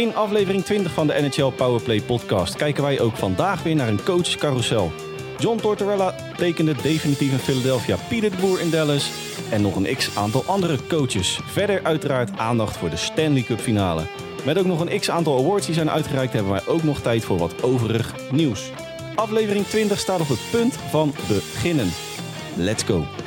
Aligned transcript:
In 0.00 0.14
aflevering 0.14 0.64
20 0.64 0.92
van 0.92 1.06
de 1.06 1.14
NHL 1.20 1.50
Powerplay 1.50 2.00
podcast 2.02 2.56
kijken 2.56 2.82
wij 2.82 3.00
ook 3.00 3.16
vandaag 3.16 3.62
weer 3.62 3.74
naar 3.74 3.88
een 3.88 4.02
coachcarousel. 4.04 4.92
John 5.38 5.58
Tortorella 5.58 6.14
tekende 6.36 6.74
definitief 6.82 7.32
in 7.32 7.38
Philadelphia, 7.38 7.96
Pieter 8.08 8.30
de 8.30 8.36
Boer 8.36 8.60
in 8.60 8.70
Dallas 8.70 9.10
en 9.50 9.62
nog 9.62 9.76
een 9.76 9.96
x-aantal 9.96 10.44
andere 10.46 10.78
coaches. 10.88 11.40
Verder 11.44 11.82
uiteraard 11.82 12.38
aandacht 12.38 12.76
voor 12.76 12.90
de 12.90 12.96
Stanley 12.96 13.42
Cup 13.42 13.60
finale. 13.60 14.02
Met 14.44 14.58
ook 14.58 14.66
nog 14.66 14.80
een 14.80 15.00
x-aantal 15.00 15.38
awards 15.38 15.66
die 15.66 15.74
zijn 15.74 15.90
uitgereikt 15.90 16.32
hebben 16.32 16.52
wij 16.52 16.66
ook 16.66 16.82
nog 16.82 17.00
tijd 17.00 17.24
voor 17.24 17.38
wat 17.38 17.62
overig 17.62 18.14
nieuws. 18.30 18.70
Aflevering 19.14 19.66
20 19.66 19.98
staat 19.98 20.20
op 20.20 20.28
het 20.28 20.50
punt 20.50 20.76
van 20.76 21.14
beginnen. 21.28 21.92
Let's 22.56 22.82
go! 22.82 23.19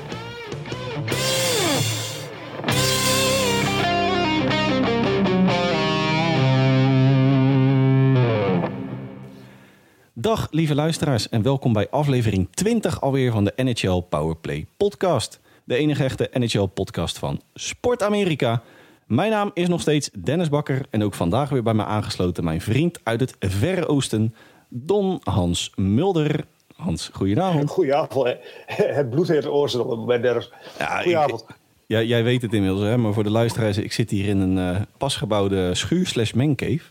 Dag 10.24 10.48
lieve 10.52 10.76
luisteraars 10.76 11.30
en 11.30 11.42
welkom 11.42 11.74
bij 11.74 11.90
aflevering 11.90 12.48
20 12.52 13.02
alweer 13.02 13.32
van 13.32 13.44
de 13.44 13.54
NHL 13.56 14.00
Powerplay 14.10 14.66
podcast. 14.78 15.40
De 15.64 15.76
enige 15.76 16.04
echte 16.04 16.30
NHL 16.34 16.66
podcast 16.66 17.18
van 17.18 17.42
Sport 17.54 18.04
Amerika. 18.04 18.62
Mijn 19.08 19.32
naam 19.32 19.52
is 19.54 19.68
nog 19.68 19.82
steeds 19.82 20.10
Dennis 20.24 20.50
Bakker 20.50 20.86
en 20.90 21.04
ook 21.04 21.14
vandaag 21.14 21.50
weer 21.50 21.64
bij 21.64 21.74
mij 21.74 21.86
aangesloten 21.86 22.44
mijn 22.44 22.62
vriend 22.62 23.00
uit 23.04 23.20
het 23.20 23.36
Verre 23.40 23.88
Oosten, 23.88 24.36
Don 24.70 25.20
Hans 25.24 25.72
Mulder. 25.76 26.46
Hans, 26.76 27.10
goedenavond. 27.14 27.70
Goedenavond. 27.70 28.36
Het 29.00 29.10
bloed 29.10 29.28
heeft 29.28 29.48
oosten 29.48 30.06
bij 30.06 30.20
Dennis. 30.22 30.52
Ja, 30.80 30.98
Goedenavond. 31.02 31.42
ik- 31.48 31.56
ja, 31.88 32.02
jij 32.02 32.24
weet 32.24 32.42
het 32.42 32.54
inmiddels, 32.54 32.82
hè? 32.82 32.98
maar 32.98 33.14
voor 33.14 33.24
de 33.24 33.30
luisteraars, 33.30 33.78
ik 33.78 33.92
zit 33.94 34.10
hier 34.10 34.28
in 34.28 34.40
een 34.40 34.76
eh, 34.76 34.82
pasgebouwde 34.98 35.76
schuur 35.76 36.08
slash 36.08 36.32
mancave. 36.32 36.82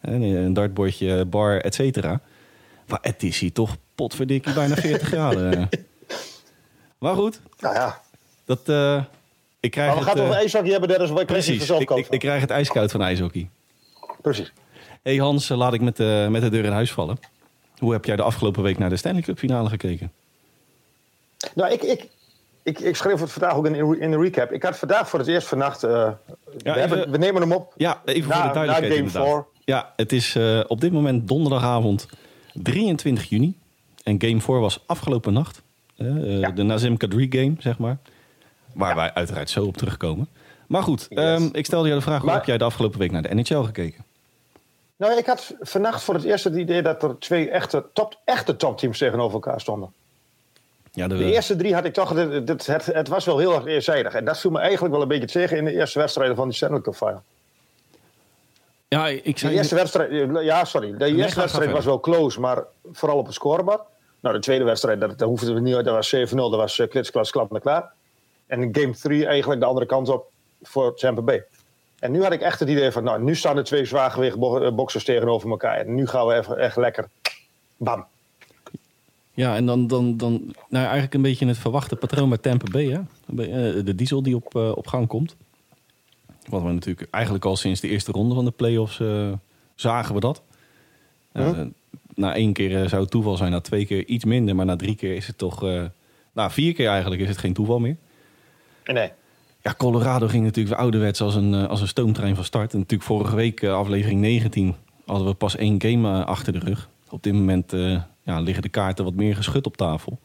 Een 0.00 0.52
dartbordje, 0.52 1.24
bar, 1.24 1.60
et 1.60 1.74
cetera. 1.74 2.20
Maar 2.92 3.00
het 3.02 3.22
is 3.22 3.38
hier 3.38 3.52
toch 3.52 3.76
potverdikkie 3.94 4.52
bijna 4.52 4.74
40 4.74 5.08
graden. 5.08 5.68
Maar 6.98 7.14
goed, 7.14 7.40
Nou 7.58 7.74
ja. 7.74 8.00
dat, 8.44 8.68
eh, 8.68 9.02
ik 9.60 9.70
krijg 9.70 9.86
Maar 9.88 9.96
we 9.98 10.00
het... 10.02 10.08
gaan 10.08 10.16
toch 10.18 10.24
eh, 10.26 10.30
een 10.30 10.42
ijszakje 10.42 10.70
hebben, 10.70 10.88
Dennis, 10.88 11.24
precies, 11.24 11.70
ik, 11.70 11.90
ik, 11.90 12.06
ik 12.08 12.20
krijg 12.20 12.40
het 12.40 12.50
ijskoud 12.50 12.90
van 12.90 13.02
ijshockey. 13.02 13.48
Precies. 14.22 14.52
hey 15.02 15.16
Hans, 15.16 15.50
eh, 15.50 15.56
laat 15.56 15.72
ik 15.74 15.80
met 15.80 15.96
de, 15.96 16.26
met 16.30 16.42
de 16.42 16.48
deur 16.48 16.64
in 16.64 16.72
huis 16.72 16.92
vallen. 16.92 17.18
Hoe 17.78 17.92
heb 17.92 18.04
jij 18.04 18.16
de 18.16 18.22
afgelopen 18.22 18.62
week 18.62 18.78
naar 18.78 18.88
de 18.88 18.96
Stanley 18.96 19.22
Cup 19.22 19.38
finale 19.38 19.68
gekeken? 19.68 20.12
Nou, 21.54 21.72
ik, 21.72 21.82
ik, 21.82 22.08
ik, 22.62 22.78
ik 22.80 22.96
schreef 22.96 23.20
het 23.20 23.32
vandaag 23.32 23.54
ook 23.54 23.66
in, 23.66 24.00
in 24.00 24.10
de 24.10 24.18
recap. 24.18 24.52
Ik 24.52 24.62
had 24.62 24.78
vandaag 24.78 25.08
voor 25.08 25.18
het 25.18 25.28
eerst 25.28 25.46
vannacht... 25.46 25.82
eh, 25.82 25.90
we, 25.90 26.56
even- 26.62 26.80
hebben, 26.80 27.10
we 27.10 27.18
nemen 27.18 27.42
hem 27.42 27.52
op. 27.52 27.72
Ja, 27.76 28.02
even 28.04 28.28
Na- 28.28 28.34
voor 28.38 28.46
de 28.48 28.54
duidelijkheid 28.54 29.12
na 29.12 29.20
game. 29.20 29.44
Ja, 29.64 29.92
het 29.96 30.12
is 30.12 30.34
eh, 30.34 30.60
op 30.66 30.80
dit 30.80 30.92
moment 30.92 31.28
donderdagavond 31.28 32.06
23 32.52 33.28
juni. 33.28 33.54
En 34.04 34.20
game 34.22 34.40
4 34.40 34.60
was 34.60 34.80
afgelopen 34.86 35.32
nacht. 35.32 35.62
Eh, 35.96 36.38
Ja. 36.40 36.50
De 36.50 36.62
Nazem 36.62 36.96
Kadri 36.96 37.26
game, 37.30 37.54
zeg 37.58 37.78
maar. 37.78 37.96
Waar 38.72 38.94
wij 38.94 39.12
uiteraard 39.14 39.50
zo 39.50 39.64
op 39.64 39.76
terugkomen. 39.76 40.28
Maar 40.66 40.82
goed, 40.82 41.06
Yes. 41.08 41.18
ehm, 41.18 41.48
ik 41.52 41.66
stelde 41.66 41.86
jou 41.88 41.98
de 42.00 42.04
vraag... 42.06 42.16
hoe 42.18 42.26
Maar- 42.26 42.36
heb 42.36 42.46
jij 42.46 42.58
de 42.58 42.64
afgelopen 42.64 42.98
week 42.98 43.10
naar 43.10 43.22
de 43.22 43.34
NHL 43.34 43.62
gekeken? 43.62 44.04
Nou, 44.96 45.18
ik 45.18 45.26
had 45.26 45.54
vannacht 45.60 46.02
voor 46.02 46.14
het 46.14 46.24
eerst 46.24 46.44
het 46.44 46.54
idee 46.56 46.82
dat 46.82 47.02
er 47.02 47.18
twee 47.18 47.50
echte, 47.50 47.84
top, 47.92 48.18
echte 48.24 48.56
topteams 48.56 48.98
tegenover 48.98 49.34
elkaar 49.34 49.60
stonden. 49.60 49.92
Ja, 50.92 51.08
De 51.08 51.32
eerste 51.32 51.56
drie 51.56 51.74
had 51.74 51.84
ik 51.84 51.92
toch... 51.92 52.08
Het, 52.08 52.48
het, 52.48 52.66
het, 52.66 52.86
het 52.86 53.08
was 53.08 53.24
wel 53.24 53.38
heel 53.38 53.54
erg 53.54 53.64
eenzijdig. 53.66 54.14
En 54.14 54.24
dat 54.24 54.38
viel 54.40 54.50
me 54.50 54.58
eigenlijk 54.58 54.92
wel 54.92 55.02
een 55.02 55.08
beetje 55.08 55.26
tegen 55.26 55.56
in 55.56 55.64
de 55.64 55.72
eerste 55.72 55.98
wedstrijden 55.98 56.36
van 56.36 56.48
die 56.48 56.56
Stanley 56.56 56.80
Cup 56.80 56.94
Final. 56.94 57.22
Ja, 58.92 59.06
ik 59.08 59.24
De 59.24 59.38
zei... 59.38 59.54
eerste 59.54 59.74
wedstrijd, 59.74 60.28
ja, 60.44 60.64
sorry. 60.64 60.96
De 60.96 61.06
eerste 61.14 61.40
wedstrijd 61.40 61.70
was 61.70 61.84
wel 61.84 62.00
close, 62.00 62.40
maar 62.40 62.64
vooral 62.92 63.18
op 63.18 63.26
het 63.26 63.34
scorebord. 63.34 63.80
Nou, 64.20 64.34
de 64.34 64.40
tweede 64.40 64.64
wedstrijd, 64.64 65.00
dat, 65.00 65.18
dat 65.18 65.28
hoefden 65.28 65.54
we 65.54 65.60
niet 65.60 65.74
uit. 65.74 65.84
Dat 65.84 65.94
was 65.94 66.14
7-0, 66.32 66.34
dat 66.34 66.50
was 66.54 66.78
uh, 66.78 66.88
klits, 66.88 67.10
klas, 67.10 67.30
klap 67.30 67.54
en 67.54 67.60
klaar. 67.60 67.92
En 68.46 68.62
in 68.62 68.68
game 68.80 68.94
3 68.94 69.26
eigenlijk 69.26 69.60
de 69.60 69.66
andere 69.66 69.86
kant 69.86 70.08
op 70.08 70.30
voor 70.62 70.96
Tampa 70.96 71.22
Bay. 71.22 71.44
En 71.98 72.12
nu 72.12 72.22
had 72.22 72.32
ik 72.32 72.40
echt 72.40 72.60
het 72.60 72.68
idee 72.68 72.90
van, 72.90 73.04
nou, 73.04 73.22
nu 73.22 73.34
staan 73.34 73.56
de 73.56 73.62
twee 73.62 73.84
zwaargewicht 73.84 74.38
bo- 74.38 74.58
eh, 74.58 74.72
boxers 74.72 75.04
tegenover 75.04 75.50
elkaar. 75.50 75.76
En 75.76 75.94
nu 75.94 76.06
gaan 76.06 76.26
we 76.26 76.34
even 76.34 76.56
echt 76.58 76.76
lekker, 76.76 77.08
bam. 77.76 78.04
Ja, 79.34 79.56
en 79.56 79.66
dan, 79.66 79.86
dan, 79.86 80.16
dan 80.16 80.32
nou, 80.68 80.82
eigenlijk 80.84 81.14
een 81.14 81.22
beetje 81.22 81.46
het 81.46 81.58
verwachte 81.58 81.96
patroon 81.96 82.28
bij 82.28 82.38
Tampa 82.38 82.70
Bay. 82.70 82.86
Hè? 82.86 82.98
Eh, 83.42 83.84
De 83.84 83.94
diesel 83.94 84.22
die 84.22 84.36
op, 84.36 84.54
op 84.54 84.86
gang 84.86 85.06
komt. 85.06 85.36
Wat 86.48 86.62
we 86.62 86.68
natuurlijk 86.72 87.08
eigenlijk 87.10 87.44
al 87.44 87.56
sinds 87.56 87.80
de 87.80 87.88
eerste 87.88 88.12
ronde 88.12 88.34
van 88.34 88.44
de 88.44 88.50
playoffs 88.50 89.00
eh 89.00 89.32
zagen 89.74 90.14
we 90.14 90.20
dat. 90.20 90.42
Na 92.14 92.34
één 92.34 92.52
keer 92.52 92.82
eh, 92.82 92.88
zou 92.88 93.02
het 93.02 93.10
toeval 93.10 93.36
zijn, 93.36 93.50
na 93.50 93.60
twee 93.60 93.86
keer 93.86 94.06
iets 94.06 94.24
minder. 94.24 94.54
Maar 94.54 94.66
na 94.66 94.76
drie 94.76 94.94
keer 94.94 95.14
is 95.14 95.26
het 95.26 95.38
toch... 95.38 95.64
eh 95.64 95.84
nou, 96.32 96.50
vier 96.50 96.74
keer 96.74 96.88
eigenlijk 96.88 97.22
is 97.22 97.28
het 97.28 97.38
geen 97.38 97.52
toeval 97.52 97.78
meer. 97.78 97.96
Nee, 98.84 99.10
Ja, 99.62 99.74
Colorado 99.76 100.28
ging 100.28 100.44
natuurlijk 100.44 100.76
ouderwets 100.76 101.20
als 101.20 101.34
een, 101.34 101.54
als 101.54 101.80
een 101.80 101.88
stoomtrein 101.88 102.34
van 102.34 102.44
start. 102.44 102.72
En 102.72 102.78
natuurlijk 102.78 103.08
vorige 103.08 103.36
week, 103.36 103.64
aflevering 103.64 104.20
19, 104.20 104.74
hadden 105.06 105.26
we 105.26 105.34
pas 105.34 105.56
één 105.56 105.82
game 105.82 106.24
achter 106.24 106.52
de 106.52 106.58
rug. 106.58 106.88
Op 107.10 107.22
dit 107.22 107.32
moment 107.32 107.72
ja, 108.22 108.40
liggen 108.40 108.62
de 108.62 108.68
kaarten 108.68 109.04
wat 109.04 109.14
meer 109.14 109.36
geschud 109.36 109.66
op 109.66 109.76
tafel. 109.76 110.18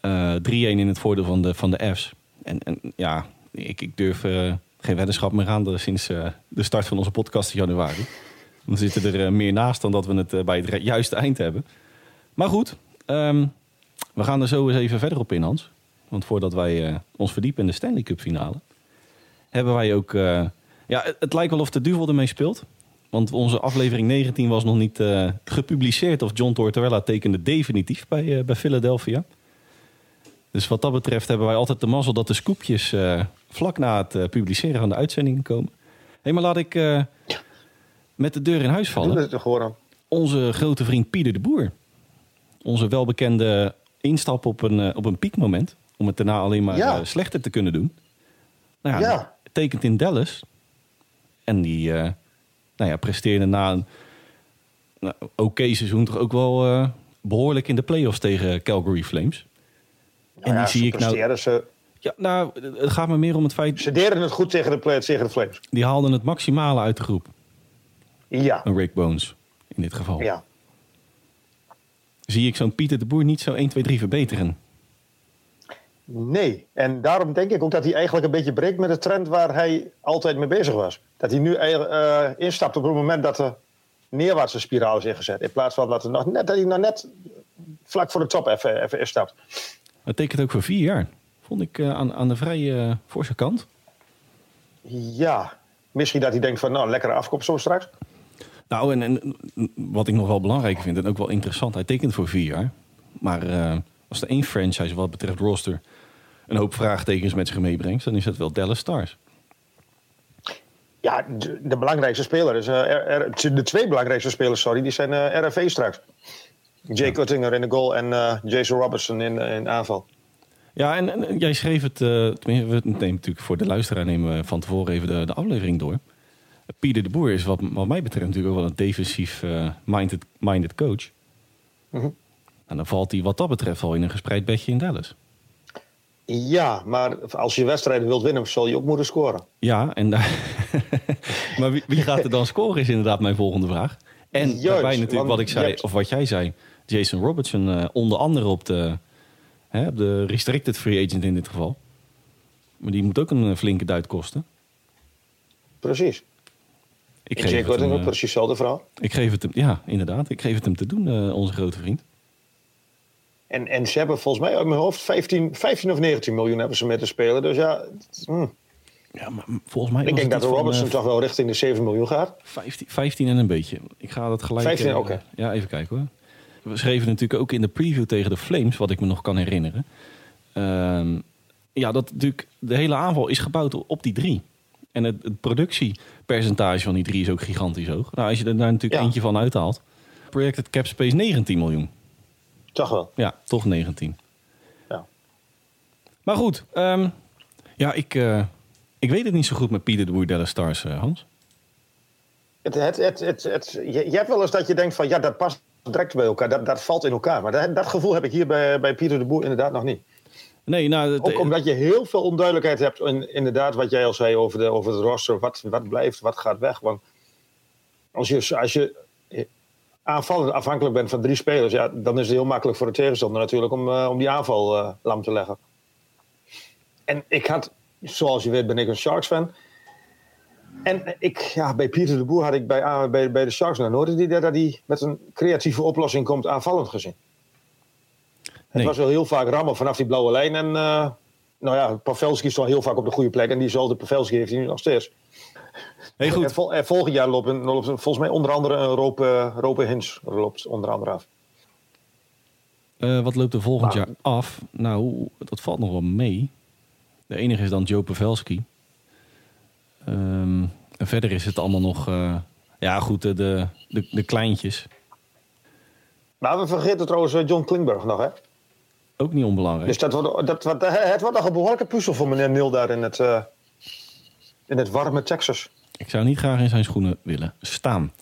Eh 0.00 0.34
3-1 0.34 0.40
in 0.50 0.88
het 0.88 0.98
voordeel 0.98 1.24
van 1.24 1.42
de, 1.42 1.54
van 1.54 1.70
de 1.70 1.94
F's. 1.94 2.12
En, 2.42 2.58
en 2.58 2.80
ja, 2.96 3.26
ik, 3.50 3.80
ik 3.80 3.96
durf 3.96 4.24
geen 4.80 4.96
weddenschap 4.96 5.32
meer 5.32 5.48
aan 5.48 5.78
sinds 5.78 6.08
eh, 6.08 6.26
de 6.48 6.62
start 6.62 6.86
van 6.86 6.98
onze 6.98 7.10
podcast 7.10 7.52
in 7.54 7.58
januari. 7.58 8.06
Dan 8.64 8.76
zitten 8.76 9.04
er 9.04 9.26
eh, 9.26 9.32
meer 9.32 9.52
naast 9.52 9.82
dan 9.82 9.90
dat 9.90 10.06
we 10.06 10.14
het 10.14 10.32
eh, 10.32 10.44
bij 10.44 10.58
het 10.58 10.82
juiste 10.82 11.16
eind 11.16 11.38
hebben. 11.38 11.66
Maar 12.34 12.48
goed, 12.48 12.76
ehm, 13.06 13.46
we 14.14 14.24
gaan 14.24 14.40
er 14.40 14.48
zo 14.48 14.68
eens 14.68 14.78
even 14.78 14.98
verder 14.98 15.18
op 15.18 15.32
in, 15.32 15.42
Hans. 15.42 15.70
Want 16.08 16.24
voordat 16.24 16.52
wij 16.52 17.00
ons 17.16 17.32
verdiepen 17.32 17.60
in 17.60 17.66
de 17.66 17.72
Stanley 17.72 18.02
Cup 18.02 18.20
finale, 18.20 18.54
hebben 19.50 19.74
wij 19.74 19.94
ook. 19.94 20.12
ja, 20.86 21.04
het, 21.18 21.32
lijkt 21.32 21.50
wel 21.50 21.60
of 21.60 21.70
de 21.70 21.80
duvel 21.80 22.08
ermee 22.08 22.26
speelt. 22.26 22.64
Want 23.10 23.32
onze 23.32 23.60
aflevering 23.60 24.06
19 24.06 24.48
was 24.48 24.64
nog 24.64 24.76
niet 24.76 25.02
gepubliceerd. 25.44 26.22
Of 26.22 26.30
John 26.34 26.52
Tortorella 26.52 27.00
tekende 27.00 27.42
definitief 27.42 28.08
bij, 28.08 28.44
bij 28.44 28.56
Philadelphia. 28.56 29.24
Dus 30.50 30.68
wat 30.68 30.82
dat 30.82 30.92
betreft 30.92 31.28
hebben 31.28 31.46
wij 31.46 31.56
altijd 31.56 31.80
de 31.80 31.86
mazzel 31.86 32.12
dat 32.12 32.26
de 32.26 32.34
scoopjes 32.34 32.92
eh, 32.92 33.24
vlak 33.48 33.78
na 33.78 33.96
het 33.96 34.14
eh, 34.14 34.28
publiceren 34.28 34.80
van 34.80 34.88
de 34.88 34.94
uitzendingen 34.94 35.42
komen. 35.42 35.70
Hé, 36.22 36.32
maar 36.32 36.42
laat 36.42 36.56
ik 36.56 36.74
eh, 36.74 37.02
met 38.14 38.34
de 38.34 38.42
deur 38.42 38.62
in 38.62 38.70
huis 38.70 38.90
vallen 38.90 39.30
toch 39.30 39.72
onze 40.08 40.52
grote 40.52 40.84
vriend 40.84 41.10
Pieter 41.10 41.32
de 41.32 41.38
Boer. 41.38 41.72
Onze 42.62 42.88
welbekende 42.88 43.74
instap 44.00 44.46
op 44.46 44.62
een, 44.62 44.96
op 44.96 45.04
een 45.04 45.18
piekmoment. 45.18 45.76
Om 45.96 46.06
het 46.06 46.16
daarna 46.16 46.38
alleen 46.38 46.64
maar 46.64 46.76
Ja. 46.76 47.04
slechter 47.04 47.40
te 47.40 47.50
kunnen 47.50 47.72
doen. 47.72 47.92
Nou 48.82 49.00
ja, 49.02 49.34
tekent 49.52 49.84
in 49.84 49.96
Dallas. 49.96 50.42
En 51.44 51.62
die 51.62 51.92
nou 51.92 52.90
ja, 52.90 52.96
presteerde 52.96 53.46
na 53.46 53.70
een 53.70 53.86
nou, 55.00 55.14
oké 55.36 55.74
seizoen 55.74 56.04
toch 56.04 56.16
ook 56.16 56.32
wel 56.32 56.66
eh, 56.66 56.88
behoorlijk 57.20 57.68
in 57.68 57.76
de 57.76 57.82
playoffs 57.82 58.18
tegen 58.18 58.62
Calgary 58.62 59.02
Flames. 59.02 59.46
En 60.40 60.54
Nou 60.54 60.54
ja, 60.54 60.60
die 60.60 60.70
zie 60.70 60.80
ze 60.80 60.86
ik 60.86 60.98
nou... 60.98 61.36
Ze, 61.36 61.64
Ja, 61.98 62.12
nou, 62.16 62.50
het 62.76 62.90
gaat 62.90 63.08
me 63.08 63.16
meer 63.18 63.36
om 63.36 63.42
het 63.42 63.54
feit... 63.54 63.80
ze 63.80 63.92
deden 63.92 64.20
het 64.20 64.30
goed 64.30 64.50
tegen 64.50 64.70
de, 64.70 64.98
tegen 64.98 65.24
de 65.24 65.30
Flames. 65.30 65.60
Die 65.70 65.84
haalden 65.84 66.12
het 66.12 66.22
maximale 66.22 66.80
uit 66.80 66.96
de 66.96 67.02
groep. 67.02 67.26
Ja, 68.28 68.60
Een 68.64 68.76
Rick 68.76 68.94
Bones, 68.94 69.34
in 69.68 69.82
dit 69.82 69.94
geval. 69.94 70.20
ja. 70.22 70.44
Zie 72.20 72.46
ik 72.46 72.56
zo'n 72.56 72.74
Pieter 72.74 72.98
de 72.98 73.04
Boer 73.04 73.24
niet 73.24 73.40
zo 73.40 73.52
1, 73.52 73.68
2, 73.68 73.82
3 73.82 73.98
verbeteren. 73.98 74.58
Nee, 76.04 76.66
en 76.72 77.00
daarom 77.00 77.32
denk 77.32 77.50
ik 77.50 77.62
ook 77.62 77.70
dat 77.70 77.84
hij 77.84 77.94
eigenlijk 77.94 78.24
een 78.24 78.30
beetje 78.30 78.52
breekt 78.52 78.78
met 78.78 78.88
de 78.88 78.98
trend 78.98 79.28
waar 79.28 79.54
hij 79.54 79.90
altijd 80.00 80.36
mee 80.36 80.46
bezig 80.46 80.74
was. 80.74 81.00
Dat 81.16 81.30
hij 81.30 81.40
nu 81.40 81.54
eh, 81.54 82.30
instapt 82.36 82.76
op 82.76 82.82
het 82.82 82.92
moment 82.92 83.22
dat 83.22 83.36
de 83.36 83.52
neerwaartse 84.08 84.60
spiraal 84.60 84.98
is 84.98 85.04
ingezet. 85.04 85.40
In 85.40 85.52
plaats 85.52 85.74
van 85.74 85.88
dat, 85.88 86.04
er 86.04 86.10
nog 86.10 86.26
net, 86.26 86.46
dat 86.46 86.56
hij 86.56 86.64
nog 86.64 86.78
net 86.78 87.08
vlak 87.84 88.10
voor 88.10 88.20
de 88.20 88.26
top 88.26 88.46
even, 88.46 88.82
even 88.82 88.98
instapt. 88.98 89.34
Het 90.04 90.16
tekent 90.16 90.40
ook 90.40 90.50
voor 90.50 90.62
vier 90.62 90.84
jaar. 90.84 91.08
Vond 91.40 91.60
ik 91.60 91.78
eh, 91.78 91.94
aan, 91.94 92.14
aan 92.14 92.28
de 92.28 92.36
vrij 92.36 92.78
eh 92.78 92.92
forse 93.06 93.34
kant. 93.34 93.66
Ja, 95.16 95.58
misschien 95.92 96.20
dat 96.20 96.32
hij 96.32 96.40
denkt 96.40 96.60
van 96.60 96.72
nou, 96.72 96.90
lekkere 96.90 97.12
afkoop 97.12 97.42
zo 97.42 97.56
straks. 97.56 97.88
Nou, 98.68 98.92
en, 98.92 99.02
en 99.02 99.36
wat 99.74 100.08
ik 100.08 100.14
nog 100.14 100.26
wel 100.26 100.40
belangrijk 100.40 100.80
vind 100.80 100.96
en 100.96 101.06
ook 101.06 101.18
wel 101.18 101.28
interessant. 101.28 101.74
Hij 101.74 101.84
tekent 101.84 102.14
voor 102.14 102.28
vier 102.28 102.44
jaar. 102.44 102.70
Maar 103.12 103.42
eh, 103.42 103.76
als 104.08 104.22
er 104.22 104.28
één 104.28 104.44
franchise 104.44 104.94
wat 104.94 105.10
betreft 105.10 105.38
roster 105.38 105.80
een 106.46 106.56
hoop 106.56 106.74
vraagtekens 106.74 107.34
met 107.34 107.48
zich 107.48 107.58
meebrengt... 107.58 108.04
dan 108.04 108.16
is 108.16 108.24
het 108.24 108.36
wel 108.36 108.52
Dallas 108.52 108.78
Stars. 108.78 109.16
Ja, 111.00 111.26
de, 111.38 111.58
de 111.62 111.78
belangrijkste 111.78 112.22
speler 112.22 112.56
is, 112.56 112.66
eh, 112.66 113.54
de 113.54 113.62
twee 113.62 113.88
belangrijkste 113.88 114.30
spelers, 114.30 114.60
sorry, 114.60 114.82
die 114.82 114.90
zijn 114.90 115.12
eh, 115.12 115.40
RFV 115.40 115.70
straks. 115.70 116.00
Jay 116.82 117.12
Cuttinger 117.12 117.52
in 117.52 117.60
de 117.60 117.70
goal 117.70 117.96
en 117.96 118.12
eh, 118.12 118.36
Jason 118.44 118.78
Robertson 118.80 119.20
in, 119.20 119.38
in 119.38 119.68
aanval. 119.68 120.06
Ja, 120.74 120.96
en, 120.96 121.28
en 121.28 121.38
jij 121.38 121.52
schreef 121.52 121.82
het, 121.82 122.00
eh 122.00 122.28
tenminste, 122.28 122.66
we 122.66 122.80
nemen 122.84 123.14
natuurlijk 123.14 123.40
voor 123.40 123.56
de 123.56 123.66
luisteraar 123.66 124.04
nemen 124.04 124.36
we 124.36 124.44
van 124.44 124.60
tevoren 124.60 124.94
even 124.94 125.08
de, 125.08 125.26
de 125.26 125.34
aflevering 125.34 125.78
door. 125.78 125.98
Pieter 126.78 127.02
de 127.02 127.08
Boer 127.08 127.30
is 127.30 127.44
wat, 127.44 127.60
wat 127.72 127.86
mij 127.86 128.02
betreft 128.02 128.26
natuurlijk 128.26 128.54
ook 128.54 128.60
wel 128.60 128.70
een 128.70 128.76
defensief 128.76 129.42
eh, 129.42 129.68
minded, 129.84 130.24
minded 130.38 130.74
coach. 130.74 131.10
Mhm. 131.90 132.08
En 132.66 132.76
dan 132.76 132.86
valt 132.86 133.12
hij 133.12 133.22
wat 133.22 133.36
dat 133.36 133.48
betreft 133.48 133.82
al 133.82 133.94
in 133.94 134.02
een 134.02 134.10
gespreid 134.10 134.44
bedje 134.44 134.72
in 134.72 134.78
Dallas. 134.78 135.14
Ja, 136.24 136.82
maar 136.84 137.16
als 137.36 137.54
je 137.54 137.64
wedstrijden 137.64 138.08
wilt 138.08 138.22
winnen, 138.22 138.46
zal 138.46 138.66
je 138.66 138.76
ook 138.76 138.84
moeten 138.84 139.04
scoren. 139.04 139.44
Ja, 139.58 139.94
en 139.94 140.10
daar... 140.10 140.30
maar 141.58 141.72
wie, 141.72 141.82
wie 141.86 142.02
gaat 142.02 142.24
er 142.24 142.30
dan 142.30 142.46
scoren 142.46 142.80
is 142.80 142.88
inderdaad 142.88 143.20
mijn 143.20 143.36
volgende 143.36 143.66
vraag. 143.66 143.96
En 144.30 144.48
Juist, 144.48 144.64
daarbij 144.64 144.90
natuurlijk 144.90 145.14
want 145.14 145.28
wat 145.28 145.40
ik 145.40 145.48
zei, 145.48 145.66
hebt- 145.66 145.82
of 145.82 145.92
wat 145.92 146.08
jij 146.08 146.26
zei. 146.26 146.52
Jason 146.90 147.20
Robertson, 147.20 147.70
eh, 147.70 147.84
onder 147.92 148.18
andere 148.18 148.46
op 148.46 148.64
de, 148.64 148.98
hè, 149.68 149.86
op 149.86 149.96
de 149.96 150.26
restricted 150.26 150.78
free 150.78 151.06
agent 151.06 151.24
in 151.24 151.34
dit 151.34 151.48
geval. 151.48 151.76
Maar 152.76 152.92
die 152.92 153.02
moet 153.02 153.18
ook 153.18 153.30
een 153.30 153.50
eh, 153.50 153.56
flinke 153.56 153.84
duit 153.84 154.06
kosten. 154.06 154.44
Precies. 155.78 156.22
Ik 157.22 157.36
En 157.36 157.42
geef, 157.42 157.52
Jake 157.52 157.56
het 157.56 157.66
Gordon 157.66 157.84
hem, 157.84 157.92
ook 157.92 157.98
eh, 157.98 158.04
precies 158.04 158.22
hetzelfde 158.22 158.56
verhaal. 158.56 158.82
ik 159.00 159.12
geef 159.12 159.30
het 159.30 159.42
hem, 159.42 159.52
ja, 159.54 159.82
inderdaad. 159.86 160.30
Ik 160.30 160.40
geef 160.40 160.54
het 160.54 160.64
hem 160.64 160.76
te 160.76 160.86
doen, 160.86 161.32
onze 161.32 161.52
grote 161.52 161.78
vriend. 161.78 162.02
En, 163.46 163.68
en 163.68 163.86
ze 163.86 163.98
hebben 163.98 164.18
volgens 164.18 164.44
mij 164.44 164.56
uit 164.56 164.66
mijn 164.66 164.80
hoofd 164.80 165.00
15, 165.00 165.54
15 165.54 165.90
of 165.90 165.98
19 165.98 166.34
miljoen 166.34 166.58
hebben 166.58 166.76
ze 166.76 166.86
met 166.86 166.98
te 166.98 167.06
spelen. 167.06 167.42
Dus 167.42 167.56
ja, 167.56 167.84
hmm. 168.24 168.52
Ja, 169.12 169.30
maar 169.30 169.44
volgens 169.66 169.94
mij 169.94 170.04
ik 170.04 170.16
denk 170.16 170.30
dat 170.30 170.42
Robertson 170.42 170.88
toch 170.88 171.04
wel 171.04 171.20
richting 171.20 171.48
de 171.48 171.54
7 171.54 171.84
miljoen 171.84 172.06
gaat. 172.06 172.34
15, 172.42 172.86
15 172.88 173.28
en 173.28 173.36
een 173.36 173.46
beetje. 173.46 173.80
Ik 173.96 174.10
ga 174.10 174.28
dat 174.28 174.42
gelijk... 174.42 174.66
15, 174.66 174.88
eh, 174.88 174.96
oké. 174.96 175.22
Ja, 175.34 175.52
even 175.52 175.68
kijken 175.68 175.96
hoor. 175.96 176.06
We 176.62 176.76
schreven 176.76 177.08
natuurlijk 177.08 177.40
ook 177.40 177.52
in 177.52 177.60
de 177.60 177.68
preview 177.68 178.04
tegen 178.04 178.30
de 178.30 178.36
Flames, 178.36 178.76
wat 178.76 178.90
ik 178.90 179.00
me 179.00 179.06
nog 179.06 179.20
kan 179.20 179.36
herinneren. 179.36 179.84
Ehm, 180.52 181.18
ja, 181.72 181.92
dat 181.92 182.12
natuurlijk 182.12 182.46
de 182.58 182.76
hele 182.76 182.94
aanval 182.94 183.28
is 183.28 183.38
gebouwd 183.38 183.74
op 183.86 184.02
die 184.02 184.12
drie. 184.12 184.42
En 184.92 185.04
het, 185.04 185.22
het 185.22 185.40
productiepercentage 185.40 186.84
van 186.84 186.94
die 186.94 187.04
drie 187.04 187.20
is 187.22 187.28
ook 187.28 187.40
gigantisch 187.40 187.88
hoog. 187.88 188.12
Nou, 188.12 188.28
als 188.28 188.38
je 188.38 188.44
er 188.44 188.56
daar 188.56 188.72
natuurlijk 188.72 189.00
Ja. 189.00 189.06
eentje 189.06 189.20
van 189.20 189.36
uithaalt. 189.36 189.80
Projected 190.30 190.70
cap 190.70 190.86
space 190.86 191.16
19 191.16 191.58
miljoen. 191.58 191.90
Toch 192.72 192.88
wel. 192.88 193.12
Ja, 193.14 193.34
toch 193.44 193.64
19. 193.64 194.16
Ja. 194.88 195.04
Maar 196.22 196.36
goed, 196.36 196.64
ehm, 196.72 197.08
ja, 197.76 197.92
ik, 197.92 198.14
eh, 198.14 198.44
ik 198.98 199.10
weet 199.10 199.24
het 199.24 199.34
niet 199.34 199.46
zo 199.46 199.56
goed 199.56 199.70
met 199.70 199.84
Pieter 199.84 200.06
de 200.06 200.12
Boer 200.12 200.26
Dallas 200.26 200.50
Stars, 200.50 200.84
eh, 200.84 200.98
Hans. 200.98 201.26
Het, 202.62 202.74
het, 202.74 202.96
het, 202.96 203.20
het, 203.20 203.42
het, 203.42 203.70
je, 203.72 204.10
je 204.10 204.16
hebt 204.16 204.28
wel 204.28 204.42
eens 204.42 204.50
dat 204.50 204.66
je 204.66 204.74
denkt 204.74 204.94
van 204.94 205.08
ja, 205.08 205.18
dat 205.18 205.36
past 205.36 205.62
direct 205.82 206.14
bij 206.14 206.24
elkaar. 206.26 206.48
Dat, 206.48 206.66
dat 206.66 206.82
valt 206.82 207.04
in 207.04 207.12
elkaar. 207.12 207.42
Maar 207.42 207.52
dat, 207.52 207.74
dat 207.74 207.86
gevoel 207.86 208.14
heb 208.14 208.24
ik 208.24 208.32
hier 208.32 208.46
bij, 208.46 208.80
bij 208.80 208.94
Pieter 208.94 209.18
de 209.18 209.24
Boer 209.24 209.42
inderdaad 209.42 209.72
nog 209.72 209.82
niet. 209.84 210.02
Nee, 210.64 210.88
nou, 210.88 211.12
het- 211.12 211.22
Ook 211.22 211.38
omdat 211.38 211.64
je 211.64 211.72
heel 211.72 212.04
veel 212.04 212.22
onduidelijkheid 212.22 212.78
hebt. 212.78 213.00
In, 213.00 213.34
inderdaad, 213.34 213.74
wat 213.74 213.90
jij 213.90 214.06
al 214.06 214.14
zei 214.14 214.36
over, 214.36 214.58
de, 214.58 214.70
over 214.70 214.92
het 214.92 215.00
roster. 215.00 215.38
Wat, 215.38 215.62
wat 215.64 215.88
blijft, 215.88 216.20
wat 216.20 216.38
gaat 216.38 216.58
weg. 216.58 216.80
Want 216.80 217.00
als 218.12 218.28
je, 218.28 218.56
als 218.58 218.72
je 218.72 218.94
aanvallend 220.02 220.52
afhankelijk 220.52 220.94
bent 220.94 221.10
van 221.10 221.20
drie 221.20 221.34
spelers. 221.34 221.72
Ja, 221.72 221.88
dan 221.88 222.18
is 222.18 222.26
het 222.26 222.36
heel 222.36 222.44
makkelijk 222.44 222.78
voor 222.78 222.86
de 222.86 222.92
tegenstander 222.92 223.40
natuurlijk 223.40 223.72
om, 223.72 223.88
eh, 223.88 224.06
om 224.10 224.18
die 224.18 224.30
aanval 224.30 224.76
eh, 224.76 224.88
lam 225.02 225.22
te 225.22 225.32
leggen. 225.32 225.58
En 227.04 227.24
ik 227.28 227.46
had, 227.46 227.70
zoals 228.00 228.44
je 228.44 228.50
weet, 228.50 228.66
ben 228.66 228.78
ik 228.78 228.88
een 228.88 228.96
Sharks 228.96 229.26
fan. 229.26 229.54
En 230.82 231.16
ik, 231.18 231.38
ja, 231.38 231.74
bij 231.74 231.88
Pieter 231.88 232.16
de 232.16 232.24
Boer 232.24 232.44
had 232.44 232.54
ik 232.54 232.66
bij, 232.66 232.84
ah, 232.84 233.10
bij, 233.10 233.30
bij 233.30 233.44
de 233.44 233.50
Sharks 233.50 233.78
nog 233.78 233.90
nooit 233.90 234.08
het 234.08 234.18
idee 234.20 234.40
dat 234.40 234.54
hij 234.54 234.80
met 234.84 235.00
een 235.00 235.18
creatieve 235.34 235.82
oplossing 235.82 236.24
komt 236.24 236.46
aanvallend 236.46 236.88
gezien. 236.88 237.14
Het 238.42 238.52
Nee. 238.72 238.86
was 238.86 238.96
wel 238.96 239.08
heel 239.08 239.24
vaak 239.24 239.48
rammen 239.48 239.76
vanaf 239.76 239.96
die 239.96 240.06
blauwe 240.06 240.30
lijn. 240.32 240.54
En 240.54 240.66
uh, 240.66 241.10
nou 241.58 241.76
ja, 241.76 241.94
Pavelski 241.94 242.50
stond 242.50 242.68
heel 242.68 242.82
vaak 242.82 242.96
op 242.96 243.04
de 243.04 243.10
goede 243.10 243.30
plek. 243.30 243.50
En 243.50 243.58
diezelfde 243.58 243.94
Pavelski 243.94 244.36
heeft 244.36 244.50
hij 244.50 244.60
nu 244.60 244.66
nog 244.66 244.78
steeds. 244.78 245.10
Hey, 246.16 246.30
goed. 246.30 246.44
En, 246.44 246.50
vol, 246.50 246.74
en 246.74 246.86
volgend 246.86 247.14
jaar 247.14 247.28
loopt, 247.28 247.48
een- 247.48 247.64
loopt 247.64 247.86
een- 247.86 247.98
volgens 247.98 248.24
mij 248.24 248.34
onder 248.34 248.50
andere 248.52 248.74
een 248.74 248.94
Rope, 248.94 249.52
Rope 249.56 249.84
Hins 249.84 250.20
loopt 250.24 250.66
onder 250.66 250.90
andere 250.90 251.10
af. 251.10 251.26
Eh, 252.96 253.20
wat 253.20 253.34
loopt 253.34 253.54
er 253.54 253.62
volgend 253.62 253.94
Nou. 253.94 254.06
jaar 254.06 254.16
af? 254.22 254.60
Nou, 254.70 255.28
dat 255.38 255.60
valt 255.60 255.78
nog 255.78 255.90
wel 255.90 256.00
mee. 256.00 256.50
De 257.26 257.36
enige 257.36 257.62
is 257.62 257.70
dan 257.70 257.82
Joe 257.82 258.02
Pavelski. 258.02 258.62
Ehm, 260.06 260.62
en 260.96 261.06
verder 261.06 261.32
is 261.32 261.44
het 261.44 261.58
allemaal 261.58 261.80
nog... 261.80 262.08
eh, 262.08 262.36
ja, 262.78 263.00
goed, 263.00 263.22
de, 263.22 263.32
de, 263.32 263.66
de, 263.88 264.08
de 264.10 264.22
kleintjes. 264.22 264.86
Maar 266.38 266.58
we 266.58 266.66
vergeten 266.66 267.06
trouwens 267.06 267.34
eh, 267.34 267.46
John 267.46 267.64
Klingberg 267.64 268.04
nog, 268.04 268.18
hè? 268.20 268.28
Ook 269.16 269.32
niet 269.32 269.44
onbelangrijk. 269.44 269.86
Dus 269.88 269.98
dat 269.98 270.12
wordt, 270.12 270.46
dat, 270.46 270.64
wordt- 270.64 270.88
het 270.88 271.20
wordt 271.20 271.36
nog 271.36 271.46
een 271.46 271.52
behoorlijke 271.52 271.84
puzzel 271.84 272.14
voor 272.14 272.28
meneer 272.28 272.50
Nil 272.50 272.70
daar 272.70 272.90
in 272.90 273.02
het, 273.02 273.20
eh, 273.20 273.40
in 274.66 274.78
het 274.78 274.90
warme 274.90 275.22
Texas. 275.22 275.68
Ik 275.96 276.10
zou 276.10 276.24
niet 276.24 276.38
graag 276.38 276.60
in 276.60 276.68
zijn 276.68 276.84
schoenen 276.84 277.16
willen 277.22 277.54
staan. 277.60 278.12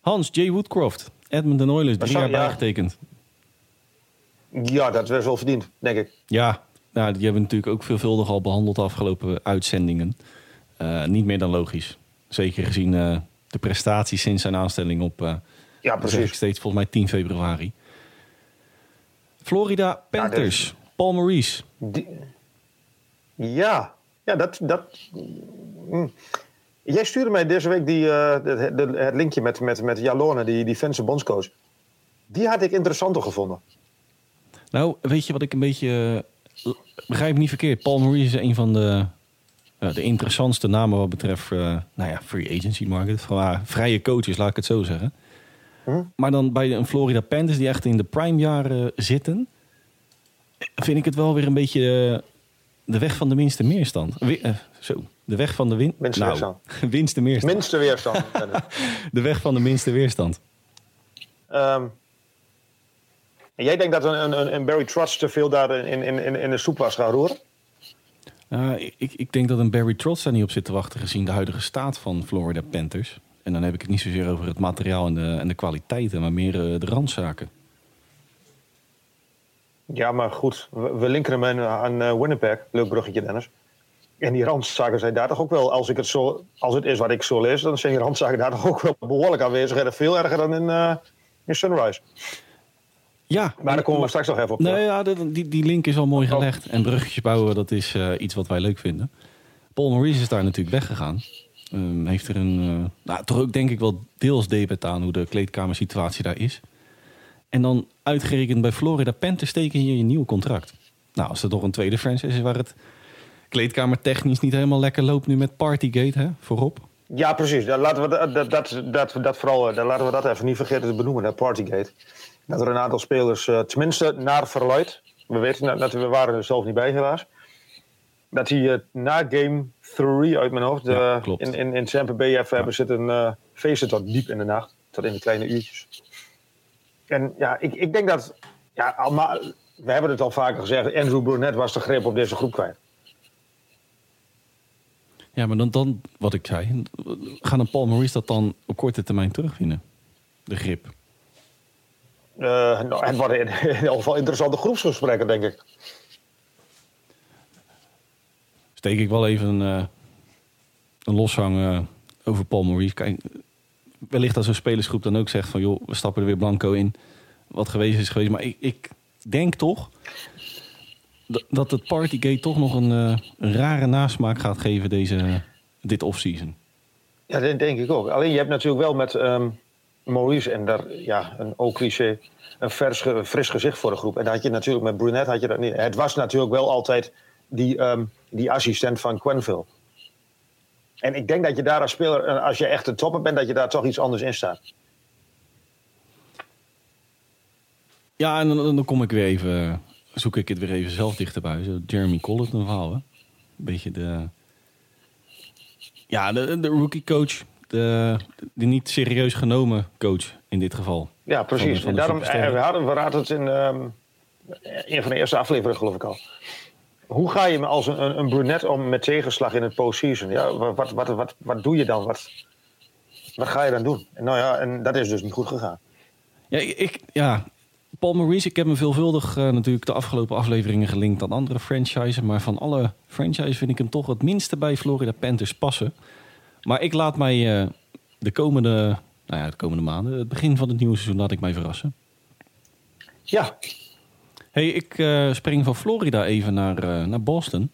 Hans, 0.00 0.28
J. 0.32 0.50
Woodcroft. 0.50 1.10
Edmonton 1.28 1.70
Oilers, 1.70 1.98
drie 1.98 2.10
zou- 2.10 2.22
jaar 2.22 2.32
ja. 2.32 2.38
bijgetekend. 2.46 2.98
Ja, 4.62 4.90
dat 4.90 5.08
werd 5.08 5.24
wel 5.24 5.36
verdiend, 5.36 5.68
denk 5.78 5.98
ik. 5.98 6.10
Ja, 6.26 6.62
nou, 6.92 7.12
die 7.12 7.22
hebben 7.22 7.34
we 7.34 7.40
natuurlijk 7.48 7.72
ook 7.72 7.82
veelvuldig 7.82 8.28
al 8.28 8.40
behandeld 8.40 8.76
de 8.76 8.82
afgelopen 8.82 9.40
uitzendingen. 9.42 10.16
Eh, 10.78 11.04
niet 11.04 11.24
meer 11.24 11.38
dan 11.38 11.50
logisch. 11.50 11.98
Zeker 12.28 12.64
gezien 12.64 12.94
eh, 12.94 13.16
de 13.48 13.58
prestaties 13.58 14.20
sinds 14.22 14.42
zijn 14.42 14.56
aanstelling 14.56 15.02
op... 15.02 15.22
eh, 15.22 15.34
Ja, 15.80 15.96
precies. 15.96 16.32
steeds 16.32 16.58
volgens 16.60 16.82
mij 16.82 16.92
10 16.92 17.08
februari. 17.08 17.72
Florida 19.42 20.02
Panthers. 20.10 20.74
Paul 20.96 21.12
Maurice. 21.12 21.62
Die- 21.78 22.08
ja, 23.34 23.94
ja 24.24 24.36
dat, 24.36 24.58
dat, 24.62 24.98
mm. 25.90 26.12
Jij 26.82 27.04
stuurde 27.04 27.30
mij 27.30 27.46
deze 27.46 27.68
week 27.68 27.86
die, 27.86 28.00
de- 28.04 28.72
de- 28.74 28.98
het 28.98 29.14
linkje 29.14 29.40
met, 29.40 29.60
met, 29.60 29.82
met 29.82 29.98
Jalone, 29.98 30.44
die, 30.44 30.64
die 30.64 30.76
Finse 30.76 31.02
bondscoach. 31.02 31.48
Die 32.26 32.48
had 32.48 32.62
ik 32.62 32.70
interessanter 32.70 33.22
gevonden. 33.22 33.60
Nou, 34.70 34.96
weet 35.00 35.26
je 35.26 35.32
wat 35.32 35.42
ik 35.42 35.52
een 35.52 35.58
beetje... 35.58 36.24
begrijp 37.06 37.32
me 37.34 37.38
niet 37.38 37.48
verkeerd. 37.48 37.82
Paul 37.82 37.98
Maurice 37.98 38.36
is 38.36 38.42
een 38.48 38.54
van 38.54 38.72
de, 38.72 39.06
de 39.78 40.02
interessantste 40.02 40.68
namen 40.68 40.98
wat 40.98 41.08
betreft... 41.08 41.52
eh, 41.52 41.58
nou 41.94 42.10
ja, 42.10 42.20
free 42.24 42.58
agency 42.58 42.84
market. 42.84 43.20
Van, 43.20 43.38
ah, 43.38 43.60
vrije 43.64 44.02
coaches, 44.02 44.36
laat 44.36 44.50
ik 44.50 44.56
het 44.56 44.64
zo 44.64 44.82
zeggen. 44.82 45.12
Hm? 45.84 46.02
Maar 46.16 46.30
dan 46.30 46.52
bij 46.52 46.72
een 46.72 46.86
Florida 46.86 47.20
Panthers 47.20 47.58
die 47.58 47.68
echt 47.68 47.84
in 47.84 47.96
de 47.96 48.04
prime 48.04 48.38
jaren 48.38 48.92
zitten... 48.96 49.48
vind 50.74 50.98
ik 50.98 51.04
het 51.04 51.14
wel 51.14 51.34
weer 51.34 51.46
een 51.46 51.54
beetje 51.54 52.12
eh, 52.12 52.28
de 52.84 52.98
weg 52.98 53.16
van 53.16 53.28
de 53.28 53.34
minste 53.34 53.64
meerstand. 53.64 54.18
Eh, 54.18 54.50
zo, 54.78 55.04
de 55.24 55.36
weg 55.36 55.54
van 55.54 55.68
de 55.68 55.76
win... 55.76 55.94
Minste 55.98 56.20
nou, 56.20 56.32
weerstand. 56.32 56.58
winste 56.94 57.20
meerstand. 57.20 57.52
Minste 57.52 57.76
weerstand. 57.76 58.24
De 59.12 59.20
weg 59.20 59.40
van 59.40 59.54
de 59.54 59.60
minste 59.60 59.90
weerstand. 59.90 60.40
Ehm, 61.48 61.84
en 63.54 63.64
jij 63.64 63.76
denkt 63.76 63.92
dat 63.92 64.04
een, 64.04 64.40
een, 64.40 64.54
een 64.54 64.64
Barry 64.64 64.84
Trotz 64.84 65.16
te 65.16 65.28
veel 65.28 65.48
daar 65.48 65.70
in, 65.70 66.02
in, 66.02 66.18
in, 66.18 66.36
in 66.36 66.50
de 66.50 66.58
soep 66.58 66.78
was 66.78 66.94
gaan 66.94 67.10
roeren? 67.10 67.36
Uh, 68.48 68.72
ik, 68.96 69.12
ik 69.12 69.32
denk 69.32 69.48
dat 69.48 69.58
een 69.58 69.70
Barry 69.70 69.94
Trotz 69.94 70.24
daar 70.24 70.32
niet 70.32 70.42
op 70.42 70.50
zit 70.50 70.64
te 70.64 70.72
wachten 70.72 71.00
gezien 71.00 71.24
de 71.24 71.30
huidige 71.30 71.60
staat 71.60 71.98
van 71.98 72.24
Florida 72.26 72.62
Panthers. 72.70 73.20
En 73.42 73.52
dan 73.52 73.62
heb 73.62 73.74
ik 73.74 73.80
het 73.80 73.90
niet 73.90 74.00
zozeer 74.00 74.28
over 74.28 74.46
het 74.46 74.58
materiaal 74.58 75.06
en 75.06 75.14
de, 75.14 75.36
en 75.40 75.48
de 75.48 75.54
kwaliteiten, 75.54 76.20
maar 76.20 76.32
meer 76.32 76.54
uh, 76.54 76.80
de 76.80 76.86
randzaken. 76.86 77.50
Ja, 79.84 80.12
maar 80.12 80.30
goed, 80.30 80.68
we, 80.70 80.96
we 80.96 81.08
linken 81.08 81.42
hem 81.42 81.60
aan, 81.60 82.02
uh, 82.02 82.12
Winnipeg. 82.20 82.58
Leuk 82.70 82.88
bruggetje, 82.88 83.22
Dennis. 83.22 83.50
En 84.18 84.32
die 84.32 84.44
randzaken 84.44 84.98
zijn 84.98 85.14
daar 85.14 85.28
toch 85.28 85.40
ook 85.40 85.50
wel, 85.50 85.72
als, 85.72 85.88
ik 85.88 85.96
het 85.96 86.06
zo, 86.06 86.44
als 86.58 86.74
het 86.74 86.84
is 86.84 86.98
wat 86.98 87.10
ik 87.10 87.22
zo 87.22 87.40
lees, 87.40 87.62
dan 87.62 87.78
zijn 87.78 87.92
die 87.92 88.02
randzaken 88.02 88.38
daar 88.38 88.50
toch 88.50 88.66
ook 88.66 88.80
wel 88.80 88.96
behoorlijk 88.98 89.42
aanwezig. 89.42 89.76
En 89.76 89.92
veel 89.92 90.18
erger 90.18 90.36
dan 90.36 90.54
in, 90.54 90.62
uh, 90.62 90.94
in 91.44 91.54
Sunrise. 91.54 92.00
Ja, 93.28 93.54
maar 93.62 93.74
daar 93.74 93.84
komen 93.84 94.02
we 94.02 94.08
straks 94.08 94.26
nog 94.26 94.38
even 94.38 94.50
op. 94.50 94.60
Nee, 94.60 94.84
ja, 94.84 95.02
die, 95.02 95.48
die 95.48 95.64
link 95.64 95.86
is 95.86 95.96
al 95.96 96.06
mooi 96.06 96.26
gelegd. 96.26 96.66
En 96.66 96.82
bruggetjes 96.82 97.22
bouwen, 97.22 97.54
dat 97.54 97.70
is 97.70 97.94
uh, 97.94 98.10
iets 98.18 98.34
wat 98.34 98.46
wij 98.46 98.60
leuk 98.60 98.78
vinden. 98.78 99.10
Paul 99.74 99.90
Maurice 99.90 100.20
is 100.20 100.28
daar 100.28 100.44
natuurlijk 100.44 100.76
weggegaan. 100.76 101.20
Um, 101.74 102.06
heeft 102.06 102.28
er 102.28 102.36
een, 102.36 102.60
uh, 102.60 102.84
nou, 103.02 103.24
toch 103.24 103.38
ook 103.38 103.52
denk 103.52 103.70
ik 103.70 103.78
wel 103.78 104.04
deels 104.18 104.48
debet 104.48 104.84
aan 104.84 105.02
hoe 105.02 105.12
de 105.12 105.26
kleedkamersituatie 105.26 106.22
daar 106.22 106.38
is. 106.38 106.60
En 107.48 107.62
dan 107.62 107.86
uitgerekend 108.02 108.60
bij 108.60 108.72
Florida 108.72 109.10
Panthers 109.10 109.50
steken 109.50 109.78
hier 109.78 109.96
je 109.96 110.02
nieuw 110.02 110.24
contract. 110.24 110.74
Nou, 111.12 111.28
als 111.28 111.42
er 111.42 111.48
toch 111.48 111.62
een 111.62 111.70
tweede 111.70 111.98
franchise 111.98 112.36
is 112.36 112.40
waar 112.40 112.56
het 112.56 112.74
kleedkamer 113.48 114.00
technisch 114.00 114.40
niet 114.40 114.52
helemaal 114.52 114.80
lekker 114.80 115.02
loopt 115.02 115.26
nu 115.26 115.36
met 115.36 115.56
Partygate 115.56 116.18
hè, 116.18 116.28
voorop. 116.40 116.78
Ja, 117.14 117.32
precies. 117.32 117.64
Dan 117.64 117.80
laten 117.80 118.02
we 118.02 118.08
dat, 118.08 118.34
dat, 118.34 118.50
dat, 118.50 118.82
dat, 118.84 119.14
dat 119.22 119.36
vooral, 119.36 119.74
dan 119.74 119.86
laten 119.86 120.06
we 120.06 120.12
dat 120.12 120.24
even 120.24 120.44
niet 120.44 120.56
vergeten 120.56 120.88
te 120.88 120.94
benoemen, 120.94 121.22
dat 121.22 121.36
Partygate. 121.36 121.90
Dat 122.48 122.60
er 122.60 122.68
een 122.68 122.76
aantal 122.76 122.98
spelers, 122.98 123.46
uh, 123.46 123.60
tenminste 123.60 124.12
naar 124.12 124.48
verluid, 124.48 125.02
we 125.26 125.38
weten 125.38 125.66
dat, 125.66 125.78
dat 125.78 125.92
we 125.92 126.06
waren 126.06 126.34
er 126.34 126.44
zelf 126.44 126.64
niet 126.64 126.74
bij 126.74 126.90
helaas, 126.90 127.26
dat 128.28 128.46
die 128.46 128.62
uh, 128.62 128.74
na 128.90 129.26
game 129.28 129.64
3 129.96 130.38
uit 130.38 130.52
mijn 130.52 130.64
hoofd 130.64 130.84
ja, 130.84 131.22
uh, 131.26 131.34
in, 131.36 131.54
in, 131.54 131.74
in 131.74 131.84
even 131.84 132.28
ja. 132.28 132.44
hebben 132.48 132.74
zitten 132.74 133.36
feesten 133.52 133.88
tot 133.88 134.06
diep 134.06 134.28
in 134.28 134.38
de 134.38 134.44
nacht, 134.44 134.74
tot 134.90 135.04
in 135.04 135.12
de 135.12 135.18
kleine 135.18 135.46
uurtjes. 135.46 136.02
En 137.06 137.34
ja, 137.38 137.58
ik, 137.58 137.74
ik 137.74 137.92
denk 137.92 138.08
dat, 138.08 138.34
ja, 138.74 138.88
allemaal, 138.88 139.38
we 139.76 139.92
hebben 139.92 140.10
het 140.10 140.20
al 140.20 140.30
vaker 140.30 140.60
gezegd, 140.60 140.94
Andrew 140.94 141.22
Burnett 141.22 141.54
was 141.54 141.72
de 141.72 141.80
greep 141.80 142.04
op 142.04 142.14
deze 142.14 142.36
groep 142.36 142.52
kwijt. 142.52 142.76
Ja, 145.32 145.46
maar 145.46 145.56
dan, 145.56 145.70
dan 145.70 146.00
wat 146.18 146.34
ik 146.34 146.46
zei, 146.46 146.82
gaan 147.40 147.60
een 147.60 147.70
Paul 147.70 147.86
Maurice 147.86 148.12
dat 148.12 148.26
dan 148.26 148.54
op 148.66 148.76
korte 148.76 149.02
termijn 149.02 149.30
terugvinden? 149.30 149.82
De 150.44 150.56
grip. 150.56 150.96
Uh, 152.38 152.80
nou, 152.80 153.06
het 153.06 153.16
worden 153.16 153.40
in, 153.40 153.46
in 153.68 153.74
ieder 153.74 153.92
geval 153.92 154.16
interessante 154.16 154.56
groepsgesprekken, 154.56 155.26
denk 155.26 155.42
ik. 155.42 155.64
Steek 158.74 158.98
ik 158.98 159.08
wel 159.08 159.26
even 159.26 159.46
een, 159.46 159.60
uh, 159.60 159.84
een 161.02 161.14
loshang 161.14 161.56
uh, 161.56 161.80
over 162.24 162.44
Paul 162.44 162.62
Maurice. 162.62 162.94
Kijk, 162.94 163.20
wellicht 163.98 164.36
als 164.36 164.46
een 164.46 164.54
spelersgroep 164.54 165.02
dan 165.02 165.16
ook 165.16 165.28
zegt 165.28 165.48
van... 165.48 165.60
joh, 165.60 165.82
we 165.86 165.94
stappen 165.94 166.22
er 166.22 166.28
weer 166.28 166.36
blanco 166.36 166.72
in. 166.72 166.94
Wat 167.46 167.68
geweest 167.68 167.98
is 167.98 168.08
geweest. 168.08 168.30
Maar 168.30 168.42
ik, 168.42 168.56
ik 168.60 168.88
denk 169.22 169.54
toch 169.54 169.90
dat 171.48 171.70
het 171.70 171.86
Partygate 171.86 172.40
toch 172.40 172.58
nog 172.58 172.74
een, 172.74 172.90
uh, 172.90 173.16
een, 173.38 173.52
rare 173.52 173.86
nasmaak 173.86 174.38
gaat 174.38 174.58
geven 174.58 174.88
deze, 174.88 175.42
dit 175.80 176.02
offseason. 176.02 176.54
Ja, 177.26 177.40
dat 177.40 177.58
denk 177.58 177.78
ik 177.78 177.90
ook. 177.90 178.08
Alleen 178.08 178.30
je 178.30 178.36
hebt 178.36 178.48
natuurlijk 178.48 178.82
wel 178.82 178.94
met 178.94 179.14
um, 179.14 179.58
Maurice 180.08 180.50
en 180.50 180.64
daar, 180.64 180.92
ja, 180.92 181.34
een 181.38 181.54
ook 181.56 181.74
cliché, 181.74 182.18
een 182.58 182.70
vers, 182.70 183.04
fris 183.24 183.48
gezicht 183.48 183.78
voor 183.78 183.90
de 183.90 183.96
groep. 183.96 184.18
En 184.18 184.24
dat 184.24 184.34
had 184.34 184.42
je 184.42 184.50
natuurlijk 184.50 184.84
met 184.84 184.96
Brunet 184.96 185.26
had 185.26 185.40
je 185.40 185.48
dat 185.48 185.58
niet. 185.58 185.76
Het 185.76 185.94
was 185.94 186.14
natuurlijk 186.14 186.52
wel 186.52 186.70
altijd 186.70 187.12
die, 187.46 187.80
um, 187.80 188.10
die 188.30 188.50
assistent 188.50 189.00
van 189.00 189.18
Quenville. 189.18 189.64
En 190.96 191.14
ik 191.14 191.28
denk 191.28 191.44
dat 191.44 191.56
je 191.56 191.62
daar 191.62 191.80
als 191.80 191.90
speler, 191.90 192.40
als 192.40 192.58
je 192.58 192.66
echt 192.66 192.86
een 192.86 192.96
topper 192.96 193.22
bent, 193.22 193.36
dat 193.36 193.46
je 193.46 193.54
daar 193.54 193.68
toch 193.68 193.84
iets 193.84 193.98
anders 193.98 194.22
in 194.22 194.34
staat. 194.34 194.60
Ja, 198.16 198.40
en 198.40 198.48
dan, 198.48 198.76
dan 198.76 198.84
kom 198.84 199.02
ik 199.02 199.10
weer 199.10 199.24
even, 199.24 199.82
zoek 200.14 200.36
ik 200.36 200.48
het 200.48 200.58
weer 200.58 200.72
even 200.72 200.90
zelf 200.90 201.16
dichterbij. 201.16 201.62
Zo 201.64 201.78
Jeremy 201.86 202.18
Colleton 202.18 202.64
verhaal, 202.64 202.90
hè? 202.90 202.94
Een 202.94 203.64
beetje 203.64 203.90
de, 203.90 204.28
ja, 206.06 206.32
de 206.32 206.68
rookie 206.68 207.04
coach, 207.04 207.42
de, 207.68 208.16
de 208.52 208.66
niet 208.66 208.88
serieus 208.88 209.34
genomen 209.34 209.86
coach 209.98 210.34
in 210.48 210.58
dit 210.58 210.74
geval. 210.74 211.08
Ja, 211.22 211.42
precies. 211.42 211.80
Van 211.80 211.94
de, 211.94 212.02
van 212.02 212.18
de 212.18 212.24
en 212.24 212.38
daarom, 212.38 212.54
we 212.54 212.60
hadden 212.60 212.86
we 212.86 212.92
raad 212.92 213.12
het 213.12 213.30
in 213.30 213.46
um, 213.46 213.94
een 214.62 215.02
van 215.02 215.10
de 215.10 215.16
eerste 215.16 215.38
afleveringen 215.38 215.78
geloof 215.78 215.94
ik 215.94 216.04
al. 216.04 216.16
Hoe 217.06 217.30
ga 217.30 217.44
je 217.44 217.66
als 217.66 217.86
een, 217.86 218.18
een 218.18 218.28
brunet 218.28 218.64
om 218.64 218.88
met 218.88 219.02
tegenslag 219.02 219.54
in 219.54 219.62
het 219.62 219.74
postseason? 219.74 220.30
Ja, 220.30 220.56
wat, 220.56 220.90
wat, 220.90 221.08
wat, 221.08 221.34
wat, 221.38 221.62
doe 221.62 221.76
je 221.76 221.84
dan? 221.84 222.04
Wat, 222.04 222.30
wat 223.34 223.48
ga 223.48 223.64
je 223.64 223.70
dan 223.70 223.82
doen? 223.82 224.06
En 224.14 224.24
nou 224.24 224.38
ja, 224.38 224.58
en 224.58 224.82
dat 224.82 224.96
is 224.96 225.08
dus 225.08 225.22
niet 225.22 225.32
goed 225.32 225.46
gegaan. 225.46 225.78
Ja, 226.48 226.58
ik, 226.58 227.00
ja 227.12 227.44
Paul 227.98 228.14
Maurice, 228.14 228.48
ik 228.48 228.56
heb 228.56 228.66
me 228.66 228.76
veelvuldig 228.76 229.36
uh, 229.36 229.50
natuurlijk 229.50 229.86
de 229.86 229.92
afgelopen 229.92 230.36
afleveringen 230.36 230.88
gelinkt 230.88 231.22
aan 231.22 231.32
andere 231.32 231.58
franchises. 231.58 232.20
Maar 232.20 232.40
van 232.40 232.58
alle 232.58 232.92
franchises 233.06 233.58
vind 233.58 233.70
ik 233.70 233.78
hem 233.78 233.88
toch 233.88 234.06
het 234.06 234.22
minste 234.22 234.56
bij 234.56 234.76
Florida 234.76 235.12
Panthers 235.12 235.54
passen. 235.54 235.92
Maar 236.68 236.82
ik 236.82 236.92
laat 236.92 237.16
mij 237.16 237.62
uh, 237.62 237.68
de 238.18 238.30
komende, 238.30 238.98
nou 239.26 239.42
ja, 239.42 239.50
de 239.50 239.56
komende 239.56 239.82
maanden, 239.82 240.18
het 240.18 240.28
begin 240.28 240.56
van 240.56 240.68
het 240.68 240.78
nieuwe 240.78 240.94
seizoen, 240.94 241.16
laat 241.16 241.32
ik 241.32 241.40
mij 241.40 241.52
verrassen. 241.52 241.94
Ja, 243.22 243.58
Hey, 244.50 244.68
ik 244.68 244.98
uh, 244.98 245.32
spring 245.32 245.64
van 245.64 245.76
Florida 245.76 246.24
even 246.24 246.54
naar, 246.54 246.84
uh, 246.84 247.04
naar 247.04 247.22
Boston. 247.22 247.70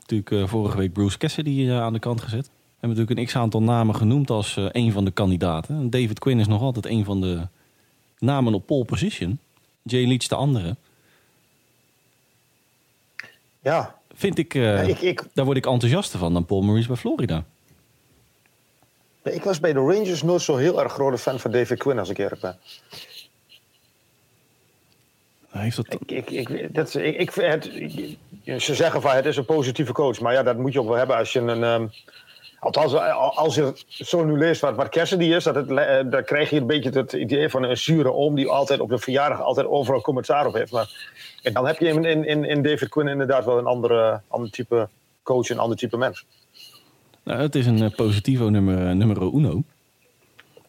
Natuurlijk 0.00 0.48
vorige 0.48 0.76
week 0.76 0.92
Bruce 0.92 1.18
Cassidy 1.18 1.70
aan 1.70 1.92
de 1.92 1.98
kant 1.98 2.20
gezet. 2.20 2.46
We 2.46 2.50
hebben 2.70 2.88
natuurlijk 2.88 3.18
een 3.18 3.26
x-aantal 3.26 3.62
namen 3.62 3.94
genoemd 3.94 4.30
als 4.30 4.56
een 4.56 4.92
van 4.92 5.04
de 5.04 5.10
kandidaten. 5.10 5.90
David 5.90 6.18
Quinn 6.18 6.40
is 6.40 6.46
nog 6.46 6.62
altijd 6.62 6.86
een 6.86 7.04
van 7.04 7.20
de 7.20 7.46
namen 8.18 8.54
op 8.54 8.66
pole 8.66 8.84
position. 8.84 9.38
Jay 9.82 10.06
Leach 10.06 10.26
de 10.26 10.34
andere. 10.34 10.76
Ja. 13.62 13.94
Vind 14.12 14.38
ik, 14.38 14.54
ja, 14.54 14.80
ik, 14.80 15.00
ik, 15.00 15.24
daar 15.34 15.44
word 15.44 15.56
ik 15.56 15.66
enthousiaster 15.66 16.18
van 16.18 16.32
dan 16.32 16.44
Paul 16.44 16.62
Maurice 16.62 16.88
bij 16.88 16.96
Florida. 16.96 17.44
Ik 19.32 19.44
was 19.44 19.60
bij 19.60 19.72
de 19.72 19.78
Rangers 19.78 20.22
nooit 20.22 20.42
zo 20.42 20.56
heel 20.56 20.82
erg 20.82 20.92
grote 20.92 21.18
fan 21.18 21.40
van 21.40 21.50
David 21.50 21.78
Quinn, 21.78 21.98
als 21.98 22.08
ik 22.08 22.18
eerlijk 22.18 22.40
ben. 22.40 22.58
Heeft 25.48 25.76
dat... 25.76 25.86
ik, 26.06 26.30
ik, 26.30 26.30
ik, 26.30 26.74
dat, 26.74 26.94
ik, 26.94 27.16
ik, 27.16 27.34
het, 27.34 27.70
ze 28.62 28.74
zeggen 28.74 29.00
van 29.00 29.14
het 29.14 29.26
is 29.26 29.36
een 29.36 29.44
positieve 29.44 29.92
coach. 29.92 30.20
Maar 30.20 30.32
ja, 30.32 30.42
dat 30.42 30.56
moet 30.56 30.72
je 30.72 30.80
ook 30.80 30.88
wel 30.88 30.96
hebben 30.96 31.16
als 31.16 31.32
je 31.32 31.40
een. 31.40 31.62
Um, 31.62 31.90
althans, 32.58 32.94
als 33.34 33.54
je 33.54 33.72
zo 33.88 34.24
nu 34.24 34.38
leest 34.38 34.60
wat, 34.60 34.76
wat 34.76 34.88
Cassidy 34.88 35.24
is, 35.24 35.44
dat 35.44 35.54
het, 35.54 35.70
uh, 35.70 36.00
dan 36.10 36.24
krijg 36.24 36.50
je 36.50 36.56
een 36.56 36.66
beetje 36.66 36.90
het 36.90 37.12
idee 37.12 37.48
van 37.48 37.62
een 37.62 37.76
zure 37.76 38.12
oom 38.12 38.34
die 38.34 38.48
altijd 38.48 38.80
op 38.80 38.88
de 38.88 38.98
verjaardag 38.98 39.40
altijd 39.40 39.66
overal 39.66 40.00
commentaar 40.00 40.46
op 40.46 40.54
heeft. 40.54 40.72
Maar 40.72 40.90
en 41.42 41.52
dan 41.52 41.66
heb 41.66 41.78
je 41.78 41.88
in, 41.88 42.24
in, 42.24 42.44
in 42.44 42.62
David 42.62 42.88
Quinn 42.88 43.08
inderdaad 43.08 43.44
wel 43.44 43.58
een 43.58 43.66
andere, 43.66 44.20
ander 44.28 44.50
type 44.50 44.88
coach, 45.22 45.48
een 45.48 45.58
ander 45.58 45.76
type 45.76 45.96
mens. 45.96 46.24
Nou, 47.28 47.40
het 47.40 47.54
is 47.54 47.66
een 47.66 47.82
uh, 47.82 47.90
positivo 47.96 48.48
nummer, 48.48 48.96
nummer 48.96 49.22
uno. 49.22 49.62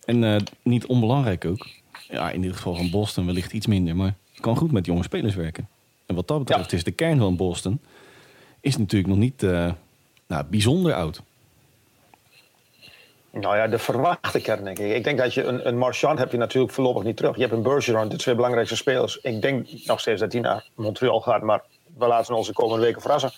En 0.05 0.23
uh, 0.23 0.35
niet 0.61 0.85
onbelangrijk 0.85 1.45
ook. 1.45 1.67
Ja, 2.09 2.31
in 2.31 2.41
dit 2.41 2.55
geval 2.55 2.75
van 2.75 2.89
Boston 2.89 3.25
wellicht 3.25 3.53
iets 3.53 3.67
minder, 3.67 3.95
maar 3.95 4.13
kan 4.39 4.57
goed 4.57 4.71
met 4.71 4.85
jonge 4.85 5.03
spelers 5.03 5.35
werken. 5.35 5.69
En 6.05 6.15
wat 6.15 6.27
dat 6.27 6.39
betreft 6.39 6.71
ja. 6.71 6.77
is 6.77 6.83
de 6.83 6.91
kern 6.91 7.19
van 7.19 7.35
Boston 7.35 7.81
is 8.59 8.77
natuurlijk 8.77 9.09
nog 9.09 9.17
niet 9.19 9.43
uh, 9.43 9.71
nou, 10.27 10.43
bijzonder 10.43 10.93
oud. 10.93 11.21
Nou 13.31 13.57
ja, 13.57 13.67
de 13.67 13.79
verwachte 13.79 14.41
kern 14.41 14.63
denk 14.63 14.79
ik. 14.79 14.95
Ik 14.95 15.03
denk 15.03 15.17
dat 15.17 15.33
je 15.33 15.43
een, 15.43 15.67
een 15.67 15.77
Marchand 15.77 16.19
heb 16.19 16.31
je 16.31 16.37
natuurlijk 16.37 16.73
voorlopig 16.73 17.03
niet 17.03 17.17
terug. 17.17 17.35
Je 17.35 17.41
hebt 17.41 17.53
een 17.53 17.61
Bergeron, 17.61 18.09
de 18.09 18.17
twee 18.17 18.35
belangrijkste 18.35 18.75
spelers. 18.75 19.17
Ik 19.21 19.41
denk 19.41 19.67
nog 19.85 19.99
steeds 19.99 20.19
dat 20.19 20.31
hij 20.31 20.41
naar 20.41 20.69
Montreal 20.75 21.21
gaat, 21.21 21.41
maar 21.41 21.63
we 21.97 22.07
laten 22.07 22.35
ons 22.35 22.47
de 22.47 22.53
komende 22.53 22.85
weken 22.85 23.01
verrassen. 23.01 23.31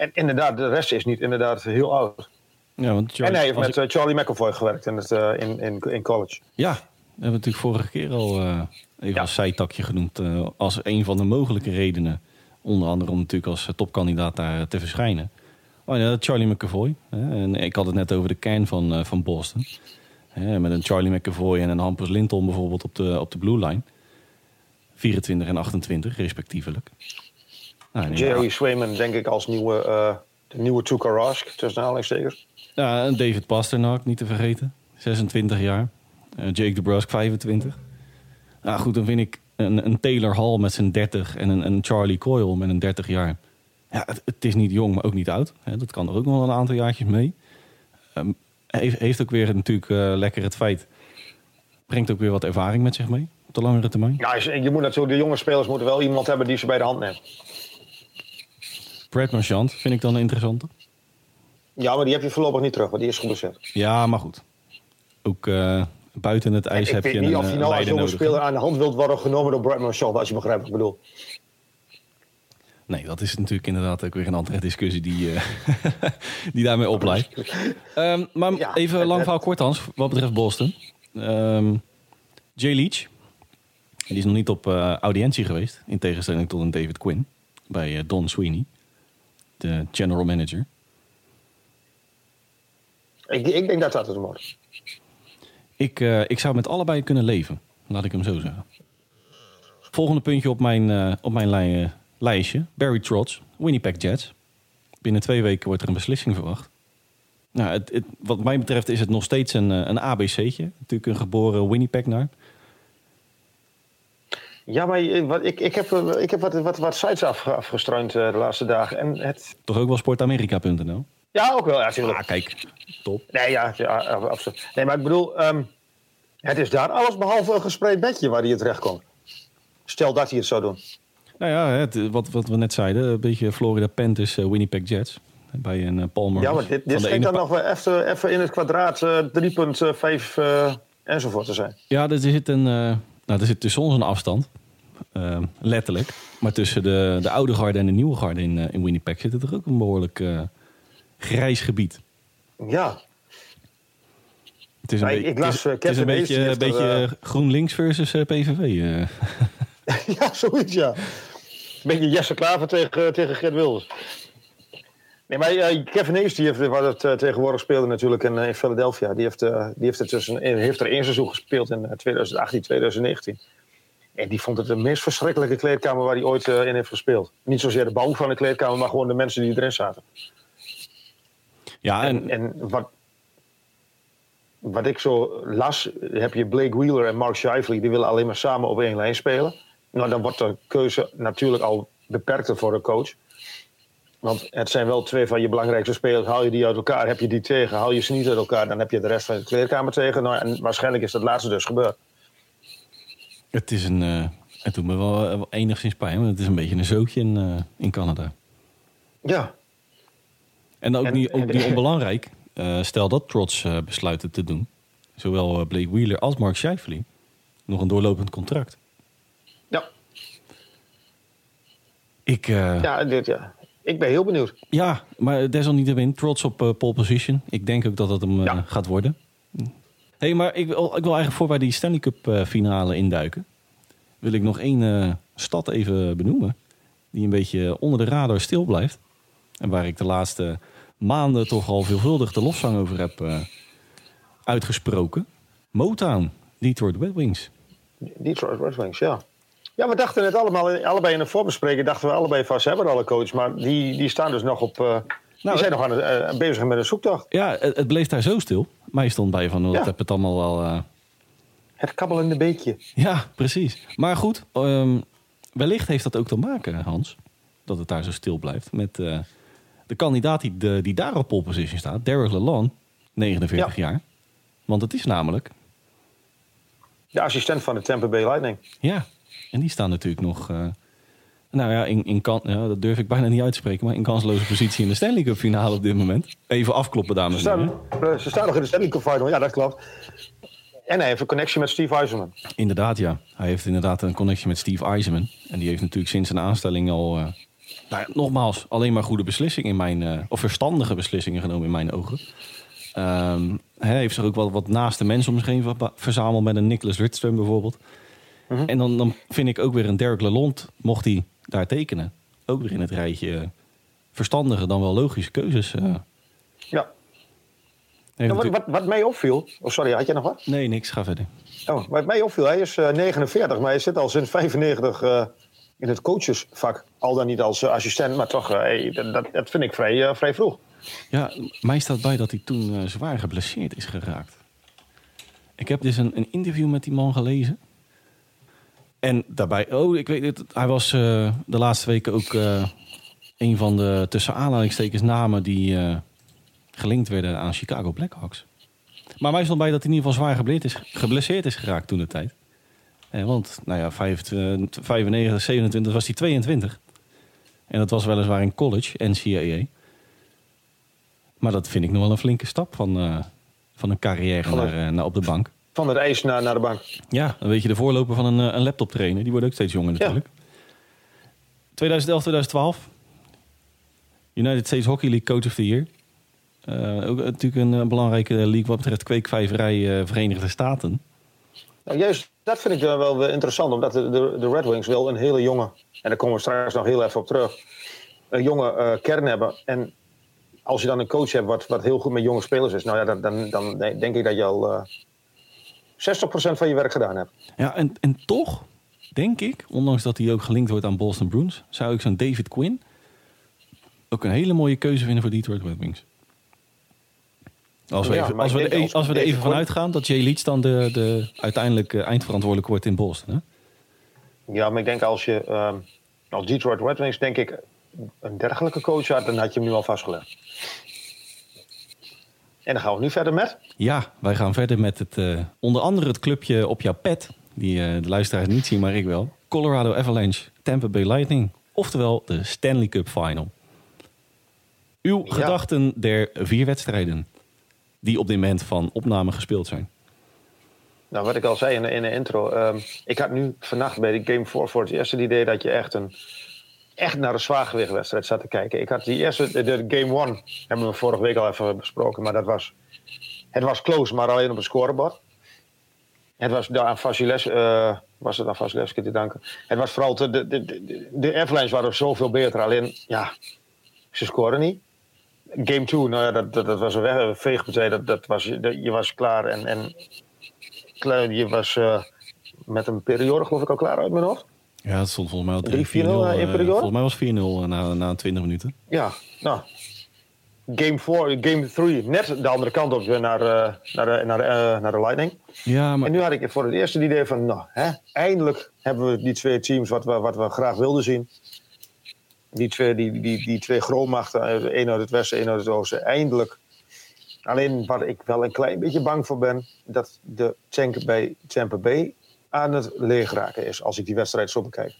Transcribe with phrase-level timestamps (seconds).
[0.00, 2.28] En inderdaad, de rest is niet inderdaad heel oud.
[2.74, 3.76] Ja, want Charlie, en hij heeft met ik...
[3.76, 6.40] Eh, Charlie McAvoy gewerkt in, het, uh, in, in, in college.
[6.54, 6.78] Ja, we
[7.12, 8.60] hebben natuurlijk vorige keer al uh,
[9.00, 9.20] even ja.
[9.20, 10.20] als zijtakje genoemd.
[10.20, 12.20] Uh, als een van de mogelijke redenen.
[12.60, 15.30] Onder andere om natuurlijk als topkandidaat daar te verschijnen.
[15.84, 16.94] Oh ja, Charlie McAvoy.
[17.10, 17.42] Hè?
[17.42, 19.64] En ik had het net over de kern van, van Boston.
[20.28, 20.60] Hè?
[20.60, 23.80] Met een Charlie McAvoy en een Hampus Linton bijvoorbeeld op de, op de blue line.
[24.94, 26.90] 24 en 28 respectievelijk.
[27.92, 28.50] Nou, Jerry ja.
[28.50, 30.14] Swayman denk ik als nieuwe, uh,
[30.48, 32.46] de nieuwe Tuukka Rask, tussen aanhalingstekens.
[32.74, 34.74] Ja, en David Pasternak niet te vergeten.
[34.96, 35.88] 26 jaar.
[36.38, 37.78] Uh, Jake DeBrusk 25.
[38.62, 41.78] Nou goed, dan vind ik een, een Taylor Hall met zijn 30 en een, een
[41.82, 43.36] Charlie Coyle met een 30 jaar.
[43.90, 45.52] Ja, het, het, is niet jong, maar ook niet oud.
[45.76, 47.34] Dat kan er ook nog een aantal jaartjes mee.
[48.14, 48.34] Um,
[48.66, 50.86] heeft, heeft ook weer natuurlijk uh, lekker het feit.
[51.86, 54.14] Brengt ook weer wat ervaring met zich mee op de langere termijn.
[54.18, 56.84] Ja, je moet natuurlijk, de jonge spelers moeten wel iemand hebben die ze bij de
[56.84, 57.20] hand neemt.
[59.10, 60.66] Brad Marchand vind ik dan een interessante.
[61.72, 63.70] Ja, maar die heb je voorlopig niet terug, want die is geblesseerd.
[63.72, 64.42] Ja, maar goed.
[65.22, 67.86] Ook uh, buiten het ijs heb je een Ik weet niet of je nou als
[67.86, 70.70] jonge speler aan de hand wilt worden genomen door Brad Marchand, als je begrijpt wat
[70.70, 70.98] ik bedoel.
[72.86, 75.42] Nee, dat is natuurlijk inderdaad ook weer een andere discussie die, uh,
[76.54, 77.28] die daarmee opleidt.
[77.96, 80.74] Um, maar ja, even lang verhaal kort, Hans, wat betreft Boston.
[81.14, 81.82] Um,
[82.54, 83.06] Jay Leach,
[84.06, 87.26] die is nog niet op uh, audiëntie geweest, in tegenstelling tot een David Quinn
[87.66, 88.64] bij uh, Don Sweeney,
[89.60, 90.66] de general manager.
[93.26, 94.56] Ik, ik denk dat dat het wordt.
[95.76, 98.64] Ik, ik zou met allebei kunnen leven, laat ik hem zo zeggen.
[99.80, 102.64] Volgende puntje op mijn, op mijn lijn lijstje.
[102.74, 104.34] Barry Trotz, Winnipeg Jets.
[105.00, 106.70] Binnen twee weken wordt er een beslissing verwacht.
[107.50, 110.70] Nou, het, het, wat mij betreft is het nog steeds een, eh, een ABC'tje.
[110.78, 112.28] Natuurlijk een geboren Winnipeg naar.
[114.72, 118.14] Ja, maar wat, ik, ik heb, eh, ik heb wat, wat, wat sites af, afgestruind
[118.14, 118.98] uh, de laatste dagen.
[118.98, 119.56] En het...
[119.64, 121.04] Toch ook wel sportamerika.nl?
[121.30, 121.86] Ja, ook wel, ja.
[121.86, 122.66] Ah, kijk,
[123.02, 123.22] top.
[123.30, 124.68] Nee, ja, ja, absoluut.
[124.74, 125.62] Nee, maar ik bedoel, ehm,
[126.36, 129.02] het is daar alles behalve een gespreid bedje waar hij terecht komt.
[129.84, 130.78] Stel dat hij het zou doen.
[131.38, 135.18] Nou ja, het, wat, wat we net zeiden, een beetje Florida Panthers, uh, Winnipeg Jets.
[135.52, 136.42] Bij een uh, Palmer.
[136.42, 140.34] Ja, maar dit, dit schijnt dan nog wel even, even in het kwadraat uh, 3,5
[140.38, 141.76] uh, enzovoort te zijn.
[141.86, 144.48] Ja, er zit, een, nou, er zit tussen ons een afstand.
[145.12, 146.08] Ehm, letterlijk.
[146.40, 149.54] Maar tussen de, de oude garde en de nieuwe garde in, in Winnipeg zit er
[149.54, 150.22] ook een behoorlijk
[151.18, 152.00] grijs gebied.
[152.68, 153.00] Ja.
[154.80, 158.60] Het is een, ik las, het is, het een beetje, een beetje GroenLinks versus PVV.
[160.18, 160.88] ja, zoiets ja.
[160.88, 163.88] Een beetje Jesse Klaver tegen, tegen Gert Wilders.
[165.26, 168.46] Nee, maar uh, Kevin Hayes, die heeft, wat het uh, tegenwoordig speelde natuurlijk in, uh,
[168.46, 172.60] in Philadelphia, die heeft, die heeft, er tussen, heeft er één seizoen gespeeld in 2018,
[172.60, 173.38] 2019.
[174.20, 177.32] En die vond het de meest verschrikkelijke kleedkamer waar hij ooit in heeft gespeeld.
[177.42, 180.02] Niet zozeer de bouw van de kleedkamer, maar gewoon de mensen die erin zaten.
[181.80, 182.88] Ja, en, en, en wat,
[184.58, 188.36] wat ik zo las, heb je Blake Wheeler en Mark Shifley, die willen alleen maar
[188.36, 189.54] samen op één lijn spelen.
[189.90, 193.12] Nou, dan wordt de keuze natuurlijk al beperkter voor de coach.
[194.18, 196.26] Want het zijn wel twee van je belangrijkste spelers.
[196.26, 197.76] Haal je die uit elkaar, heb je die tegen.
[197.76, 200.22] Haal je ze niet uit elkaar, dan heb je de rest van de kleedkamer tegen.
[200.22, 201.96] Nou, en waarschijnlijk is dat laatste dus gebeurd.
[203.50, 204.02] Het is een.
[204.02, 204.28] Uh,
[204.62, 207.56] het doet me wel enigszins pijn, want het is een beetje een zootje in, uh,
[207.76, 208.32] in Canada.
[209.22, 209.54] Ja.
[210.78, 212.28] En ook, en, niet, ook niet onbelangrijk.
[212.54, 214.66] Uh, stel dat Trots besluit het te doen.
[215.14, 217.02] Zowel Blake Wheeler als Mark Scheifele.
[217.64, 218.76] Nog een doorlopend contract.
[219.68, 219.84] Ja.
[222.24, 224.54] Ik, ja, dit, ja, ik ben heel benieuwd.
[224.68, 227.40] Ja, maar desalniettemin, trots op uh, pole position.
[227.48, 229.16] Ik denk ook dat het hem uh, gaat worden.
[230.20, 233.46] Hey, maar ik wil, ik wil eigenlijk voor wij die Stanley Cup finale induiken...
[234.18, 236.56] wil ik nog één stad even benoemen...
[237.10, 238.98] die een beetje onder de radar stil blijft.
[239.56, 240.58] En waar ik de laatste
[240.96, 243.22] maanden toch al veelvuldig de lofzang over heb
[244.44, 245.26] uitgesproken.
[245.70, 247.50] Motown, Detroit Red Wings.
[247.98, 249.20] Detroit Red Wings, ja.
[249.74, 252.98] Ja, we dachten het allemaal, allebei in de voorbespreking, dachten we allebei ze hebben al
[252.98, 255.04] een coach, maar die, die staan dus nog op.
[255.42, 257.26] nou, die zijn nog aan het, uh, bezig met een zoektocht.
[257.28, 258.66] Ja, het, het, bleef daar zo stil.
[258.84, 259.84] Mij stond bij van, oh, ja.
[259.84, 260.62] heb het allemaal wel.
[260.62, 260.78] Uh...
[261.74, 262.76] Het kabbelende beekje.
[262.94, 263.86] Ja, precies.
[263.96, 265.04] Maar goed, um,
[265.52, 267.16] wellicht heeft dat ook te maken, Hans,
[267.64, 268.94] dat het daar zo stil blijft met
[269.86, 272.70] de kandidaat die, de, die daar op pole position staat, Derek Lalonde,
[273.12, 273.82] 49 ja.
[273.82, 274.00] jaar.
[274.64, 275.50] Want het is namelijk
[277.10, 278.56] de assistent van de Tampa Bay Lightning.
[278.80, 279.06] Ja,
[279.50, 280.50] en die staan natuurlijk nog...
[281.50, 283.86] Nou ja, in, in kan, ja, dat durf ik bijna niet uit te spreken...
[283.86, 286.36] maar in kansloze positie in de Stanley Cup finale op dit moment.
[286.46, 287.58] Even afkloppen, dames en
[287.90, 288.20] heren.
[288.20, 289.84] Ze staan nog in de Stanley Cup final, ja, dat klopt.
[290.86, 292.32] En hij heeft een connectie met Steve Eisenman.
[292.56, 293.20] Inderdaad, ja.
[293.34, 295.28] Hij heeft inderdaad een connectie met Steve Eisenman.
[295.48, 297.18] En die heeft natuurlijk sinds zijn aanstelling al...
[297.18, 297.22] Uh,
[297.90, 300.00] nou ja, nogmaals, alleen maar goede beslissingen in mijn...
[300.00, 302.18] Uh, of verstandige beslissingen genomen in mijn ogen.
[302.98, 306.44] Um, hij heeft zich ook wel wat naast de mensen om zich heen verzameld...
[306.44, 307.78] met een Nicholas Ridstrom bijvoorbeeld...
[308.48, 308.66] Mm-hmm.
[308.66, 312.12] En dan, dan vind ik ook weer een Derek Lalonde, mocht hij daar tekenen,
[312.46, 313.50] ook weer in het rijtje
[314.12, 315.74] verstandige dan wel logische keuzes.
[315.74, 315.94] Uh.
[316.56, 316.90] Ja.
[318.16, 319.48] Nou, wat, wat, wat, mij opviel.
[319.60, 320.46] Oh, sorry, had je nog wat?
[320.46, 320.90] Nee, niks.
[320.90, 321.26] Ga verder.
[321.66, 325.24] Oh, wat mij opviel, hij is uh, 49, maar hij zit al sinds 95 uh,
[325.78, 326.84] in het coachesvak.
[326.98, 330.34] Al dan niet als uh, assistent, maar toch, hey, dat, dat, vind ik vrij, vrij
[330.34, 330.58] vroeg.
[331.10, 334.36] Ja, mij staat bij dat hij toen zwaar geblesseerd is geraakt.
[335.54, 337.58] Ik heb dus een, een interview met die man gelezen.
[339.00, 342.68] En daarbij, oh, ik weet het, hij was uh, de laatste weken ook uh,
[343.36, 345.96] een van de tussen aanhalingstekens namen die uh,
[346.70, 348.44] gelinkt werden aan Chicago Blackhawks.
[349.18, 351.88] Maar mij stond bij dat hij in ieder geval zwaar geblesseerd is, geblesseerd is geraakt
[351.88, 352.34] toen de tijd.
[353.10, 356.80] Eh, want, nou ja, 25, 95, 27 was hij 22.
[357.66, 359.64] En dat was weliswaar in college, NCAA.
[361.38, 363.24] Maar dat vind ik nog wel een flinke stap van,
[363.74, 365.50] van een carrière naar, naar op de bank.
[365.72, 366.80] Van het ijs naar, naar de bank.
[367.08, 369.22] Ja, dan weet je de voorloper van een, een laptop trainer.
[369.22, 370.26] Die wordt ook steeds jonger natuurlijk.
[370.34, 370.40] Ja.
[371.74, 372.88] 2011, 2012.
[374.34, 375.86] United States Hockey League Coach of the Year.
[376.64, 381.00] Uh, ook natuurlijk een belangrijke league wat betreft kweekvijverij uh, Verenigde Staten.
[381.84, 385.16] Nou, juist dat vind ik wel interessant, omdat de, de, de, Red Wings wel een
[385.16, 385.70] hele jonge,
[386.02, 387.56] en daar komen we straks nog heel even op terug,
[388.28, 389.54] een jonge uh, kern hebben.
[389.64, 389.92] En
[390.62, 392.98] als je dan een coach hebt wat, wat heel goed met jonge spelers is, nou
[392.98, 394.90] ja, dan, dan, dan denk ik dat je al 60%
[396.56, 397.30] van je werk gedaan hebt.
[397.56, 398.64] Ja, en, en toch
[399.12, 402.48] denk ik, ondanks dat hij ook gelinkt wordt aan Boston Bruins, zou ik zo'n David
[402.48, 402.82] Quinn
[404.08, 406.04] ook een hele mooie keuze vinden voor Detroit Red Wings.
[407.88, 410.42] Als we, even, als we, er, als we er even van uitgaan dat Jay Leach
[410.42, 413.34] dan de, de uiteindelijk eindverantwoordelijk wordt in Boston.
[413.34, 413.40] Hè?
[414.52, 415.74] Ja, maar ik denk als je uh,
[416.28, 417.58] als Detroit Red Wings, denk ik,
[418.20, 420.36] een dergelijke coach had, dan had je hem nu al vastgelegd.
[422.62, 423.56] En dan gaan we nu verder met.
[423.76, 427.30] Ja, wij gaan verder met het, uh, onder andere het clubje op jouw pet.
[427.54, 429.32] Die uh, de luisteraars niet zien, maar ik wel.
[429.48, 431.50] Colorado Avalanche, Tampa Bay Lightning.
[431.72, 433.48] Oftewel de Stanley Cup Final.
[435.02, 435.34] Uw ja.
[435.34, 437.26] gedachten der vier wedstrijden
[438.00, 439.88] die op dit moment van opname gespeeld zijn.
[441.08, 442.52] Nou, wat ik al zei in de, in de intro.
[442.52, 445.70] Um, ik had nu vannacht bij de Game 4 voor het eerste idee dat je
[445.70, 446.14] echt, een,
[447.00, 448.80] echt naar een zwaargewichtwedstrijd zat te kijken.
[448.80, 452.32] Ik had die eerste, de, Game 1, hebben we vorige week al even besproken, maar
[452.32, 452.74] dat was,
[453.50, 455.20] het was close, maar alleen op een scorebord.
[456.36, 459.42] Het was daar aan Vasiles, uh, was het aan Vasilevski te danken.
[459.68, 463.32] Het was vooral de, de, de, de Avalanche waren zoveel beter, alleen ja,
[464.10, 464.80] ze scoren niet.
[465.50, 469.14] Game 2, nou ja, dat, dat, dat was een veegpartij, dat, dat was, je was
[469.14, 469.94] klaar en, en
[471.34, 472.02] je was uh,
[472.64, 474.44] met een periode geloof ik al klaar uit mijn hoofd.
[474.82, 476.70] Ja, het stond volgens mij al 3-4-0 in periode.
[476.70, 477.16] Volgens mij was
[477.64, 478.74] 4-0 na, na 20 minuten.
[478.88, 479.60] Ja, nou.
[480.74, 484.44] Game 4, game 3, net de andere kant op naar, uh, naar, de, naar, de,
[484.44, 485.32] uh, naar de Lightning.
[485.64, 486.06] Ja, maar...
[486.06, 489.22] En nu had ik voor het eerst het idee van, nou, hè, eindelijk hebben we
[489.22, 491.28] die twee teams wat we, wat we graag wilden zien.
[492.50, 496.04] Die twee, die, die, die twee grootmachten, één uit het westen, één uit het oosten.
[496.04, 496.58] Eindelijk
[497.42, 501.76] Alleen waar ik wel een klein beetje bang voor ben, dat de tank bij Tampa
[501.76, 502.14] Bay
[502.50, 504.94] aan het leegraken is, als ik die wedstrijd zo bekijk.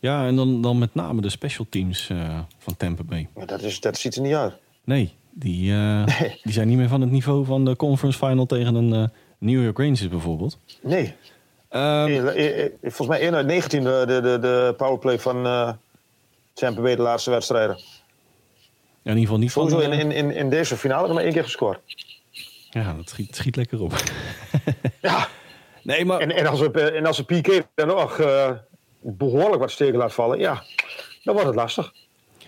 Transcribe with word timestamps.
Ja, 0.00 0.26
en 0.26 0.36
dan, 0.36 0.62
dan 0.62 0.78
met 0.78 0.94
name 0.94 1.20
de 1.20 1.28
special 1.28 1.66
teams 1.70 2.08
uh, 2.08 2.38
van 2.58 2.76
Tampa 2.76 3.02
Bay. 3.02 3.28
Maar 3.34 3.46
dat, 3.46 3.62
is, 3.62 3.80
dat 3.80 3.98
ziet 3.98 4.14
er 4.16 4.22
niet 4.22 4.34
uit. 4.34 4.54
Nee, 4.84 5.12
die, 5.30 5.72
uh, 5.72 6.04
nee. 6.20 6.40
die 6.42 6.52
zijn 6.52 6.68
niet 6.68 6.76
meer 6.76 6.88
van 6.88 7.00
het 7.00 7.10
niveau 7.10 7.44
van 7.44 7.64
de 7.64 7.76
conference 7.76 8.18
final 8.18 8.46
tegen 8.46 8.74
een 8.74 8.92
uh, 8.92 9.04
New 9.38 9.62
York 9.62 9.78
Rangers 9.78 10.08
bijvoorbeeld. 10.08 10.58
Nee. 10.82 11.14
Um, 11.70 12.32
Volgens 12.82 13.08
mij 13.08 13.20
1 13.20 13.34
uit 13.34 13.46
19 13.46 13.84
de, 13.84 14.04
de, 14.06 14.20
de, 14.20 14.38
de 14.38 14.74
powerplay 14.76 15.18
van 15.18 15.42
Tampa 16.52 16.80
Bay 16.80 16.96
de 16.96 17.02
laatste 17.02 17.30
wedstrijden. 17.30 17.76
Ja, 17.76 19.10
in 19.10 19.18
ieder 19.18 19.22
geval 19.22 19.38
niet 19.38 19.50
Sowieso 19.50 19.80
van... 19.80 19.92
in, 19.92 20.12
in, 20.12 20.30
in 20.30 20.50
deze 20.50 20.76
finale 20.76 21.12
maar 21.12 21.22
één 21.22 21.32
keer 21.32 21.44
gescoord. 21.44 21.80
Ja, 22.70 22.94
dat 22.94 23.08
schiet, 23.08 23.36
schiet 23.36 23.56
lekker 23.56 23.82
op. 23.82 23.92
ja. 25.02 25.28
Nee, 25.84 26.04
maar... 26.04 26.20
En, 26.20 26.30
en 26.30 26.46
als 26.46 26.60
we, 26.60 26.90
en 26.90 27.06
als 27.06 27.22
we 27.22 27.24
PK 27.24 27.66
dan 27.74 27.86
nog 27.86 28.18
uh, 28.18 28.50
behoorlijk 29.00 29.60
wat 29.60 29.70
steken 29.70 29.98
laat 29.98 30.14
vallen, 30.14 30.38
ja, 30.38 30.62
dan 31.22 31.34
wordt 31.34 31.48
het 31.48 31.58
lastig. 31.58 31.92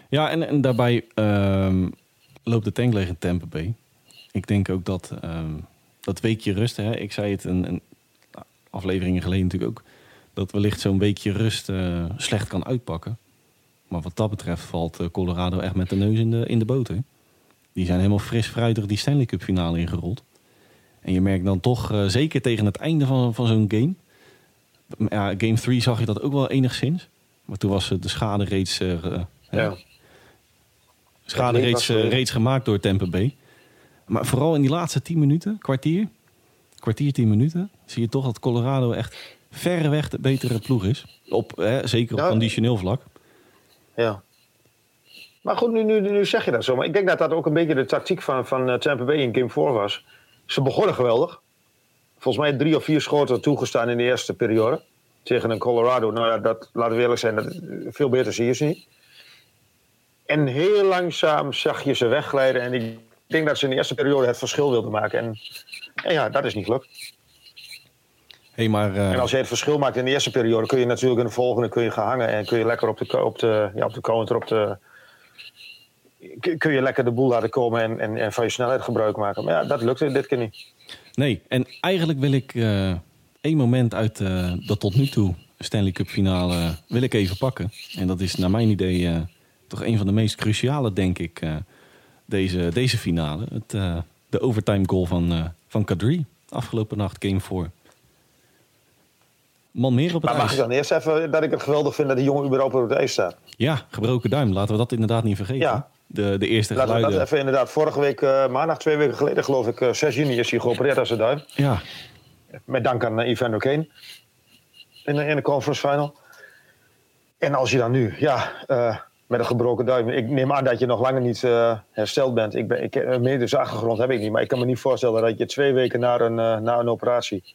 Ja, 0.09 0.31
en, 0.31 0.49
en 0.49 0.61
daarbij 0.61 1.05
um, 1.15 1.95
loopt 2.43 2.65
de 2.65 2.73
tank 2.73 2.93
leeg 2.93 3.09
in 3.09 3.19
Tampa 3.19 3.47
Bay. 3.47 3.75
Ik 4.33 4.47
denk 4.47 4.69
ook 4.69 4.85
dat 4.85 5.13
um, 5.25 5.67
dat 6.01 6.21
weekje 6.21 6.53
rust, 6.53 6.77
hè, 6.77 6.97
ik 6.97 7.13
zei 7.13 7.31
het 7.31 7.45
een, 7.45 7.69
een 7.69 7.83
afleveringen 8.71 9.23
geleden 9.23 9.45
natuurlijk 9.45 9.71
ook, 9.71 9.85
dat 10.35 10.53
wellicht 10.53 10.81
zo'n 10.81 10.99
weekje 10.99 11.33
rust 11.33 11.69
uh, 11.69 12.05
slecht 12.17 12.49
kan 12.49 12.67
uitpakken. 12.67 13.19
Maar 13.89 14.01
wat 14.01 14.17
dat 14.17 14.31
betreft 14.31 14.63
valt 14.63 15.01
eh, 15.01 15.07
Colorado 15.13 15.59
echt 15.59 15.75
met 15.75 15.91
de 15.91 15.97
neus 15.97 16.19
in 16.19 16.31
de, 16.31 16.47
in 16.47 16.59
de 16.59 16.65
boter. 16.65 17.03
Die 17.73 17.87
zijn 17.87 17.99
helemaal 17.99 18.19
fris 18.19 18.47
fruitig 18.47 18.87
die 18.87 18.99
Stanley 18.99 19.25
Cup 19.25 19.43
finale 19.43 19.79
ingerold. 19.79 20.23
En 21.07 21.13
je 21.13 21.21
merkt 21.21 21.45
dan 21.45 21.61
toch, 21.61 21.93
uh, 21.93 22.05
zeker 22.07 22.41
tegen 22.41 22.65
het 22.65 22.77
einde 22.77 23.07
van, 23.07 23.35
van 23.35 23.47
zo'n 23.47 23.65
game. 23.69 23.95
Ja, 25.09 25.35
game 25.39 25.55
3 25.55 25.81
zag 25.81 25.99
je 25.99 26.05
dat 26.05 26.23
ook 26.23 26.33
wel 26.33 26.51
enigszins. 26.51 27.09
Maar 27.45 27.57
toen 27.57 27.71
was 27.71 27.89
de 28.01 28.09
schade 28.09 28.45
reeds, 28.45 28.81
uh, 28.81 28.95
ja. 29.51 29.77
schade 31.25 31.59
reeds, 31.59 31.89
reeds 31.89 32.31
gemaakt 32.31 32.65
door 32.65 32.81
Tampa 32.81 33.07
Bay. 33.07 33.35
Maar 34.07 34.27
vooral 34.27 34.55
in 34.55 34.61
die 34.61 34.71
laatste 34.71 35.03
10 35.03 35.19
minuten, 35.19 35.59
kwartier, 35.59 36.09
kwartier 36.79 37.13
10 37.13 37.29
minuten, 37.29 37.71
zie 37.85 38.03
je 38.03 38.09
toch 38.09 38.25
dat 38.25 38.39
Colorado 38.39 38.93
echt 38.93 39.37
verreweg 39.51 40.09
de 40.09 40.19
betere 40.19 40.59
ploeg 40.59 40.85
is. 40.85 41.05
Op, 41.29 41.53
zeker 41.85 42.23
op 42.23 42.29
conditioneel 42.29 42.77
vlak. 42.77 43.03
Ja. 43.97 44.23
Maar 45.43 45.57
goed, 45.57 45.73
nu, 45.73 45.85
nu, 45.85 46.01
nu 46.01 46.27
zeg 46.27 46.45
je 46.45 46.51
dat 46.51 46.65
zo. 46.65 46.77
Maar 46.77 46.87
ik 46.87 46.93
denk 46.93 47.09
dat 47.09 47.19
dat 47.19 47.33
ook 47.33 47.47
een 47.47 47.55
beetje 47.55 47.75
de 47.75 47.85
tactiek 47.85 48.23
van, 48.23 48.47
van 48.47 48.79
Tampa 48.79 49.05
Bay 49.05 49.17
in 49.17 49.35
Game 49.35 49.49
4 49.49 49.73
was. 49.73 50.05
Ze 50.47 50.63
begonnen 50.63 50.95
geweldig. 50.95 51.41
Volgens 52.19 52.49
mij 52.49 52.59
drie 52.59 52.77
of 52.77 52.85
vier 52.85 53.01
schoten 53.01 53.41
toegestaan 53.41 53.89
in 53.89 53.97
de 53.97 54.03
eerste 54.03 54.35
periode. 54.35 54.83
Tegen 55.23 55.51
een 55.51 55.59
Colorado. 55.59 56.11
Nou 56.11 56.27
ja, 56.27 56.39
dat, 56.39 56.71
laten 56.73 56.97
we 56.97 57.03
eerlijk 57.03 57.21
zijn, 57.21 57.35
dat, 57.35 57.61
veel 57.89 58.09
beter 58.09 58.33
zie 58.33 58.47
je 58.47 58.53
ze 58.53 58.65
niet. 58.65 58.87
En 60.27 60.47
heel 60.47 60.85
langzaam 60.85 61.53
zag 61.53 61.83
je 61.83 61.93
ze 61.93 62.07
wegglijden. 62.07 62.63
En 62.63 62.75
ik 62.75 62.99
denk 63.27 63.47
dat 63.47 63.59
ze 63.59 63.65
in 63.65 63.71
de 63.71 63.77
eerste 63.77 63.95
periode 63.95 64.27
het 64.27 64.39
verschil 64.39 64.71
wilden 64.71 64.91
maken. 64.91 65.19
En, 65.19 65.39
en 65.95 66.13
ja, 66.13 66.29
dat 66.29 66.45
is 66.45 66.55
niet 66.55 66.65
gelukt. 66.65 67.15
Hey, 68.53 68.69
maar, 68.69 68.95
uh... 68.95 69.13
En 69.13 69.19
als 69.19 69.31
je 69.31 69.37
het 69.37 69.47
verschil 69.47 69.79
maakt 69.79 69.97
in 69.97 70.05
de 70.05 70.11
eerste 70.11 70.31
periode, 70.31 70.67
kun 70.67 70.79
je 70.79 70.87
natuurlijk 70.87 71.21
in 71.21 71.27
de 71.27 71.33
volgende 71.33 71.69
kun 71.69 71.83
je 71.83 71.91
gaan 71.91 72.07
hangen 72.07 72.29
en 72.29 72.47
kun 72.47 72.59
je 72.59 72.65
lekker 72.65 72.89
op 72.89 72.99
de, 72.99 73.25
op 73.25 73.39
de, 73.39 73.71
ja, 73.75 73.85
op 73.85 73.95
de 73.95 74.01
counter, 74.01 74.37
op 74.37 74.47
de, 74.47 74.79
kun 76.59 76.73
je 76.73 76.83
lekker 76.83 77.05
de 77.05 77.11
boel 77.11 77.29
laten 77.29 77.51
komen 77.51 78.01
en, 78.01 78.17
en, 78.17 78.33
van 78.33 78.45
je 78.45 78.51
snelheid 78.51 78.83
gebruik 78.83 79.17
maken. 79.17 79.45
Maar 79.45 79.55
ja, 79.55 79.69
dat 79.69 79.83
lukte 79.83 80.13
dit 80.13 80.27
keer 80.27 80.39
niet. 80.39 80.67
Nee, 81.15 81.43
en 81.49 81.67
eigenlijk 81.81 82.19
wil 82.19 82.33
ik 82.33 82.55
uh, 82.55 82.91
één 83.41 83.57
moment 83.57 83.95
uit 83.95 84.21
uh, 84.21 84.53
de 84.67 84.77
tot 84.77 84.97
nu 84.97 85.07
toe 85.07 85.35
Stanley 85.59 85.93
Cup 85.93 86.09
finale 86.09 86.75
wil 86.89 87.03
ik 87.03 87.15
even 87.15 87.37
pakken. 87.37 87.71
En 87.99 88.07
dat 88.07 88.21
is 88.21 88.35
naar 88.35 88.51
mijn 88.51 88.69
idee 88.69 89.25
toch 89.67 89.85
een 89.85 89.97
van 89.97 90.07
de 90.07 90.13
meest 90.13 90.35
cruciale, 90.35 90.93
denk 90.93 91.19
ik, 91.19 91.41
deze, 92.25 92.69
deze 92.73 92.99
finale. 92.99 93.47
Het, 93.53 93.71
de 94.29 94.41
overtime 94.41 94.85
goal 94.87 95.07
van, 95.07 95.53
van 95.67 95.85
Kadri 95.85 96.25
afgelopen 96.49 96.97
nacht, 96.97 97.25
game 97.25 97.41
4 97.41 97.71
man 99.77 99.95
meer 99.95 100.15
op 100.15 100.23
het 100.23 100.31
maar 100.31 100.41
mag 100.41 100.53
ik 100.53 100.59
dan 100.59 100.71
eerst 100.71 100.91
even 100.91 101.31
dat 101.31 101.43
ik 101.43 101.51
het 101.51 101.63
geweldig 101.63 101.95
vind 101.95 102.09
dat 102.09 102.17
die 102.17 102.27
jongen 102.27 102.47
überhaupt 102.47 102.75
op 102.75 102.89
het 102.89 102.99
ijs 102.99 103.13
staat? 103.13 103.37
Ja, 103.57 103.81
gebroken 103.91 104.31
duim. 104.31 104.53
Laten 104.53 104.73
we 104.73 104.79
dat 104.79 104.93
inderdaad 104.93 105.25
niet 105.25 105.37
vergeten. 105.37 105.61
Ja. 105.61 105.89
De, 106.07 106.39
de 106.39 106.49
eerste 106.49 106.75
Laten 106.75 106.95
geluiden. 106.95 107.13
we 107.13 107.19
dat 107.19 107.27
even 107.27 107.39
inderdaad. 107.39 107.71
Vorige 107.71 108.01
week, 108.01 108.21
uh, 108.21 108.49
maandag, 108.49 108.79
twee 108.79 108.97
weken 108.97 109.17
geleden 109.17 109.45
geloof 109.45 109.67
ik, 109.67 109.81
uh, 109.81 109.93
6 109.93 110.15
juni 110.15 110.39
is 110.39 110.51
hij 110.51 110.61
geopereerd 110.61 110.99
aan 110.99 111.07
zijn 111.07 111.19
duim. 111.19 111.43
Ja. 111.47 111.81
Met 112.65 112.85
dank 112.85 113.05
aan 113.05 113.21
uh, 113.21 113.29
Ivan 113.29 113.55
O'Kane. 113.55 113.89
In 115.05 115.17
de, 115.17 115.27
in 115.27 115.37
de 115.37 115.43
conference 115.43 115.89
final. 115.89 116.15
En 117.39 117.55
als 117.55 117.71
je 117.71 117.79
dan 117.79 117.91
nu, 117.91 118.15
ja, 118.19 118.53
met 119.27 119.41
een 119.41 119.47
gebroken 119.47 119.87
duim. 119.87 120.09
Ik 120.09 120.29
neem 120.29 120.53
aan 120.53 120.65
dat 120.65 120.79
je 120.79 120.87
nog 120.87 121.01
langer 121.01 121.21
niet 121.21 121.41
hersteld 121.91 122.35
bent. 122.35 122.55
Ik 122.55 122.69
ben, 122.69 122.83
ik, 122.83 122.95
een 122.95 123.23
medische 123.23 123.59
achtergrond 123.59 123.99
heb 123.99 124.11
ik 124.11 124.21
niet. 124.21 124.33
Maar 124.33 124.43
ik 124.43 124.49
kan 124.49 124.59
me 124.59 124.65
niet 124.65 124.79
voorstellen 124.79 125.23
dat 125.23 125.39
je 125.39 125.47
twee 125.47 125.73
weken 125.73 126.01
na 126.01 126.21
een, 126.21 126.35
na 126.63 126.79
een 126.79 126.89
operatie 126.89 127.55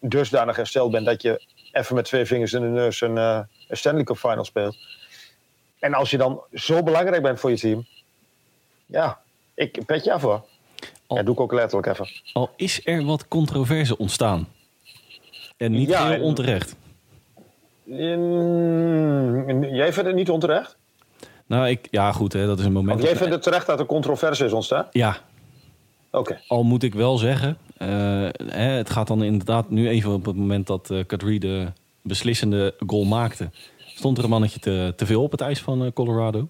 dusdanig 0.00 0.56
hersteld 0.56 0.90
bent 0.90 1.06
dat 1.06 1.22
je 1.22 1.42
even 1.72 1.94
met 1.94 2.04
twee 2.04 2.24
vingers 2.24 2.52
in 2.52 2.60
de 2.60 2.66
neus 2.66 3.00
een, 3.00 3.16
uh, 3.16 3.40
een 3.68 3.76
Stanley 3.76 4.04
Cup 4.04 4.16
Final 4.16 4.44
speelt. 4.44 4.76
En 5.78 5.94
als 5.94 6.10
je 6.10 6.16
dan 6.18 6.40
zo 6.52 6.82
belangrijk 6.82 7.22
bent 7.22 7.40
voor 7.40 7.50
je 7.50 7.58
team, 7.58 7.86
ja, 8.86 9.20
ik 9.54 9.84
pet 9.86 10.04
je 10.04 10.12
af 10.12 10.22
hoor. 10.22 10.44
Al, 11.06 11.16
ja, 11.16 11.22
doe 11.22 11.34
ik 11.34 11.40
ook 11.40 11.52
letterlijk 11.52 11.86
even. 11.86 12.08
Al 12.32 12.50
is 12.56 12.80
er 12.86 13.04
wat 13.04 13.28
controverse 13.28 13.98
ontstaan. 13.98 14.48
En 15.56 15.72
niet 15.72 15.88
ja, 15.88 16.08
heel 16.08 16.22
onterecht. 16.22 16.76
In, 17.84 19.68
jij 19.72 19.92
vindt 19.92 20.08
het 20.08 20.16
niet 20.16 20.30
onterecht? 20.30 20.76
Nou, 21.46 21.68
ik, 21.68 21.88
ja 21.90 22.12
goed, 22.12 22.32
hè, 22.32 22.46
dat 22.46 22.58
is 22.58 22.64
een 22.64 22.72
moment... 22.72 22.92
Want 22.92 23.08
jij 23.08 23.16
vindt 23.16 23.32
het 23.32 23.42
terecht 23.42 23.66
dat 23.66 23.80
er 23.80 23.86
controverse 23.86 24.44
is 24.44 24.52
ontstaan? 24.52 24.86
Ja. 24.90 25.16
Oké. 26.10 26.40
Al 26.46 26.62
moet 26.62 26.82
ik 26.82 26.94
wel 26.94 27.18
zeggen, 27.18 27.58
hè, 27.86 28.70
het 28.70 28.90
gaat 28.90 29.06
dan 29.06 29.22
inderdaad 29.22 29.70
nu 29.70 29.88
even 29.88 30.12
op 30.12 30.24
het 30.24 30.36
moment 30.36 30.66
dat 30.66 30.90
uh, 30.90 31.04
Kadri 31.06 31.38
de 31.38 31.72
beslissende 32.02 32.74
goal 32.86 33.04
maakte. 33.04 33.50
Stond 33.78 34.18
er 34.18 34.24
een 34.24 34.30
mannetje 34.30 34.60
te, 34.60 34.92
te 34.96 35.06
veel 35.06 35.22
op 35.22 35.30
het 35.30 35.40
ijs 35.40 35.60
van 35.60 35.84
uh, 35.84 35.90
Colorado. 35.94 36.48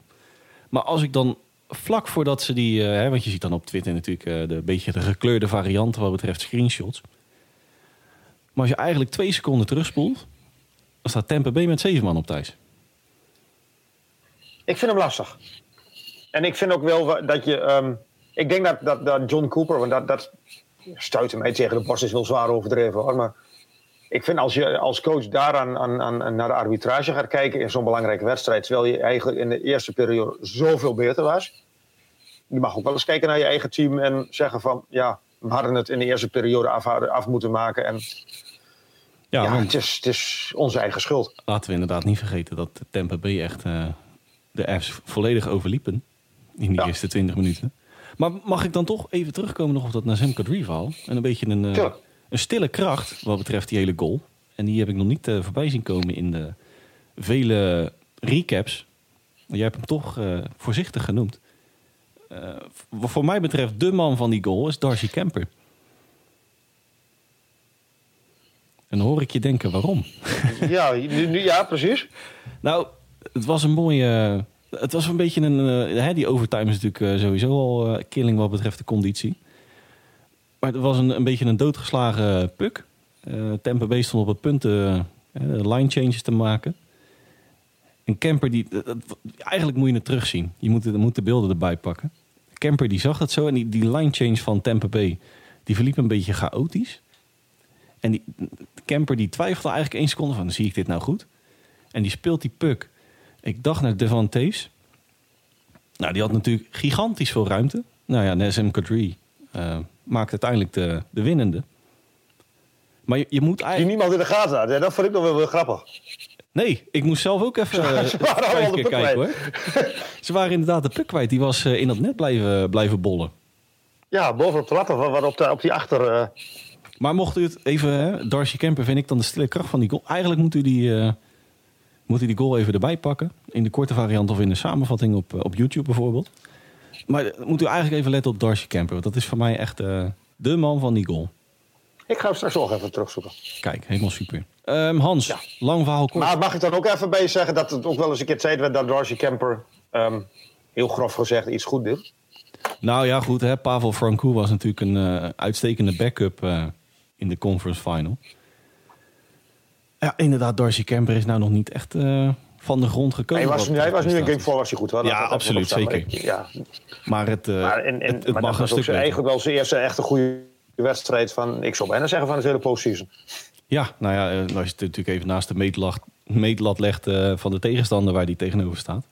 Maar 0.68 0.82
als 0.82 1.02
ik 1.02 1.12
dan 1.12 1.38
vlak 1.68 2.08
voordat 2.08 2.42
ze 2.42 2.52
die... 2.52 2.82
Hè, 2.82 3.10
want 3.10 3.24
je 3.24 3.30
ziet 3.30 3.40
dan 3.40 3.52
op 3.52 3.66
Twitter 3.66 3.92
natuurlijk 3.92 4.48
de 4.48 4.62
beetje 4.64 4.92
de 4.92 5.00
gekleurde 5.00 5.48
varianten 5.48 6.00
wat 6.00 6.10
betreft 6.10 6.40
screenshots. 6.40 7.00
Maar 8.52 8.64
als 8.64 8.68
je 8.68 8.76
eigenlijk 8.76 9.10
twee 9.10 9.32
seconden 9.32 9.66
terugspoelt... 9.66 10.26
dan 11.02 11.10
staat 11.10 11.28
Tampa 11.28 11.50
Bay 11.50 11.66
met 11.66 11.80
zeven 11.80 12.04
man 12.04 12.16
op 12.16 12.26
thuis. 12.26 12.56
Ik 14.64 14.76
vind 14.76 14.90
hem 14.90 15.00
lastig. 15.00 15.38
En 16.30 16.44
ik 16.44 16.56
vind 16.56 16.72
ook 16.72 16.82
wel 16.82 17.26
dat 17.26 17.44
je... 17.44 17.60
Um 17.60 17.98
ik 18.34 18.48
denk 18.48 18.64
dat, 18.64 18.80
dat, 18.80 19.06
dat 19.06 19.30
John 19.30 19.48
Cooper, 19.48 19.78
want 19.78 19.90
dat, 19.90 20.08
dat 20.08 20.32
stuitte 20.94 21.36
mij 21.36 21.52
tegen 21.52 21.78
de 21.78 21.84
borst, 21.84 22.02
is 22.02 22.12
wel 22.12 22.24
zwaar 22.24 22.48
overdreven 22.48 23.00
hoor. 23.00 23.16
Maar 23.16 23.34
ik 24.08 24.24
vind 24.24 24.38
als 24.38 24.54
je 24.54 24.78
als 24.78 25.00
coach 25.00 25.28
daaraan 25.28 25.78
aan, 25.78 26.02
aan, 26.02 26.34
naar 26.34 26.48
de 26.48 26.54
arbitrage 26.54 27.12
gaat 27.12 27.26
kijken 27.26 27.60
in 27.60 27.70
zo'n 27.70 27.84
belangrijke 27.84 28.24
wedstrijd, 28.24 28.62
terwijl 28.62 28.84
je 28.84 29.00
eigenlijk 29.00 29.38
in 29.38 29.48
de 29.48 29.62
eerste 29.62 29.92
periode 29.92 30.36
zoveel 30.40 30.94
beter 30.94 31.24
was. 31.24 31.64
Je 32.46 32.60
mag 32.60 32.76
ook 32.76 32.84
wel 32.84 32.92
eens 32.92 33.04
kijken 33.04 33.28
naar 33.28 33.38
je 33.38 33.44
eigen 33.44 33.70
team 33.70 33.98
en 33.98 34.26
zeggen 34.30 34.60
van 34.60 34.84
ja, 34.88 35.18
we 35.38 35.48
hadden 35.48 35.74
het 35.74 35.88
in 35.88 35.98
de 35.98 36.04
eerste 36.04 36.28
periode 36.28 36.68
af, 36.68 36.86
af 36.86 37.26
moeten 37.26 37.50
maken. 37.50 37.84
En 37.84 38.00
ja, 39.28 39.42
ja 39.42 39.56
het, 39.56 39.74
is, 39.74 39.94
het, 39.94 40.06
is, 40.06 40.52
onze 40.56 40.78
eigen 40.78 41.00
schuld. 41.00 41.42
Laten 41.44 41.66
we 41.66 41.72
inderdaad 41.72 42.04
niet 42.04 42.18
vergeten 42.18 42.56
dat 42.56 42.80
Tampa 42.90 43.16
Bay 43.16 43.42
echt 43.42 43.64
uh, 43.64 43.86
de 44.50 44.80
F's 44.80 45.00
volledig 45.04 45.48
overliepen 45.48 46.04
in 46.56 46.70
die 46.72 46.86
eerste 46.86 47.08
20 47.08 47.36
minuten. 47.36 47.72
Maar 48.20 48.30
mag 48.44 48.64
ik 48.64 48.72
dan 48.72 48.85
toch 48.85 49.06
even 49.11 49.33
terugkomen 49.33 49.74
nog 49.74 49.85
op 49.85 49.92
dat 49.92 50.04
Nazem 50.04 50.33
Kadri-verhaal? 50.33 50.92
En 51.06 51.16
een 51.16 51.22
beetje 51.22 51.48
een, 51.48 51.64
uh, 51.64 51.90
een 52.28 52.38
stille 52.38 52.68
kracht 52.68 53.22
wat 53.22 53.38
betreft 53.38 53.68
die 53.68 53.78
hele 53.78 53.92
goal. 53.96 54.20
En 54.54 54.64
die 54.64 54.78
heb 54.78 54.88
ik 54.88 54.94
nog 54.94 55.06
niet 55.06 55.28
uh, 55.28 55.42
voorbij 55.42 55.70
zien 55.70 55.83
komen 55.83 56.14
in 56.14 56.30
de 56.30 56.52
vele 57.16 57.92
recaps. 58.18 58.87
Jij 59.46 59.62
hebt 59.62 59.74
hem 59.74 59.85
toch 59.85 60.18
uh, 60.18 60.38
voorzichtig 60.56 61.04
genoemd. 61.04 61.40
wat 62.88 63.11
voor 63.11 63.24
mij 63.24 63.40
betreft 63.40 63.80
de 63.80 63.92
man 63.92 64.16
van 64.16 64.30
die 64.30 64.44
goal 64.44 64.68
is 64.68 64.78
Darcy 64.78 65.09
Kemper. 65.09 65.48
En 68.88 68.98
dan 68.98 69.06
hoor 69.06 69.22
ik 69.22 69.30
je 69.30 69.40
denken 69.40 69.70
waarom. 69.70 70.04
Ja, 70.68 70.92
nu, 70.92 71.38
ja 71.38 71.64
precies. 71.64 72.09
nou, 72.61 72.87
het 73.33 73.44
was 73.44 73.62
een 73.62 73.72
mooie 73.72 74.44
het 74.70 74.92
was 74.92 75.06
een 75.06 75.16
beetje 75.16 75.40
een. 75.40 75.96
Uh, 75.96 76.14
die 76.14 76.26
overtime 76.26 76.70
is 76.70 76.80
natuurlijk 76.80 77.00
uh, 77.00 77.26
sowieso 77.26 77.50
al 77.50 77.96
uh, 77.96 78.02
killing 78.09 78.38
wat 78.38 78.50
betreft 78.50 78.78
de 78.78 78.85
conditie. 78.85 79.37
Maar 80.59 80.72
het 80.72 80.80
was 80.80 80.98
een, 80.98 81.11
een 81.11 81.24
beetje 81.24 81.44
een 81.44 81.56
doodgeslagen 81.56 82.54
puk. 82.54 82.85
Tampa 83.62 83.87
Bay 83.87 84.02
stond 84.02 84.22
op 84.22 84.28
het 84.28 84.40
punt 84.40 84.62
de 84.62 85.04
line 85.68 85.90
changes 85.90 86.22
te 86.22 86.30
maken. 86.30 86.74
En 88.04 88.18
Kemper, 88.18 88.50
die, 88.50 88.66
eigenlijk 89.38 89.78
moet 89.78 89.88
je 89.88 89.94
het 89.94 90.04
terugzien. 90.04 90.52
Je 90.59 90.70
moet, 90.70 90.96
moet 90.96 91.14
de 91.14 91.22
beelden 91.22 91.50
erbij 91.50 91.76
pakken. 91.76 92.12
Kemper 92.54 92.88
die 92.88 93.00
zag 93.00 93.18
dat 93.18 93.30
zo. 93.30 93.46
En 93.46 93.54
die, 93.54 93.68
die 93.68 93.90
line 93.90 94.11
change 94.11 94.37
van 94.37 94.61
Tampa 94.61 94.88
Bay, 94.88 95.18
die 95.64 95.74
verliep 95.74 95.96
een 95.96 96.09
beetje 96.09 96.33
chaotisch. 96.33 97.00
En 98.00 98.11
die, 98.11 98.22
Kemper 98.85 99.16
die 99.16 99.28
twijfelde 99.28 99.68
eigenlijk 99.68 99.98
één 99.98 100.09
seconde 100.09 100.35
van, 100.35 100.50
zie 100.50 100.66
ik 100.66 100.74
dit 100.74 100.87
nou 100.87 101.00
goed? 101.00 101.26
En 101.90 102.02
die 102.02 102.11
speelt 102.11 102.40
die 102.40 102.52
puck 102.56 102.88
ik 103.40 103.62
dacht 103.62 103.83
naar 103.83 103.96
Devantees. 103.96 104.70
Nou, 105.96 106.12
die 106.12 106.22
had 106.22 106.33
natuurlijk 106.33 106.68
gigantisch 106.70 107.31
veel 107.31 107.48
ruimte. 107.48 107.83
Nou 108.05 108.24
ja, 108.24 108.35
Nesem 108.35 108.70
Kadri 108.70 109.16
uh, 109.57 109.79
maakt 110.03 110.31
uiteindelijk 110.31 110.72
de, 110.72 111.03
de 111.11 111.22
winnende. 111.22 111.62
Maar 113.05 113.18
je, 113.18 113.26
je 113.29 113.40
moet 113.40 113.61
eigenlijk... 113.61 113.76
Die 113.76 113.87
niemand 113.87 114.12
in 114.12 114.29
de 114.29 114.35
gaten 114.35 114.59
had. 114.59 114.68
Ja, 114.68 114.79
dat 114.79 114.94
vond 114.94 115.07
ik 115.07 115.12
nog 115.12 115.22
wel, 115.22 115.37
wel 115.37 115.46
grappig. 115.46 115.83
Nee, 116.53 116.85
ik 116.90 117.05
moest 117.05 117.22
zelf 117.22 117.42
ook 117.42 117.57
even 117.57 117.74
ze, 117.74 118.09
ze 118.09 118.18
waren 118.18 118.72
keer 118.72 118.88
kijken 118.88 119.14
hoor. 119.14 119.31
ze 120.20 120.33
waren 120.33 120.53
inderdaad 120.53 120.83
de 120.83 120.88
puk 120.88 121.07
kwijt. 121.07 121.31
Die 121.31 121.40
was 121.40 121.64
uh, 121.64 121.81
in 121.81 121.88
dat 121.88 121.98
net 121.98 122.16
blijven, 122.16 122.70
blijven 122.70 123.00
bollen. 123.00 123.31
Ja, 124.09 124.35
bovenop 124.35 124.68
de 124.68 124.74
lat 124.74 124.88
wat 124.88 125.22
op, 125.22 125.37
de, 125.37 125.50
op 125.50 125.61
die 125.61 125.72
achter... 125.72 126.12
Uh... 126.12 126.26
Maar 126.98 127.14
mocht 127.14 127.37
u 127.37 127.42
het 127.42 127.59
even... 127.62 127.90
Hè, 127.90 128.29
Darcy 128.29 128.57
Kemper 128.57 128.85
vind 128.85 128.98
ik 128.98 129.09
dan 129.09 129.18
de 129.18 129.24
stille 129.24 129.48
kracht 129.48 129.68
van 129.68 129.81
die 129.81 129.90
goal. 129.90 130.03
Eigenlijk 130.07 130.40
moet 130.40 130.55
u 130.55 130.62
die 130.62 131.14
moet 132.11 132.18
hij 132.18 132.29
die 132.29 132.37
goal 132.37 132.59
even 132.59 132.73
erbij 132.73 132.96
pakken. 132.96 133.33
In 133.49 133.62
de 133.62 133.70
korte 133.70 133.94
variant 133.94 134.31
of 134.31 134.40
in 134.40 134.49
de 134.49 134.55
samenvatting 134.55 135.14
op, 135.14 135.35
eh, 135.35 135.40
op 135.42 135.55
YouTube 135.55 135.85
bijvoorbeeld. 135.85 136.31
Maar 137.07 137.33
moet 137.44 137.62
u 137.62 137.64
eigenlijk 137.64 137.96
even 137.96 138.11
letten 138.11 138.31
op 138.31 138.40
Darcy 138.40 138.66
Kemper. 138.66 138.92
Want 138.92 139.05
dat 139.05 139.16
is 139.16 139.27
voor 139.27 139.38
mij 139.38 139.57
echt 139.57 139.81
uh, 139.81 140.05
de 140.37 140.57
man 140.57 140.81
van 140.81 140.94
die 140.94 141.07
goal. 141.07 141.29
Ik 142.07 142.18
ga 142.18 142.27
hem 142.27 142.35
straks 142.35 142.55
nog 142.55 142.73
even 142.73 142.92
terugzoeken. 142.92 143.33
Kijk, 143.61 143.85
helemaal 143.87 144.11
super. 144.11 144.44
Um, 144.64 144.99
Hans, 144.99 145.27
ja. 145.27 145.38
lang 145.59 145.85
verhaal 145.85 146.07
kort. 146.07 146.25
Maar 146.25 146.38
mag 146.38 146.55
ik 146.55 146.61
dan 146.61 146.73
ook 146.73 146.87
even 146.87 147.11
bij 147.11 147.29
zeggen 147.29 147.55
dat 147.55 147.70
het 147.70 147.87
ook 147.87 147.99
wel 147.99 148.11
eens 148.11 148.20
een 148.20 148.27
keer 148.27 148.38
tijd 148.38 148.61
werd 148.61 148.75
dat 148.75 148.88
Darcy 148.88 149.16
Kemper, 149.16 149.64
um, 149.90 150.27
heel 150.73 150.88
grof 150.88 151.14
gezegd, 151.14 151.46
iets 151.46 151.64
goed 151.64 151.85
doet? 151.85 152.12
Nou 152.81 153.07
ja, 153.07 153.20
goed. 153.20 153.40
Hè? 153.40 153.57
Pavel 153.57 153.92
Francouz 153.92 154.35
was 154.35 154.51
natuurlijk 154.51 154.81
een 154.81 154.96
uh, 154.96 155.29
uitstekende 155.37 155.96
backup 155.96 156.44
uh, 156.44 156.64
in 157.16 157.29
de 157.29 157.38
conference 157.38 157.81
final. 157.81 158.18
Ja, 160.00 160.12
inderdaad, 160.16 160.56
Darcy 160.56 160.84
Kemper 160.84 161.16
is 161.16 161.24
nou 161.24 161.38
nog 161.38 161.50
niet 161.50 161.70
echt 161.70 161.94
uh, 161.94 162.28
van 162.56 162.80
de 162.80 162.88
grond 162.88 163.14
gekomen. 163.14 163.44
Hij 163.44 163.56
was, 163.56 163.68
nu, 163.68 163.78
hij 163.78 163.90
was 163.90 164.04
nu 164.04 164.16
in 164.16 164.26
Game 164.26 164.40
4 164.40 164.54
was 164.54 164.70
hij 164.70 164.78
goed. 164.78 164.90
Hoor. 164.90 165.04
Ja, 165.04 165.24
absoluut, 165.24 165.68
zeker. 165.68 166.04
Maar, 166.10 166.22
ja. 166.22 166.46
maar 167.04 167.26
het, 167.26 167.48
uh, 167.48 167.62
maar 167.62 167.84
en, 167.84 168.00
en, 168.00 168.14
het, 168.14 168.24
het 168.24 168.32
maar 168.32 168.42
mag 168.42 168.58
een 168.58 168.68
stuk 168.68 168.88
eigenlijk 168.88 169.28
wel 169.28 169.40
zijn 169.40 169.54
eerste 169.54 169.76
echte 169.76 170.02
goede 170.02 170.38
wedstrijd 170.74 171.32
van, 171.32 171.62
ik 171.62 171.74
zou 171.74 171.88
bijna 171.88 172.06
zeggen, 172.06 172.28
van 172.28 172.40
de 172.40 172.46
hele 172.46 172.58
postseason. 172.58 173.08
Ja, 173.66 173.90
nou 173.98 174.14
ja, 174.14 174.30
eh, 174.30 174.38
als 174.40 174.48
je 174.48 174.72
het 174.72 174.80
natuurlijk 174.80 175.08
even 175.08 175.26
naast 175.26 175.48
de 175.48 175.54
meetlat, 175.54 176.00
meetlat 176.24 176.78
legt 176.78 177.06
uh, 177.06 177.32
van 177.36 177.50
de 177.50 177.58
tegenstander 177.58 178.14
waar 178.14 178.26
die 178.26 178.36
tegenover 178.36 178.78
staat. 178.78 179.04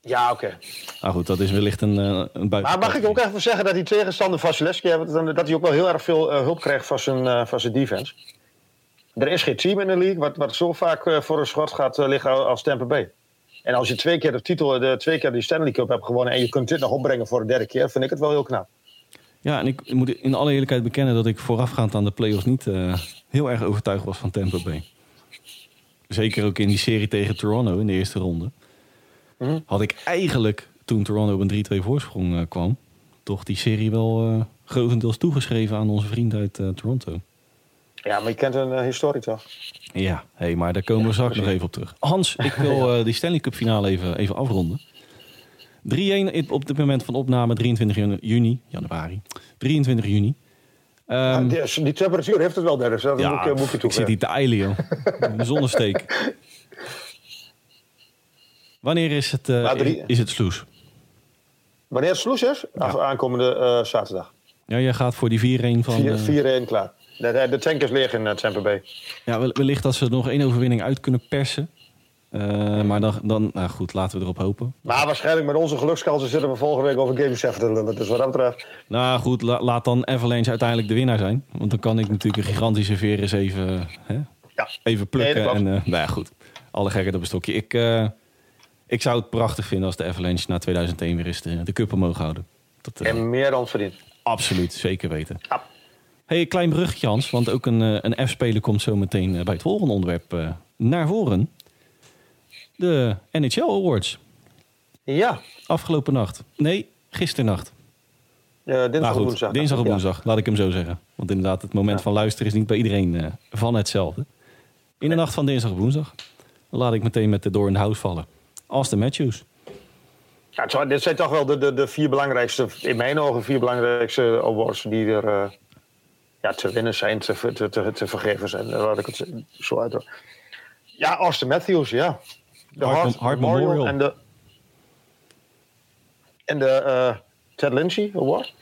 Ja, 0.00 0.30
oké. 0.32 0.44
Okay. 0.44 0.58
Nou 1.00 1.14
goed, 1.14 1.26
dat 1.26 1.38
is 1.38 1.50
wellicht 1.50 1.80
een, 1.80 1.96
een 1.96 2.48
buiten. 2.48 2.60
Maar 2.60 2.78
mag 2.78 2.96
ik 2.96 3.06
ook 3.06 3.18
even 3.18 3.42
zeggen 3.42 3.64
dat 3.64 3.74
die 3.74 3.82
tegenstander 3.82 4.38
Vasilevski, 4.38 4.88
dat 5.34 5.46
hij 5.46 5.54
ook 5.54 5.62
wel 5.62 5.72
heel 5.72 5.88
erg 5.88 6.02
veel 6.02 6.32
uh, 6.32 6.40
hulp 6.40 6.60
krijgt 6.60 6.86
van 6.86 6.98
zijn, 6.98 7.24
uh, 7.24 7.46
van 7.46 7.60
zijn 7.60 7.72
defense? 7.72 8.12
Er 9.16 9.28
is 9.28 9.42
geen 9.42 9.56
team 9.56 9.80
in 9.80 9.86
de 9.86 9.96
league 9.96 10.18
wat, 10.18 10.36
wat 10.36 10.54
zo 10.54 10.72
vaak 10.72 11.06
uh, 11.06 11.20
voor 11.20 11.38
een 11.38 11.46
schot 11.46 11.72
gaat 11.72 11.98
uh, 11.98 12.08
liggen 12.08 12.46
als 12.46 12.62
Tampa 12.62 12.84
Bay. 12.84 13.10
En 13.62 13.74
als 13.74 13.88
je 13.88 13.94
twee 13.94 14.18
keer 14.18 14.32
de 14.32 14.42
titel, 14.42 14.78
de, 14.78 14.94
twee 14.98 15.18
keer 15.18 15.32
die 15.32 15.42
Stanley 15.42 15.72
Cup 15.72 15.88
hebt 15.88 16.04
gewonnen 16.04 16.34
en 16.34 16.40
je 16.40 16.48
kunt 16.48 16.68
dit 16.68 16.80
nog 16.80 16.90
opbrengen 16.90 17.26
voor 17.26 17.40
de 17.40 17.46
derde 17.46 17.66
keer, 17.66 17.90
vind 17.90 18.04
ik 18.04 18.10
het 18.10 18.18
wel 18.18 18.30
heel 18.30 18.42
knap. 18.42 18.68
Ja, 19.40 19.60
en 19.60 19.66
ik 19.66 19.92
moet 19.92 20.10
in 20.10 20.34
alle 20.34 20.50
eerlijkheid 20.50 20.82
bekennen 20.82 21.14
dat 21.14 21.26
ik 21.26 21.38
voorafgaand 21.38 21.94
aan 21.94 22.04
de 22.04 22.10
playoffs 22.10 22.44
niet 22.44 22.66
uh, 22.66 22.94
heel 23.28 23.50
erg 23.50 23.62
overtuigd 23.62 24.04
was 24.04 24.18
van 24.18 24.30
Tampa 24.30 24.58
Bay. 24.64 24.84
Zeker 26.08 26.44
ook 26.44 26.58
in 26.58 26.68
die 26.68 26.78
serie 26.78 27.08
tegen 27.08 27.36
Toronto 27.36 27.78
in 27.78 27.86
de 27.86 27.92
eerste 27.92 28.18
ronde. 28.18 28.50
Mm. 29.38 29.62
Had 29.66 29.80
ik 29.80 29.96
eigenlijk, 30.04 30.68
toen 30.84 31.02
Toronto 31.02 31.34
op 31.34 31.40
een 31.40 31.80
3-2 31.80 31.84
voorsprong 31.84 32.48
kwam, 32.48 32.76
toch 33.22 33.44
die 33.44 33.56
serie 33.56 33.90
wel 33.90 34.46
grotendeels 34.64 35.16
toegeschreven 35.16 35.76
aan 35.76 35.90
onze 35.90 36.06
vriend 36.06 36.34
uit 36.34 36.60
Toronto. 36.74 37.20
Ja, 38.02 38.20
maar 38.20 38.28
je 38.28 38.34
kent 38.34 38.54
een 38.54 38.72
uh, 38.72 38.80
historie 38.80 39.22
toch? 39.22 39.42
Ja, 39.92 40.24
hey, 40.34 40.56
maar 40.56 40.72
daar 40.72 40.82
komen 40.82 41.06
we 41.06 41.12
straks 41.12 41.36
nog 41.36 41.46
even 41.46 41.64
op 41.64 41.72
terug. 41.72 41.94
Hans, 41.98 42.36
ik 42.36 42.52
wil 42.52 42.98
uh, 42.98 43.04
die 43.04 43.14
Stanley 43.14 43.40
Cup 43.40 43.54
finale 43.54 43.88
even, 43.88 44.16
even 44.16 44.36
afronden. 44.36 44.80
3-1 45.94 46.48
op 46.48 46.66
dit 46.66 46.78
moment 46.78 47.04
van 47.04 47.14
opname, 47.14 47.54
23 47.54 48.18
juni, 48.20 48.60
januari. 48.68 49.20
23 49.58 50.06
juni. 50.06 50.34
Um, 51.08 51.16
ja, 51.16 51.40
die, 51.40 51.84
die, 51.84 51.92
temperatuur 51.92 52.38
heeft 52.38 52.54
het 52.54 52.64
wel, 52.64 52.76
Dennis. 52.76 53.02
Dat 53.02 53.18
ja, 53.18 53.44
moet, 53.46 53.58
moet 53.58 53.70
je 53.70 53.78
toe. 53.78 53.90
Ik 53.90 53.96
zit 53.96 54.06
die 54.06 54.16
te 54.16 54.26
eilen, 54.26 54.56
joh. 54.56 54.78
Zonnesteek. 55.38 56.04
Wanneer 58.80 59.10
is 59.10 59.32
het, 59.32 59.48
uh, 59.48 59.70
drie... 59.70 60.02
is 60.06 60.18
het 60.18 60.28
sloes? 60.28 60.64
Wanneer 61.88 62.10
het 62.10 62.18
sloes 62.18 62.42
is? 62.42 62.64
Ja. 62.74 62.98
Aankomende 62.98 63.82
zaterdag. 63.84 64.32
Ja, 64.66 64.78
jij 64.78 64.94
gaat 64.94 65.14
voor 65.14 65.28
die 65.28 65.60
4-1 65.60 65.78
van... 65.80 66.18
4-1 66.62 66.66
klaar. 66.66 66.92
De, 67.18 67.46
de 67.50 67.58
tank 67.58 67.82
is 67.82 67.90
leeg 67.90 68.12
in 68.12 68.24
uh, 68.24 68.30
Tampa 68.30 68.60
Bay. 68.60 68.82
Ja, 69.24 69.40
wellicht 69.52 69.82
dat 69.82 69.94
ze 69.94 70.04
er 70.04 70.10
nog 70.10 70.28
één 70.28 70.42
overwinning 70.42 70.82
uit 70.82 71.00
kunnen 71.00 71.22
persen. 71.28 71.70
Uh, 72.30 72.82
maar 72.82 73.00
dan, 73.00 73.20
dan, 73.22 73.50
nou 73.52 73.68
goed, 73.68 73.92
laten 73.92 74.18
we 74.18 74.24
erop 74.24 74.38
hopen. 74.38 74.74
Maar 74.80 75.06
waarschijnlijk 75.06 75.46
met 75.46 75.56
onze 75.56 75.76
gelukskansen 75.76 76.28
zitten 76.28 76.50
we 76.50 76.56
volgende 76.56 76.88
week 76.88 76.98
over 76.98 77.16
Game 77.16 77.34
7 77.34 77.60
te 77.60 77.72
lullen. 77.72 77.94
Dus 77.94 78.08
wat 78.08 78.18
dat 78.18 78.30
betreft. 78.30 78.66
Nou 78.88 79.20
goed, 79.20 79.42
laat 79.42 79.84
dan 79.84 80.06
Avalanche 80.06 80.50
uiteindelijk 80.50 80.88
de 80.88 80.94
winnaar 80.94 81.18
zijn. 81.18 81.44
Want 81.52 81.70
dan 81.70 81.78
kan 81.78 81.98
ik 81.98 82.08
natuurlijk 82.08 82.46
een 82.46 82.52
gigantische 82.52 82.96
veer 82.96 83.20
eens 83.20 83.32
even, 83.32 83.88
hè, 84.00 84.14
ja. 84.54 84.68
even 84.82 85.08
plukken. 85.08 85.44
Nee, 85.44 85.54
en, 85.54 85.66
uh, 85.66 85.72
nou 85.72 86.02
ja, 86.02 86.06
goed. 86.06 86.32
Alle 86.70 86.90
gekheid 86.90 87.14
op 87.14 87.20
een 87.20 87.26
stokje. 87.26 87.52
Ik, 87.52 87.74
uh, 87.74 88.06
ik 88.86 89.02
zou 89.02 89.18
het 89.20 89.30
prachtig 89.30 89.66
vinden 89.66 89.86
als 89.86 89.96
de 89.96 90.04
Avalanche 90.04 90.44
na 90.48 90.58
2001 90.58 91.16
weer 91.16 91.26
eens 91.26 91.42
de, 91.42 91.62
de 91.62 91.72
cup 91.72 91.94
mogen 91.94 92.22
houden. 92.22 92.46
Dat, 92.80 93.00
en 93.00 93.30
meer 93.30 93.50
dan 93.50 93.68
verdiend. 93.68 93.94
Absoluut, 94.22 94.72
zeker 94.72 95.08
weten. 95.08 95.38
Ja. 95.48 95.62
Hey, 96.26 96.46
klein 96.46 96.70
bruggetje 96.70 97.06
Hans, 97.06 97.30
want 97.30 97.50
ook 97.50 97.66
een, 97.66 97.82
eh, 97.82 97.98
een 98.00 98.28
F-speler 98.28 98.60
komt 98.60 98.82
zo 98.82 98.96
meteen 98.96 99.36
eh, 99.36 99.42
bij 99.42 99.52
het 99.54 99.62
volgende 99.62 99.92
onderwerp 99.92 100.32
uh, 100.32 100.50
naar 100.76 101.06
voren. 101.06 101.50
De 102.76 103.16
NHL 103.32 103.60
Awards. 103.62 104.18
Ja. 105.02 105.40
Afgelopen 105.66 106.12
nacht. 106.12 106.42
Nee, 106.56 106.88
gisternacht. 107.10 107.72
Uh, 108.64 108.82
dinsdag 108.90 109.12
goed, 109.12 109.22
woensdag. 109.22 109.52
Dinsdag 109.52 109.78
of 109.78 109.86
woensdag, 109.86 110.24
laat 110.24 110.38
ik 110.38 110.46
hem 110.46 110.56
zo 110.56 110.70
zeggen. 110.70 111.00
Want 111.14 111.30
inderdaad, 111.30 111.62
het 111.62 111.72
moment 111.72 112.02
van 112.02 112.12
luisteren 112.12 112.46
is 112.46 112.58
niet 112.58 112.66
bij 112.66 112.76
iedereen 112.76 113.14
uh, 113.14 113.26
van 113.50 113.74
hetzelfde. 113.74 114.24
In 114.98 115.08
de 115.08 115.14
nacht 115.14 115.34
van 115.34 115.46
dinsdag 115.46 115.70
woensdag 115.70 116.14
laat 116.68 116.92
ik 116.92 117.02
meteen 117.02 117.28
met 117.28 117.42
de 117.42 117.50
door 117.50 117.66
in 117.66 117.72
de 117.72 117.78
house 117.78 118.00
vallen. 118.00 118.26
Austin 118.66 118.98
Matthews. 118.98 119.44
Ja, 120.50 120.84
dit 120.84 121.02
zijn 121.02 121.16
toch 121.16 121.30
wel 121.30 121.46
de, 121.46 121.58
de, 121.58 121.74
de 121.74 121.86
vier 121.86 122.08
belangrijkste, 122.08 122.66
in 122.80 122.96
mijn 122.96 123.18
ogen, 123.18 123.42
vier 123.42 123.58
belangrijkste 123.58 124.40
awards 124.42 124.82
die 124.82 125.06
er 125.06 125.58
ja, 126.46 126.52
te 126.52 126.70
winnen 126.70 126.94
zijn, 126.94 127.18
te, 127.18 127.52
te, 127.52 127.68
te, 127.68 127.92
te 127.92 128.06
vergeven 128.06 128.48
zijn. 128.48 128.66
Laat 128.66 128.98
ik 128.98 129.06
het 129.06 129.26
zo 129.50 129.80
uit. 129.80 130.04
Ja, 130.84 131.16
Austin 131.16 131.48
Matthews, 131.48 131.90
ja. 131.90 132.20
De 132.70 132.84
Hart 132.84 133.40
Memorial. 133.40 133.86
En 133.86 133.98
de, 133.98 134.14
en 136.44 136.58
de 136.58 136.82
uh, 136.86 137.16
Ted 137.54 137.72
Lindsay 137.72 138.10
Award. 138.14 138.54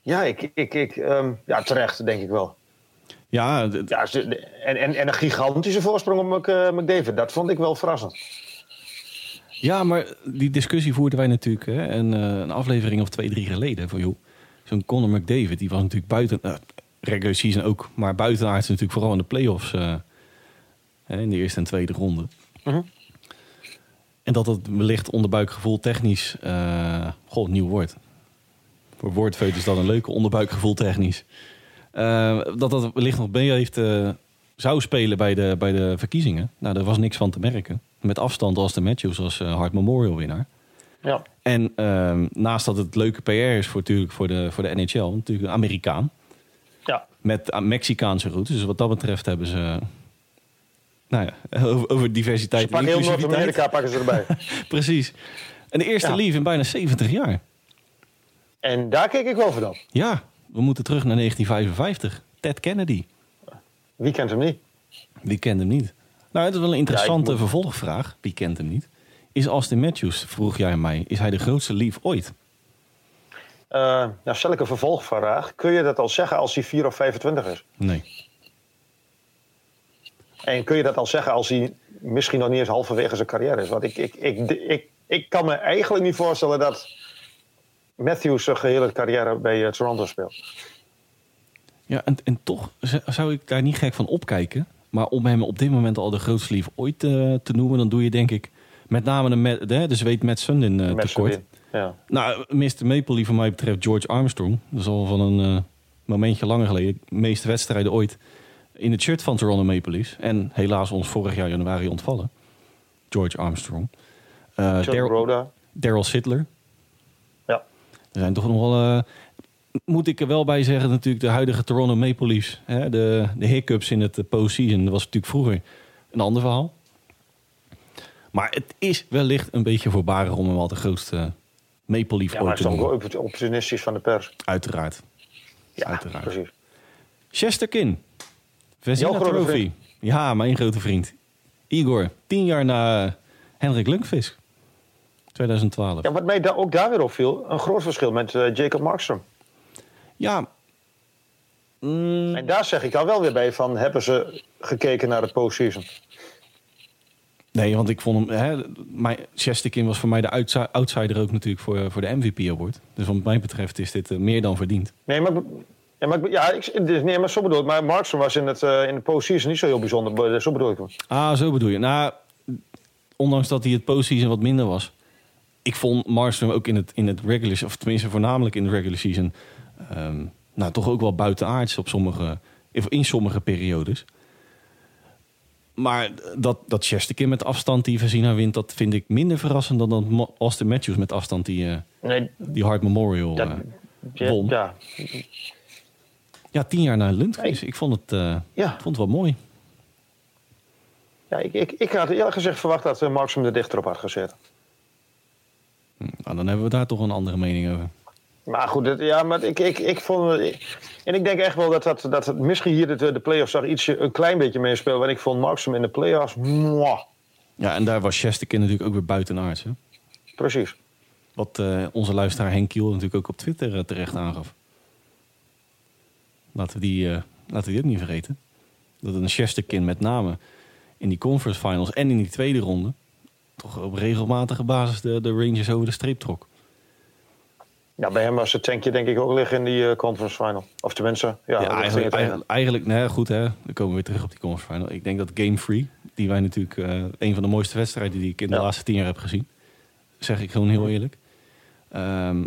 Ja, 0.00 0.22
ik, 0.22 0.50
ik, 0.54 0.74
ik, 0.74 0.96
ehm, 0.96 1.32
ja, 1.46 1.62
terecht 1.62 2.06
denk 2.06 2.22
ik 2.22 2.28
wel. 2.28 2.56
Ja, 3.28 3.68
Ja, 3.86 4.06
en, 4.12 4.76
en, 4.76 4.94
en 4.94 5.08
een 5.08 5.14
gigantische 5.14 5.82
voorsprong 5.82 6.20
op 6.20 6.26
Mc, 6.26 6.46
eh, 6.46 6.70
McDavid. 6.70 7.16
Dat 7.16 7.32
vond 7.32 7.50
ik 7.50 7.58
wel 7.58 7.74
verrassend. 7.74 8.18
ja, 9.48 9.84
maar 9.84 10.06
die 10.24 10.50
discussie 10.50 10.94
voerden 10.94 11.18
wij 11.18 11.28
natuurlijk 11.28 11.66
hè, 11.66 11.88
een, 11.88 12.14
eh, 12.14 12.20
een 12.20 12.50
aflevering 12.50 13.00
of 13.00 13.08
twee, 13.08 13.30
drie 13.30 13.46
geleden. 13.46 13.88
Van 13.88 14.00
joh, 14.00 14.16
zo'n 14.64 14.84
Conor 14.84 15.08
McDavid, 15.08 15.58
die 15.58 15.68
was 15.68 15.82
natuurlijk 15.82 16.08
buiten, 16.08 16.38
eh, 16.42 16.54
regular 17.00 17.34
season 17.34 17.62
ook, 17.62 17.90
maar 17.94 18.14
buitenaards 18.14 18.68
natuurlijk 18.68 18.92
vooral 18.92 19.12
in 19.12 19.18
de 19.18 19.24
playoffs. 19.24 19.72
eh 19.72 19.94
in 21.06 21.30
de 21.30 21.36
eerste 21.36 21.58
en 21.58 21.64
tweede 21.64 21.92
ronde. 21.92 22.26
Mhm. 22.64 22.80
En 24.22 24.32
dat 24.32 24.44
dat 24.44 24.60
wellicht 24.70 25.10
onderbuikgevoel 25.10 25.80
technisch, 25.80 26.36
eh 26.40 27.08
goh, 27.26 27.48
nieuw 27.48 27.68
woord. 27.68 27.96
Voor 28.96 29.12
woordfeut 29.12 29.56
is 29.56 29.64
dat 29.64 29.76
een 29.76 29.86
leuke 29.86 30.10
onderbuikgevoel 30.10 30.74
technisch. 30.74 31.24
Eh, 31.90 32.40
dat 32.56 32.70
dat 32.70 32.92
wellicht 32.92 33.18
nog 33.18 33.30
mee 33.30 33.50
heeft, 33.50 33.80
zou 34.56 34.80
spelen 34.80 35.16
bij 35.16 35.34
de, 35.34 35.56
bij 35.58 35.72
de 35.72 35.94
verkiezingen. 35.98 36.50
Nou, 36.58 36.74
daar 36.74 36.84
was 36.84 36.98
niks 36.98 37.16
van 37.16 37.30
te 37.30 37.38
merken. 37.38 37.80
Met 38.00 38.18
afstand 38.18 38.56
als 38.56 38.72
de 38.72 38.80
Matthews 38.80 39.18
als 39.18 39.38
Hart 39.38 39.72
Memorial 39.72 40.16
winnaar. 40.16 40.46
Ja. 41.04 41.22
En 41.42 41.72
ehm, 41.76 42.26
naast 42.32 42.64
dat 42.64 42.76
het 42.76 42.94
leuke 42.94 43.20
PR 43.22 43.30
is 43.30 43.66
voor, 43.66 43.80
natuurlijk 43.80 44.12
voor, 44.12 44.28
de, 44.28 44.48
voor 44.52 44.62
de 44.62 44.74
NHL, 44.74 44.98
natuurlijk 45.14 45.46
een 45.48 45.54
Amerikaan. 45.54 46.10
ja. 46.84 47.06
Met 47.20 47.60
Mexicaanse 47.60 48.28
roots. 48.28 48.50
Dus 48.50 48.64
wat 48.64 48.78
dat 48.78 48.88
betreft 48.88 49.26
hebben 49.26 49.46
ze... 49.46 49.78
Nou 51.08 51.24
ja, 51.24 51.34
over, 51.68 51.88
over 51.88 52.12
diversiteit 52.12 52.62
Ze 52.62 52.76
en 52.76 52.84
pakken 52.84 53.02
heel. 53.02 53.10
Noord-Amerika 53.10 53.68
pakken 53.68 53.90
ze 53.90 53.98
erbij. 53.98 54.24
Precies. 54.68 55.12
En 55.68 55.78
de 55.78 55.84
eerste 55.84 56.08
Ja. 56.08 56.14
lief 56.14 56.34
in 56.34 56.42
bijna 56.42 56.62
70 56.62 57.10
jaar. 57.10 57.40
en 58.60 58.90
daar 58.90 59.08
keek 59.08 59.26
ik 59.26 59.36
wel 59.36 59.52
van 59.52 59.66
op. 59.66 59.76
Ja, 59.90 60.22
we 60.46 60.60
moeten 60.60 60.84
terug 60.84 61.04
naar 61.04 61.16
1955. 61.16 62.22
Ted 62.40 62.60
Kennedy. 62.60 63.04
Wie 63.96 64.12
kent 64.12 64.30
hem 64.30 64.38
niet? 64.38 64.56
Wie 65.22 65.38
kent 65.38 65.58
hem 65.60 65.68
niet? 65.68 65.92
Nou, 66.32 66.44
het 66.46 66.54
is 66.54 66.60
wel 66.60 66.72
een 66.72 66.78
interessante 66.78 67.30
moet- 67.30 67.38
vervolgvraag. 67.40 68.16
Wie 68.20 68.32
kent 68.32 68.58
hem 68.58 68.68
niet? 68.68 68.88
Is 69.34 69.46
Austin 69.46 69.80
Matthews, 69.80 70.24
vroeg 70.28 70.56
jij 70.56 70.76
mij, 70.76 71.04
is 71.06 71.18
hij 71.18 71.30
de 71.30 71.38
grootste 71.38 71.72
lief 71.72 71.98
ooit? 72.02 72.32
Eh 73.68 73.80
nou, 74.24 74.36
stel 74.36 74.52
ik 74.52 74.60
een 74.60 74.66
vervolgvraag. 74.66 75.54
Kun 75.54 75.72
je 75.72 75.82
dat 75.82 75.98
al 75.98 76.08
zeggen 76.08 76.36
als 76.36 76.54
hij 76.54 76.64
4 76.64 76.86
of 76.86 76.94
25 76.94 77.46
is? 77.46 77.64
Nee. 77.76 78.02
En 80.44 80.64
kun 80.64 80.76
je 80.76 80.82
dat 80.82 80.96
al 80.96 81.06
zeggen 81.06 81.32
als 81.32 81.48
hij 81.48 81.74
misschien 81.88 82.38
nog 82.38 82.48
niet 82.48 82.58
eens 82.58 82.68
halverwege 82.68 83.16
zijn 83.16 83.28
carrière 83.28 83.62
is? 83.62 83.68
Want 83.68 83.82
ik, 83.82 83.96
ik, 83.96 84.14
ik, 84.14 84.50
ik, 84.50 84.88
ik 85.06 85.28
kan 85.28 85.44
me 85.44 85.52
eigenlijk 85.52 86.04
niet 86.04 86.14
voorstellen 86.14 86.58
dat 86.58 86.88
Matthews 87.94 88.44
zijn 88.44 88.56
gehele 88.56 88.92
carrière 88.92 89.36
bij 89.36 89.66
eh, 89.66 89.72
Toronto 89.72 90.06
speelt. 90.06 90.34
Ja, 91.86 92.04
en, 92.04 92.16
en 92.24 92.40
toch 92.42 92.70
zou 93.06 93.32
ik 93.32 93.48
daar 93.48 93.62
niet 93.62 93.78
gek 93.78 93.94
van 93.94 94.06
opkijken. 94.06 94.66
Maar 94.90 95.06
om 95.06 95.26
hem 95.26 95.42
op 95.42 95.58
dit 95.58 95.70
moment 95.70 95.98
al 95.98 96.10
de 96.10 96.18
grootste 96.18 96.54
lief 96.54 96.68
ooit 96.74 97.04
eh, 97.04 97.34
te 97.42 97.52
noemen, 97.52 97.78
dan 97.78 97.88
doe 97.88 98.04
je 98.04 98.10
denk 98.10 98.30
ik 98.30 98.50
met 98.88 99.04
name 99.04 99.28
de, 99.28 99.36
Met- 99.36 99.68
de, 99.68 99.86
de 99.86 99.94
zweet 99.94 100.22
Matt 100.22 100.38
Sundin 100.38 100.80
eh 100.80 100.94
Met 100.94 101.06
tekort. 101.06 101.40
Ja. 101.72 101.94
Nou, 102.06 102.44
Mr. 102.48 102.86
Maple 102.86 103.14
Leaf, 103.14 103.26
voor 103.26 103.34
mij 103.34 103.50
betreft 103.50 103.82
George 103.84 104.06
Armstrong. 104.06 104.58
Dat 104.68 104.80
is 104.80 104.86
al 104.86 105.04
van 105.06 105.20
een 105.20 105.56
eh, 105.56 105.62
momentje 106.04 106.46
langer 106.46 106.66
geleden. 106.66 107.00
De 107.08 107.14
meeste 107.14 107.48
wedstrijden 107.48 107.92
ooit 107.92 108.18
in 108.72 108.90
het 108.90 109.02
shirt 109.02 109.22
van 109.22 109.36
Toronto 109.36 109.64
Maple 109.64 109.92
Leafs. 109.92 110.16
En 110.20 110.50
helaas 110.52 110.90
ons 110.90 111.08
vorig 111.08 111.34
jaar 111.36 111.48
januari 111.48 111.88
ontvallen. 111.88 112.30
George 113.08 113.36
Armstrong. 113.36 113.88
Eh, 114.54 114.78
John 114.82 115.50
Daryl- 115.72 116.02
Sittler. 116.04 116.46
Ja. 117.46 117.54
Er 118.12 118.20
zijn 118.20 118.32
toch 118.32 118.48
nog 118.48 118.60
wel... 118.60 118.82
eh, 118.82 119.02
moet 119.84 120.06
ik 120.06 120.20
er 120.20 120.26
wel 120.26 120.44
bij 120.44 120.62
zeggen, 120.62 120.90
natuurlijk 120.90 121.24
de 121.24 121.30
huidige 121.30 121.64
Toronto 121.64 121.96
Maple 121.96 122.26
Leafs. 122.26 122.60
Hè, 122.64 122.88
de, 122.90 123.26
de 123.36 123.46
hiccups 123.46 123.90
in 123.90 124.00
het 124.00 124.18
eh, 124.18 124.24
postseason. 124.28 124.82
Dat 124.82 124.92
was 124.92 125.04
natuurlijk 125.04 125.32
vroeger 125.32 125.60
een 126.10 126.20
ander 126.20 126.42
verhaal. 126.42 126.72
Maar 128.34 128.48
het 128.50 128.74
is 128.78 129.06
wellicht 129.08 129.48
een 129.52 129.62
beetje 129.62 129.90
voorbarig 129.90 130.36
om 130.36 130.48
hem 130.48 130.56
al 130.58 130.68
de 130.68 130.74
grootste 130.76 131.32
Maple 131.84 132.16
Leaf 132.18 132.32
Ja, 132.32 132.42
maar 132.42 132.52
te 132.54 132.58
is 132.58 132.66
dan 132.66 132.76
noemen. 132.78 132.94
ook 132.94 133.14
opportunistisch 133.24 133.82
van 133.82 133.94
de 133.94 134.00
pers. 134.00 134.32
Uiteraard. 134.44 135.02
Ja, 135.72 135.86
Uiteraard. 135.86 136.24
precies. 136.24 136.48
Chesterkin. 137.30 138.02
Vezina 138.80 139.18
Trophy. 139.18 139.44
vriend. 139.50 139.74
Ja, 140.00 140.34
mijn 140.34 140.56
grote 140.56 140.80
vriend. 140.80 141.12
Igor. 141.66 142.10
Tien 142.26 142.44
jaar 142.44 142.64
na 142.64 143.04
eh, 143.06 143.12
Henrik 143.58 143.86
Lundqvist. 143.86 144.36
2012. 145.32 146.02
Ja, 146.02 146.12
wat 146.12 146.24
mij 146.24 146.40
daar 146.40 146.56
ook 146.56 146.72
daar 146.72 146.90
weer 146.90 147.00
opviel, 147.02 147.44
een 147.48 147.58
groot 147.58 147.82
verschil 147.82 148.12
met 148.12 148.34
eh, 148.34 148.54
Jacob 148.54 148.80
Markstrom. 148.80 149.22
Ja. 150.16 150.48
Mm, 151.78 152.34
En 152.34 152.46
daar 152.46 152.64
zeg 152.64 152.82
ik 152.82 152.92
dan 152.92 153.06
wel 153.06 153.20
weer 153.20 153.32
bij 153.32 153.52
van, 153.52 153.76
hebben 153.76 154.02
ze 154.02 154.42
gekeken 154.60 155.08
naar 155.08 155.22
het 155.22 155.32
postseason? 155.32 155.84
Nee, 157.54 157.76
want 157.76 157.88
ik 157.88 158.00
vond 158.00 158.28
hem... 158.30 158.38
Hè, 158.38 158.62
mijn, 158.86 159.16
Chesterkin 159.34 159.86
was 159.86 159.98
voor 159.98 160.08
mij 160.08 160.20
de 160.20 160.30
outsi- 160.30 160.66
outsider 160.72 161.20
ook 161.20 161.32
natuurlijk 161.32 161.62
voor, 161.62 161.90
voor 161.90 162.00
de 162.02 162.14
MVP 162.16 162.50
Award. 162.50 162.80
Dus 162.94 163.06
wat 163.06 163.24
mij 163.24 163.40
betreft 163.40 163.78
is 163.78 163.90
dit 163.90 164.10
eh, 164.10 164.18
meer 164.18 164.42
dan 164.42 164.56
verdiend. 164.56 164.92
Nee, 165.04 165.20
maar, 165.20 165.32
ja, 165.98 166.06
maar, 166.06 166.24
ik- 166.24 166.30
ja, 166.32 166.52
ik, 166.52 166.86
dus, 166.86 167.02
nee, 167.02 167.18
maar 167.18 167.30
zo 167.30 167.42
bedoel 167.42 167.58
ik. 167.60 167.66
Maar 167.66 167.84
Markstrom 167.84 168.20
was 168.20 168.36
in, 168.36 168.46
het, 168.46 168.62
eh, 168.62 168.88
in 168.88 168.94
de 168.94 169.00
postseason 169.00 169.50
niet 169.50 169.58
zo 169.58 169.66
heel 169.66 169.78
bijzonder. 169.78 170.40
Zo 170.42 170.52
bedoel 170.52 170.70
ik 170.70 170.78
hem. 170.78 170.86
Ah, 171.08 171.32
zo 171.36 171.52
bedoel 171.52 171.68
je. 171.68 171.78
Nou, 171.78 172.12
ondanks 173.16 173.48
dat 173.48 173.64
hij 173.64 173.72
het 173.72 173.84
postseason 173.84 174.28
wat 174.28 174.40
minder 174.42 174.66
was. 174.66 174.92
Ik 175.62 175.74
vond 175.74 176.06
Markstrom 176.06 176.50
ook 176.50 176.66
in 176.68 176.76
het, 176.76 176.92
in 176.94 177.06
het 177.06 177.20
regular 177.26 177.58
of 177.64 177.76
tenminste 177.76 178.10
voornamelijk 178.10 178.54
in 178.56 178.64
de 178.64 178.70
regular 178.70 178.98
season, 178.98 179.32
ehm, 179.90 180.24
nou 180.54 180.72
toch 180.72 180.88
ook 180.88 181.00
wel 181.00 181.14
buitenaards 181.14 181.78
op 181.78 181.88
sommige, 181.88 182.38
in 182.88 183.04
sommige 183.04 183.40
periodes. 183.40 184.04
Maar 185.74 186.10
dat, 186.36 186.58
dat 186.66 186.86
Chesterkin 186.86 187.28
met 187.28 187.44
afstand 187.44 187.84
die 187.84 187.98
Vezina 187.98 188.34
wint, 188.34 188.54
dat 188.54 188.72
vind 188.74 188.94
ik 188.94 189.04
minder 189.08 189.38
verrassend 189.38 189.78
dan 189.78 189.88
dat 189.88 190.30
Austin 190.38 190.66
Matthews 190.68 190.96
met 190.96 191.12
afstand 191.12 191.46
die, 191.46 191.82
Nee, 192.00 192.30
die 192.36 192.64
Hart 192.64 192.82
Memorial 192.82 193.34
dat, 193.34 193.48
eh, 193.48 193.56
ja, 194.12 194.30
won. 194.30 194.46
ja, 194.48 194.74
Ja, 196.50 196.64
tien 196.64 196.82
jaar 196.82 196.96
na 196.96 197.10
Lundqvist. 197.10 197.62
Ik 197.62 197.74
vond 197.74 197.94
het, 197.94 198.12
eh, 198.12 198.36
ja. 198.52 198.70
vond 198.70 198.96
het 198.96 198.96
wel 198.96 199.16
mooi. 199.16 199.36
ja 201.28 201.38
ik, 201.38 201.52
ik, 201.52 201.72
ik 201.72 201.90
had 201.92 202.10
eerlijk 202.10 202.34
gezegd 202.34 202.60
verwacht 202.60 202.82
dat 202.82 203.02
uh, 203.02 203.08
Markstrom 203.10 203.44
er 203.44 203.52
dichter 203.52 203.78
op 203.78 203.84
had 203.84 203.98
gezet. 203.98 204.34
Hm, 205.96 206.04
Nou, 206.22 206.36
dan 206.36 206.46
hebben 206.46 206.64
we 206.64 206.70
daar 206.70 206.86
toch 206.86 207.00
een 207.00 207.10
andere 207.10 207.36
mening 207.36 207.72
over. 207.72 207.88
Maar 208.44 208.68
goed, 208.68 208.84
dat, 208.84 208.98
ja, 209.00 209.22
maar 209.22 209.42
ik, 209.42 209.58
ik, 209.60 209.78
ik 209.78 210.00
vond. 210.00 210.40
ik- 210.40 210.78
en 211.04 211.14
ik 211.14 211.24
denk 211.24 211.40
echt 211.40 211.56
wel 211.56 211.70
dat, 211.70 211.82
dat, 211.82 212.06
dat 212.10 212.26
het 212.26 212.38
misschien 212.38 212.72
hier 212.74 212.96
de, 212.96 213.12
de 213.12 213.20
playoffs 213.20 213.50
zag 213.52 213.64
ietsje, 213.66 213.96
een 213.98 214.10
klein 214.12 214.38
beetje 214.38 214.58
meespelen. 214.58 214.98
Want 214.98 215.10
ik 215.10 215.18
vond 215.18 215.40
Markstrom 215.40 215.74
in 215.74 215.82
de 215.82 215.88
playoffs. 215.88 216.34
Mwah, 216.34 217.00
Ja, 217.54 217.74
en 217.74 217.84
daar 217.84 218.00
was 218.00 218.20
Chesterkin 218.20 218.60
natuurlijk 218.60 218.86
ook 218.88 218.92
weer 218.94 219.04
buitenaards. 219.04 219.62
Hè? 219.62 219.70
precies. 220.36 220.74
Wat 221.34 221.58
eh, 221.58 221.86
onze 221.92 222.14
luisteraar 222.14 222.50
Henk 222.52 222.68
Kiel 222.68 222.86
natuurlijk 222.86 223.14
ook 223.14 223.28
op 223.28 223.36
Twitter 223.36 223.74
eh, 223.74 223.80
terecht 223.80 224.16
aangaf. 224.16 224.54
Laten 226.52 226.74
we, 226.74 226.80
die, 226.86 227.10
eh, 227.10 227.22
laten 227.46 227.66
we 227.66 227.70
die 227.70 227.78
ook 227.78 227.88
niet 227.90 227.98
vergeten. 227.98 228.38
Dat 229.00 229.14
een 229.14 229.28
Chesterkin 229.28 229.84
met 229.84 230.00
name 230.00 230.38
in 230.96 231.08
die 231.08 231.18
conference 231.18 231.60
finals 231.60 231.90
en 231.92 232.10
in 232.10 232.16
die 232.16 232.28
tweede 232.30 232.58
ronde... 232.58 232.92
toch 233.56 233.78
op 233.82 233.94
regelmatige 233.94 234.62
basis 234.64 235.00
de, 235.00 235.20
de 235.20 235.30
Rangers 235.30 235.70
over 235.70 235.86
de 235.86 235.92
streep 235.92 236.18
trok. 236.20 236.48
Ja, 237.96 238.10
bij 238.10 238.22
hem 238.22 238.34
was 238.34 238.52
het 238.52 238.62
tankje 238.62 238.90
denk 238.90 239.08
ik 239.08 239.18
ook 239.18 239.32
liggen 239.32 239.56
in 239.58 239.64
die 239.64 239.88
eh, 239.90 239.96
conference 239.96 240.36
final. 240.36 240.64
Of 240.80 240.94
tenminste, 240.94 241.26
ja, 241.46 241.60
Ja, 241.60 241.68
eigenlijk, 241.80 242.12
eigenlijk, 242.14 242.50
eigenlijk 242.50 242.86
nee, 242.86 243.08
goed 243.08 243.28
hè. 243.28 243.40
Dan 243.42 243.72
komen 243.72 243.88
we 243.88 243.94
weer 243.94 244.02
terug 244.04 244.22
op 244.22 244.30
die 244.30 244.38
conference 244.38 244.72
final. 244.72 244.92
Ik 244.96 245.04
denk 245.04 245.18
dat 245.18 245.30
Game 245.34 245.54
3, 245.54 245.88
die 246.14 246.28
wij 246.28 246.40
natuurlijk... 246.40 246.76
eh, 246.76 247.04
een 247.18 247.34
van 247.34 247.42
de 247.42 247.48
mooiste 247.48 247.78
wedstrijden 247.78 248.18
die 248.18 248.30
ik 248.30 248.40
in 248.40 248.48
de 248.48 248.54
Ja. 248.54 248.62
laatste 248.62 248.82
tien 248.82 248.94
jaar 248.94 249.06
heb 249.06 249.18
gezien. 249.18 249.46
Zeg 250.18 250.40
ik 250.40 250.50
gewoon 250.50 250.68
heel 250.68 250.88
eerlijk. 250.88 251.16
Ehm, 251.88 252.42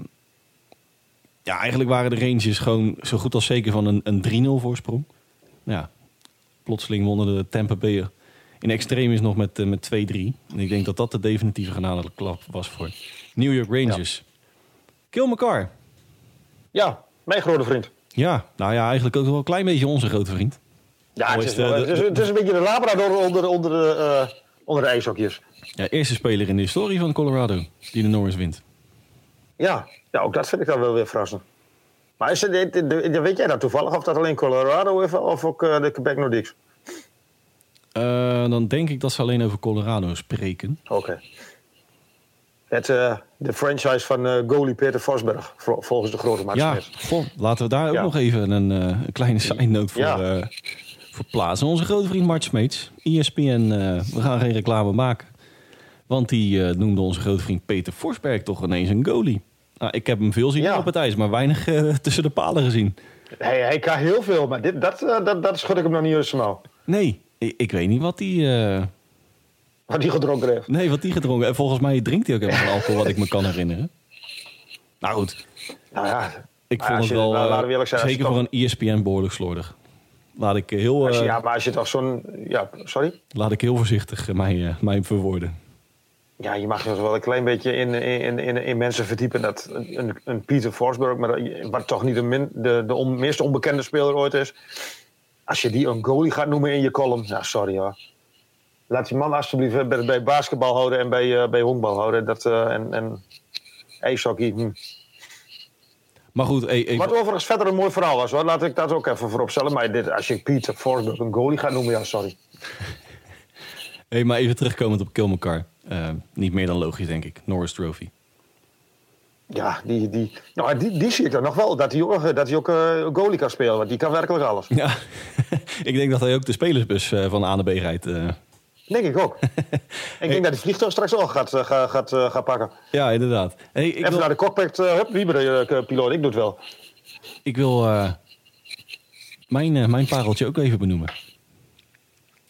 ja, 1.43 1.60
eigenlijk 1.60 1.89
waren 1.89 2.10
de 2.10 2.20
Rangers 2.20 2.60
gewoon 2.60 2.95
zo 3.02 3.18
goed 3.18 3.34
als 3.34 3.45
zeker 3.45 3.72
van 3.72 3.86
een, 3.86 4.02
een 4.04 4.22
3-0 4.22 4.62
voorsprong. 4.62 5.04
Ja, 5.64 5.89
plotseling 6.64 7.06
wonnen 7.06 7.36
de 7.36 7.50
Tampa 7.50 7.76
Bay 7.76 8.08
in 8.60 8.70
extremis 8.72 9.22
nog 9.22 9.36
met, 9.36 9.60
eh, 9.60 9.66
met 9.66 9.82
2-3. 9.82 10.34
En 10.52 10.60
ik 10.60 10.70
denk 10.70 10.86
dat 10.86 10.98
dat 10.98 11.12
de 11.12 11.20
definitieve 11.20 11.72
genade 11.72 12.10
klap 12.16 12.41
was 12.52 12.70
voor 12.70 12.89
New 13.34 13.54
York 13.54 13.70
Rangers. 13.70 14.24
Kill 15.10 15.26
McCarr. 15.28 15.70
Ja, 16.72 17.03
mijn 17.24 17.41
grote 17.41 17.64
vriend. 17.64 17.89
Ja, 18.08 18.45
nou 18.55 18.74
ja, 18.74 18.86
eigenlijk 18.88 19.16
ook 19.16 19.26
wel 19.26 19.36
een 19.36 19.43
klein 19.43 19.66
beetje 19.66 19.88
onze 19.88 20.10
grote 20.10 20.32
vriend. 20.32 20.60
Ja, 21.14 21.32
het 21.36 21.43
is 21.43 21.55
de- 21.55 21.62
de- 21.62 22.03
het, 22.05 22.20
is, 22.20 22.28
een 22.28 22.34
beetje 22.34 22.53
de 22.53 22.60
Labrador 22.60 23.18
onder, 23.18 23.47
onder, 23.47 23.72
de, 23.72 23.95
eh, 23.95 24.36
onder 24.64 24.84
de 24.84 24.89
ijshokjes. 24.89 25.41
Ja, 25.62 25.88
eerste 25.89 26.14
speler 26.14 26.49
in 26.49 26.55
de 26.55 26.62
historie 26.62 26.99
van 26.99 27.14
Colorado 27.14 27.64
die 27.91 28.01
de 28.03 28.08
Norris 28.10 28.36
wint. 28.36 28.62
Ja, 29.55 29.88
ja, 30.12 30.20
ook 30.20 30.34
dat 30.34 30.49
vind 30.49 30.62
ik 30.62 30.68
dan 30.68 30.80
wel 30.80 30.93
weer 30.93 31.08
verrassend. 31.08 31.41
Maar 32.18 32.32
is 32.32 32.41
het, 32.41 32.51
weet 33.22 33.38
jij 33.38 33.47
dat 33.47 33.60
toevallig? 33.60 33.95
Of 33.95 34.03
dat 34.03 34.16
alleen 34.18 34.36
Colorado 34.36 34.99
is 35.01 35.14
of 35.14 35.45
ook 35.45 35.64
eh, 35.64 35.82
de 35.82 35.91
Quebec 35.91 36.18
Nordiques? 36.18 36.53
Eh, 37.91 38.49
dan 38.49 38.68
denk 38.68 38.89
ik 38.89 38.99
dat 39.01 39.12
ze 39.12 39.22
alleen 39.22 39.43
over 39.43 39.60
Colorado 39.60 40.16
spreken. 40.16 40.80
Oké. 40.88 41.22
Het, 42.68 42.89
eh, 42.89 43.18
de 43.38 43.53
franchise 43.53 44.05
van 44.05 44.28
eh, 44.28 44.34
goalie 44.47 44.76
Peter 44.76 44.99
Forsberg, 44.99 45.53
vol- 45.57 45.82
volgens 45.82 46.11
de 46.11 46.18
grote 46.18 46.43
Max 46.45 46.57
Ja, 46.57 46.78
goh, 47.07 47.26
laten 47.38 47.63
we 47.63 47.70
daar 47.70 47.88
ook 47.88 47.93
Ja. 47.93 48.01
nog 48.01 48.15
even 48.15 48.49
een, 48.51 48.72
eh, 48.72 48.78
een 49.05 49.11
kleine 49.11 49.39
side 49.39 49.65
note 49.65 49.93
voor, 49.93 50.01
Ja. 50.01 50.49
voor 51.11 51.26
plaatsen. 51.32 51.68
Onze 51.68 51.86
grote 51.86 52.07
vriend 52.07 52.26
Mart 52.26 52.43
Smeets, 52.43 52.91
ESPN, 53.03 53.68
we 54.13 54.22
gaan 54.22 54.39
geen 54.39 54.51
reclame 54.51 54.91
maken. 54.91 55.28
Want 56.07 56.30
die 56.30 56.61
noemde 56.63 57.01
onze 57.01 57.20
grote 57.20 57.43
vriend 57.43 57.65
Peter 57.65 57.93
Forsberg 57.93 58.43
toch 58.43 58.63
ineens 58.63 58.89
een 58.89 59.05
goalie. 59.05 59.41
Nou, 59.78 59.91
ik 59.91 60.07
heb 60.07 60.20
hem 60.20 60.34
veel 60.34 60.51
zien 60.51 60.63
Ja. 60.63 60.78
op 60.78 60.86
het 60.86 60.95
ijs, 60.95 61.15
maar 61.15 61.30
weinig 61.30 61.68
tussen 62.01 62.24
de 62.24 62.30
palen 62.30 62.63
gezien. 62.63 62.95
Hij, 63.38 63.59
hij 63.61 63.80
kan 63.80 63.97
heel 63.97 64.22
veel, 64.22 64.47
maar 64.47 64.61
dit, 64.61 64.82
dat, 64.82 64.99
dat, 64.99 65.43
dat 65.43 65.59
schud 65.59 65.78
ik 65.78 65.84
hem 65.84 65.91
nog 65.91 66.01
niet 66.01 66.26
zijn 66.26 66.41
mouw. 66.41 66.61
Nee, 66.86 67.22
ik, 67.38 67.53
ik 67.57 67.72
weet 67.72 67.88
niet 67.88 68.01
wat 68.01 68.20
hij 68.20 68.88
Wat 69.88 70.02
hij 70.02 70.12
gedronken 70.12 70.50
heeft. 70.50 70.68
nee, 70.68 70.90
wat 70.90 71.02
die 71.02 71.12
gedronken 71.12 71.48
En 71.48 71.56
volgens 71.56 71.80
mij 71.80 72.02
drinkt 72.02 72.28
hij 72.28 72.36
ook 72.36 72.42
helemaal 72.42 72.64
geen 72.64 72.74
alcohol, 72.74 72.96
wat 72.98 73.08
ik 73.08 73.18
me 73.18 73.28
kan 73.28 73.46
herinneren. 73.46 73.90
Nou 75.00 75.14
goed, 75.16 75.46
Nou 75.94 76.08
ja, 76.08 76.46
ik 76.68 76.84
vond 76.84 77.00
het 77.00 77.10
wel, 77.10 77.32
nou, 77.32 77.72
eh, 77.72 77.78
we 77.80 77.86
zijn, 77.86 78.10
zeker 78.10 78.26
voor 78.26 78.38
een 78.38 78.48
ESPN 78.50 79.02
behoorlijk 79.02 79.34
slordig. 79.34 79.76
Laat 80.40 80.56
ik 80.56 80.72
eh, 80.72 80.80
heel, 80.80 81.06
als 81.08 81.16
je- 81.16 81.22
eh, 81.22 81.28
ja, 81.28 81.40
maar 81.40 81.54
als 81.54 81.64
je 81.64 81.70
toch 81.72 81.88
zo'n... 81.88 82.24
Ja, 82.48 82.70
sorry? 82.84 83.20
laat 83.30 83.52
ik 83.52 83.62
heel 83.62 83.76
voorzichtig 83.78 84.30
eh, 84.30 84.36
mij, 84.36 84.68
eh, 84.68 84.76
mij 84.80 85.04
verwoorden. 85.04 85.56
Ja, 86.36 86.54
je 86.54 86.68
mag 86.68 86.84
je 86.84 86.96
wel 86.96 87.16
een 87.16 87.22
klein 87.22 87.44
beetje 87.44 87.72
in, 87.74 87.94
in, 87.94 88.40
in, 88.40 88.58
in 88.58 88.78
mensen 88.78 89.06
verdiepen. 89.06 89.42
Dat 89.42 89.70
een, 89.72 90.18
een 90.24 90.42
Pieter 90.42 90.72
Forsberg, 90.72 91.18
maar 91.18 91.42
wat 91.70 91.88
toch 91.88 92.04
niet 92.04 92.16
de, 92.16 92.22
min, 92.22 92.50
de, 92.54 92.84
de 92.88 92.94
on- 92.94 93.20
meest 93.20 93.42
onbekende 93.42 93.82
speler 93.82 94.16
ooit 94.16 94.34
is. 94.34 94.54
Als 95.44 95.62
je 95.62 95.70
die 95.70 95.88
een 95.88 96.04
goalie 96.06 96.32
gaat 96.32 96.48
noemen 96.48 96.74
in 96.74 96.82
je 96.82 96.92
column, 96.92 97.26
nou 97.28 97.44
sorry 97.44 97.78
hoor. 97.78 97.98
Laat 98.88 99.08
die 99.08 99.18
man 99.18 99.34
alsjeblieft 99.34 99.88
bij, 99.88 100.06
bij 100.06 100.24
basketbal 100.24 100.76
houden 100.76 101.00
en 101.00 101.10
bij, 101.10 101.42
eh, 101.44 101.50
bij 101.50 101.62
honkbal 101.62 101.98
houden. 102.00 102.26
Dat, 102.26 102.46
eh, 102.46 102.74
en, 102.74 102.94
en 102.94 103.24
ijshockey. 104.00 104.50
hm. 104.56 104.70
Maar 106.32 106.46
goed, 106.46 106.68
even- 106.68 106.98
Wat 106.98 107.12
overigens 107.14 107.46
verder 107.46 107.68
een 107.68 107.76
mooi 107.76 107.92
verhaal 107.92 108.18
was 108.18 108.32
hoor. 108.32 108.44
Laat 108.44 108.64
ik 108.64 108.76
dat 108.76 108.92
ook 108.92 109.08
even 109.08 109.30
voorop 109.30 109.50
stellen. 109.50 109.74
Maar 109.74 109.92
dit, 109.92 110.12
als 110.12 110.28
je 110.28 110.38
Pieter 110.42 110.74
Forsberg 110.74 111.20
een 111.20 111.34
goalie 111.34 111.58
gaat 111.58 111.72
noemen, 111.72 111.92
ja 111.94 112.04
sorry. 112.04 112.36
hey, 114.10 114.24
maar 114.24 114.38
even 114.38 114.56
terugkomend 114.56 115.02
op 115.02 115.14
Kilmacar. 115.14 115.66
Eh 115.88 116.10
niet 116.34 116.54
meer 116.54 116.66
dan 116.66 116.78
logisch, 116.78 117.08
denk 117.08 117.26
ik. 117.26 117.42
Norris 117.44 117.74
Trophy. 117.74 118.10
Ja, 119.46 119.82
die, 119.84 120.10
die, 120.10 120.32
nou, 120.54 120.78
die, 120.78 120.98
die 121.00 121.12
zie 121.12 121.26
ik 121.26 121.32
dan 121.32 121.44
nog 121.44 121.56
wel. 121.56 121.76
Dat 121.76 121.92
hij 121.92 122.02
ook, 122.02 122.36
dat 122.36 122.48
hij 122.48 122.58
ook 122.58 122.70
eh, 122.70 123.08
goalie 123.14 123.38
kan 123.38 123.50
spelen. 123.50 123.78
Want 123.78 123.90
die 123.90 123.98
kan 123.98 124.12
werkelijk 124.12 124.44
alles. 124.44 124.66
Ja, 124.68 124.96
ik 125.84 125.96
denk 125.96 126.12
dat 126.12 126.20
hij 126.20 126.36
ook 126.36 126.46
de 126.46 126.52
spelersbus 126.52 127.12
eh, 127.12 127.30
van 127.30 127.44
A 127.44 127.56
naar 127.56 127.64
B 127.64 127.68
rijdt. 127.68 128.06
Denk 128.88 129.06
ik 129.06 129.18
ook. 129.18 129.38
ik 130.20 130.30
denk 130.30 130.44
dat 130.44 130.52
die 130.52 130.62
vliegtuig 130.62 130.92
straks 130.92 131.16
ook 131.16 131.30
gaat, 131.30 131.54
eh, 131.54 131.66
gaat, 131.66 131.90
gaat, 131.90 132.14
eh, 132.14 132.32
gaat 132.32 132.46
pakken. 132.46 132.72
Ja, 132.92 133.12
inderdaad. 133.12 133.56
Hey, 133.74 133.88
ik 133.88 133.96
Even 133.96 134.10
wil, 134.10 134.20
naar 134.20 134.30
de 134.30 134.36
cockpit. 134.36 134.80
eh 134.80 134.94
hup, 134.94 135.12
de 135.12 135.84
piloot. 135.88 136.12
Ik 136.12 136.18
doe 136.22 136.26
het 136.26 136.36
wel. 136.36 136.60
ik 137.44 137.58
wil 137.58 137.82
mijn, 139.48 139.92
mijn 139.92 140.08
pareltje 140.08 140.46
ook 140.46 140.58
even 140.58 140.80
benoemen. 140.80 141.10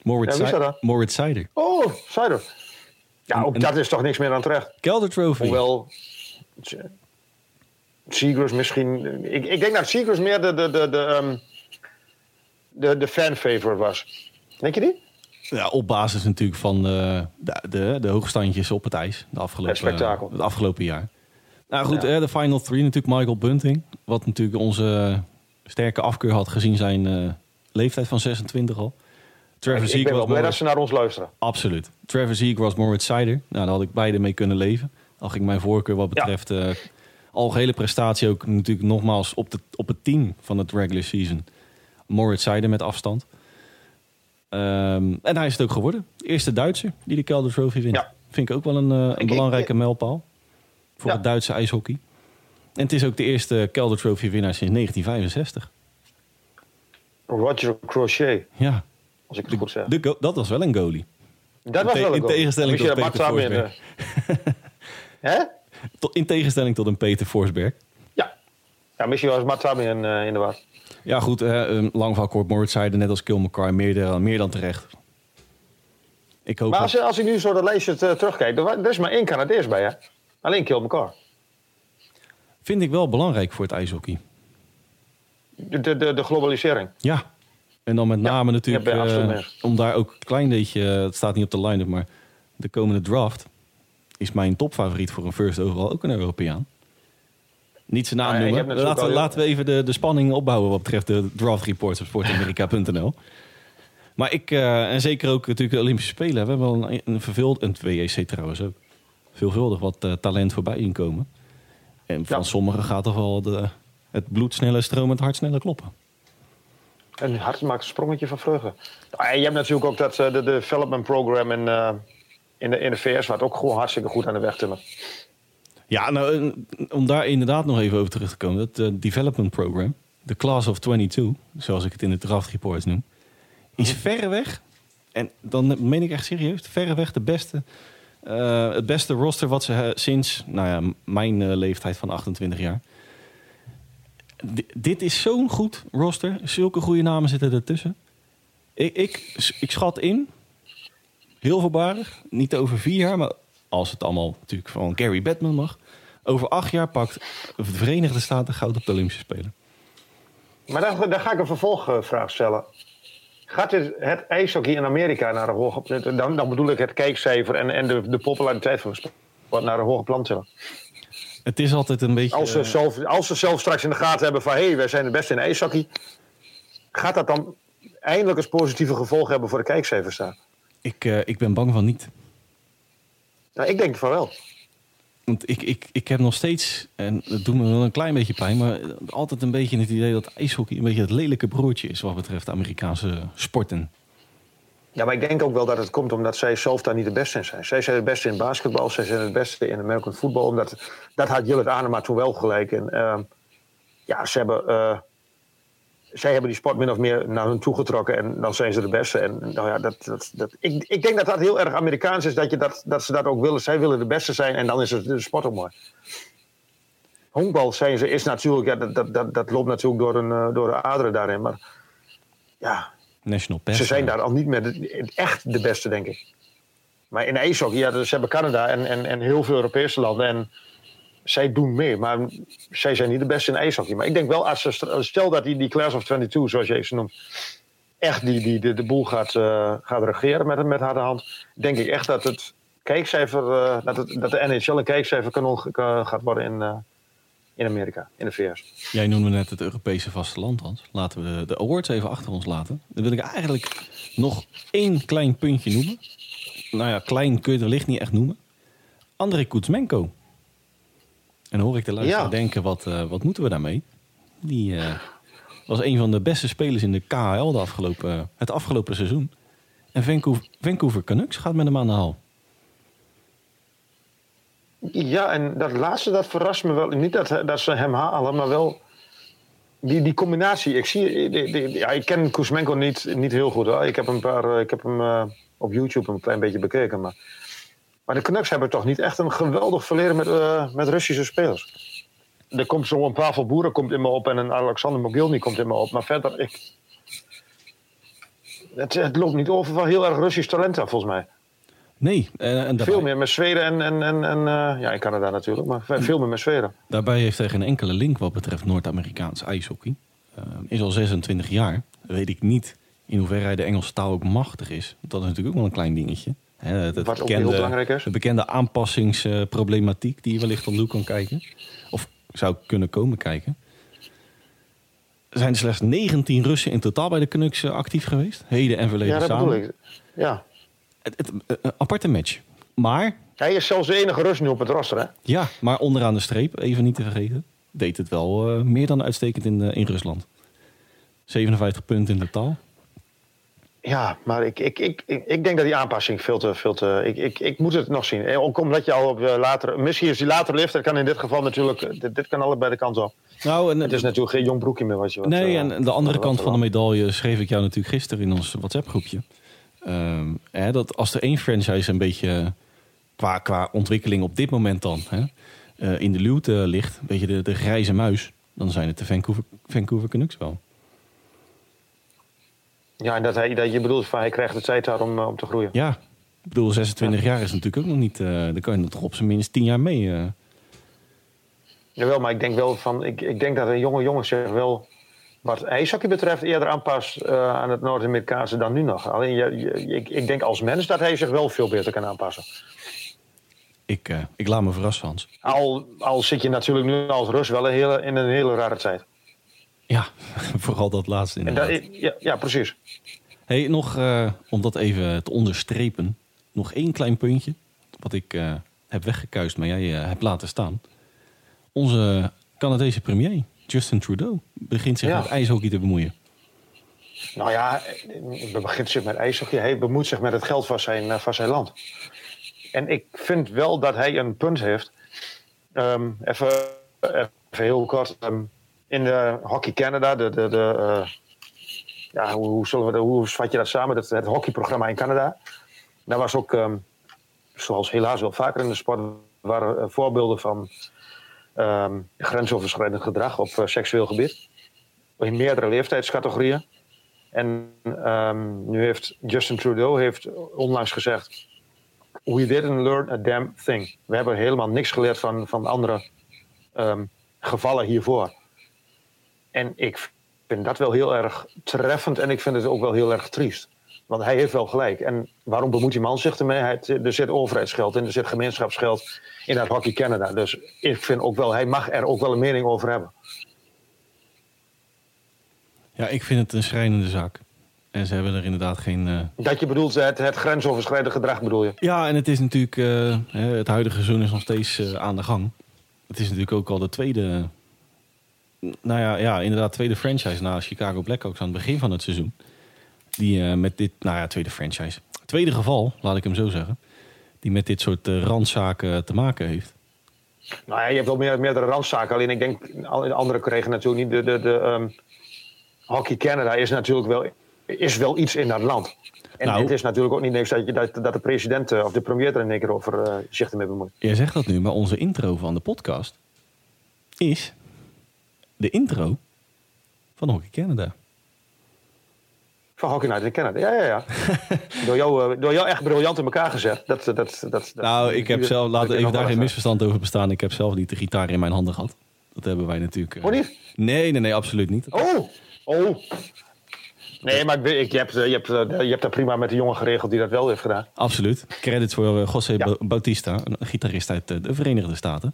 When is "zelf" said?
172.66-173.06, 173.36-173.60, 196.56-196.82, 528.44-528.70, 530.52-530.76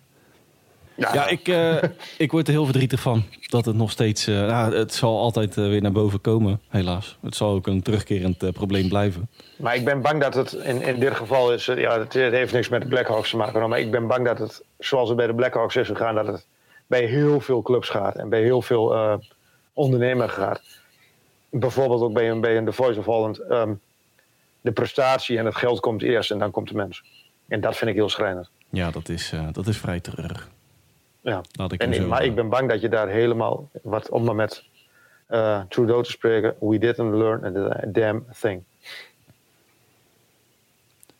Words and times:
Ja, 0.95 1.13
ja 1.13 1.27
ik, 1.27 1.47
uh, 1.47 1.77
ik 2.17 2.31
word 2.31 2.47
er 2.47 2.53
heel 2.53 2.65
verdrietig 2.65 2.99
van 2.99 3.23
dat 3.47 3.65
het 3.65 3.75
nog 3.75 3.91
steeds. 3.91 4.27
Uh, 4.27 4.47
nou, 4.47 4.75
het 4.75 4.93
zal 4.93 5.19
altijd 5.19 5.57
uh, 5.57 5.67
weer 5.67 5.81
naar 5.81 5.91
boven 5.91 6.21
komen, 6.21 6.61
helaas. 6.69 7.17
Het 7.21 7.35
zal 7.35 7.53
ook 7.53 7.67
een 7.67 7.81
terugkerend 7.81 8.51
probleem 8.51 8.87
blijven. 8.87 9.29
Maar 9.55 9.75
ik 9.75 9.85
ben 9.85 10.01
bang 10.01 10.21
dat 10.21 10.33
het 10.33 10.51
in, 10.51 10.81
in 10.81 10.99
dit 10.99 11.13
geval 11.13 11.53
is. 11.53 11.65
ja, 11.65 11.99
het, 11.99 12.13
heeft 12.13 12.53
niks 12.53 12.69
met 12.69 12.81
de 12.81 12.87
Blackhawks 12.87 13.29
te 13.29 13.37
maken. 13.37 13.69
Maar 13.69 13.79
ik 13.79 13.91
ben 13.91 14.07
bang 14.07 14.25
dat 14.25 14.39
het, 14.39 14.63
zoals 14.79 15.07
het 15.07 15.17
bij 15.17 15.27
de 15.27 15.33
Blackhawks 15.33 15.75
is 15.75 15.87
gegaan, 15.87 16.15
dat 16.15 16.27
het 16.27 16.45
bij 16.87 17.05
heel 17.05 17.39
veel 17.39 17.61
clubs 17.61 17.89
gaat. 17.89 18.15
En 18.15 18.29
bij 18.29 18.41
heel 18.41 18.61
veel 18.61 19.19
ondernemers 19.73 20.31
gaat. 20.31 20.61
Bijvoorbeeld 21.49 22.01
ook 22.01 22.13
bij 22.13 22.29
een, 22.29 22.41
bij 22.41 22.57
een 22.57 22.65
The 22.65 22.71
Voice 22.71 22.99
of 22.99 23.05
Holland. 23.05 23.39
Um, 23.49 23.79
de 24.61 24.71
prestatie 24.71 25.37
en 25.37 25.45
het 25.45 25.55
geld 25.55 25.79
komt 25.79 26.01
eerst 26.01 26.31
en 26.31 26.39
dan 26.39 26.51
komt 26.51 26.67
de 26.67 26.75
mens. 26.75 27.03
En 27.47 27.61
dat 27.61 27.77
vind 27.77 27.89
ik 27.89 27.95
heel 27.95 28.09
schrijnend. 28.09 28.49
Ja, 28.69 28.91
dat 28.91 29.09
is, 29.09 29.33
dat 29.51 29.67
is 29.67 29.77
vrij 29.77 29.99
terug. 29.99 30.49
Ja, 31.24 31.41
ik 31.67 31.82
en, 31.82 32.07
maar 32.07 32.24
ik 32.24 32.36
ben 32.36 32.49
bang 32.49 32.69
dat 32.69 32.82
je 32.82 32.89
daar 32.89 33.07
helemaal, 33.07 33.69
wat, 33.82 34.09
om 34.09 34.24
maar 34.24 34.36
met 34.36 34.63
uh, 35.30 35.61
Trudeau 35.69 36.03
te 36.03 36.11
spreken, 36.11 36.55
we 36.59 36.78
didn't 36.78 37.13
learn 37.13 37.57
a 37.57 37.86
damn 37.86 38.26
thing. 38.39 38.63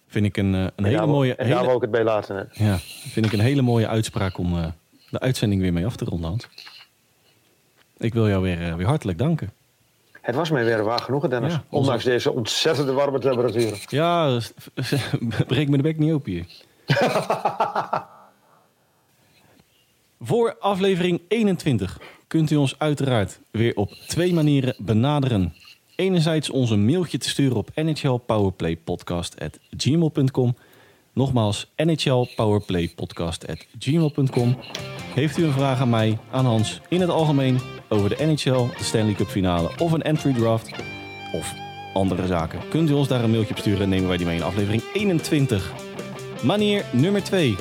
Vind 0.08 0.26
ik 0.26 0.38
een, 0.38 0.56
eh, 0.56 0.66
een 0.76 0.84
hele 0.84 1.06
mooie... 1.06 1.36
En 1.36 1.48
daar 1.48 1.56
hele, 1.56 1.68
wil 1.68 1.76
ik 1.76 1.82
het 1.82 1.92
bij 1.92 2.04
laten. 2.04 2.50
Ja, 2.52 2.78
vind 3.10 3.26
ik 3.26 3.32
een 3.32 3.40
hele 3.40 3.62
mooie 3.62 3.88
uitspraak 3.88 4.38
om 4.38 4.54
uh, 4.56 4.66
de 5.10 5.20
uitzending 5.20 5.62
weer 5.62 5.74
mee 5.74 5.86
af 5.86 5.96
te 5.96 6.06
ronden, 6.06 6.30
Hans. 6.30 6.48
Ik 7.98 8.14
wil 8.14 8.28
jou 8.28 8.44
weer, 8.44 8.62
uh, 8.62 8.76
weer 8.76 8.88
hartelijk 8.88 9.18
danken. 9.18 9.52
Het 10.22 10.36
was 10.36 10.50
mij 10.50 10.66
weer 10.66 10.84
waar 10.84 11.00
genoegen, 11.00 11.30
Dennis. 11.30 11.54
Ja, 11.54 11.64
Ondanks 11.70 12.04
deze 12.04 12.32
ontzettende 12.32 12.92
warme 12.92 13.20
temperaturen. 13.20 13.78
Ja, 13.88 14.40
breek 15.48 15.70
me 15.70 15.78
de 15.78 15.84
bek 15.84 15.98
niet 15.98 16.12
open 16.12 16.32
hier. 16.32 16.46
Voor 20.26 20.56
aflevering 20.60 21.22
21 21.28 22.00
kunt 22.28 22.52
u 22.52 22.56
ons 22.56 22.76
uiteraard 22.78 23.40
weer 23.52 23.76
op 23.76 23.92
twee 23.92 24.34
manieren 24.34 24.76
benaderen. 24.78 25.54
Enerzijds 25.96 26.50
ons 26.50 26.70
een 26.70 26.86
mailtje 26.86 27.18
te 27.18 27.30
sturen 27.30 27.58
op 27.58 27.70
nhlpowerplaypodcast.gmail.com. 27.76 30.56
Nogmaals, 31.14 31.72
nhlpowerplaypodcast.gmail.com. 31.76 34.58
Heeft 35.14 35.38
u 35.38 35.44
een 35.44 35.52
vraag 35.52 35.80
aan 35.80 35.90
mij, 35.90 36.18
aan 36.32 36.46
Hans, 36.46 36.82
in 36.90 37.02
het 37.02 37.10
algemeen 37.10 37.60
over 37.90 38.10
de 38.10 38.26
NHL, 38.26 38.68
de 38.78 38.84
Stanley 38.84 39.14
Cup 39.14 39.28
finale 39.28 39.72
of 39.80 39.92
een 39.92 40.04
entry 40.04 40.34
draft 40.34 40.72
of 41.34 41.54
andere 41.94 42.28
zaken? 42.28 42.60
Kunt 42.70 42.90
u 42.90 42.94
ons 42.94 43.08
daar 43.08 43.24
een 43.24 43.32
mailtje 43.32 43.54
op 43.54 43.60
sturen 43.60 43.82
en 43.82 43.90
nemen 43.90 44.08
wij 44.08 44.18
die 44.18 44.26
mee 44.26 44.38
in 44.38 44.44
aflevering 44.44 44.84
21. 44.94 45.74
Manier 46.44 46.86
nummer 46.92 47.24
2 47.24 47.56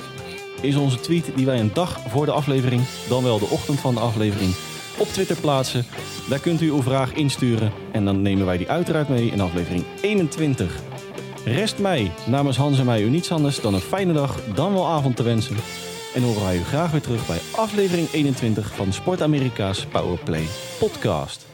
is 0.63 0.77
onze 0.77 1.01
tweet 1.01 1.31
die 1.35 1.47
wij 1.47 1.61
een 1.61 1.71
dag 1.75 2.01
voor 2.09 2.27
de 2.27 2.33
aflevering, 2.33 2.83
dan 3.09 3.23
wel 3.23 3.39
de 3.39 3.49
ochtend 3.51 3.81
van 3.81 3.95
de 3.95 4.01
aflevering, 4.01 4.55
op 4.99 5.07
Twitter 5.07 5.37
plaatsen. 5.37 5.85
Daar 6.29 6.39
kunt 6.39 6.61
u 6.61 6.71
uw 6.71 6.83
vraag 6.83 7.13
insturen 7.13 7.73
en 7.93 8.05
dan 8.05 8.23
nemen 8.23 8.47
wij 8.47 8.57
die 8.57 8.71
uiteraard 8.71 9.09
mee 9.09 9.31
in 9.31 9.41
aflevering 9.41 9.85
21. 10.01 10.81
Rest 11.45 11.79
mij 11.79 12.11
namens 12.27 12.57
Hans 12.57 12.79
en 12.79 12.85
mij 12.85 13.03
u 13.03 13.09
niets 13.09 13.33
anders 13.33 13.61
dan 13.61 13.75
een 13.75 13.81
fijne 13.81 14.13
dag, 14.13 14.41
dan 14.55 14.73
wel 14.73 14.87
avond 14.87 15.17
te 15.17 15.23
wensen. 15.23 15.57
En 16.15 16.23
horen 16.23 16.43
wij 16.43 16.57
u 16.57 16.63
graag 16.63 16.91
weer 16.91 17.01
terug 17.01 17.27
bij 17.27 17.39
aflevering 17.57 18.09
21 18.13 18.75
van 18.75 18.93
Sport 18.93 19.23
Amerika's 19.23 19.87
Powerplay 19.87 20.45
podcast. 20.79 21.47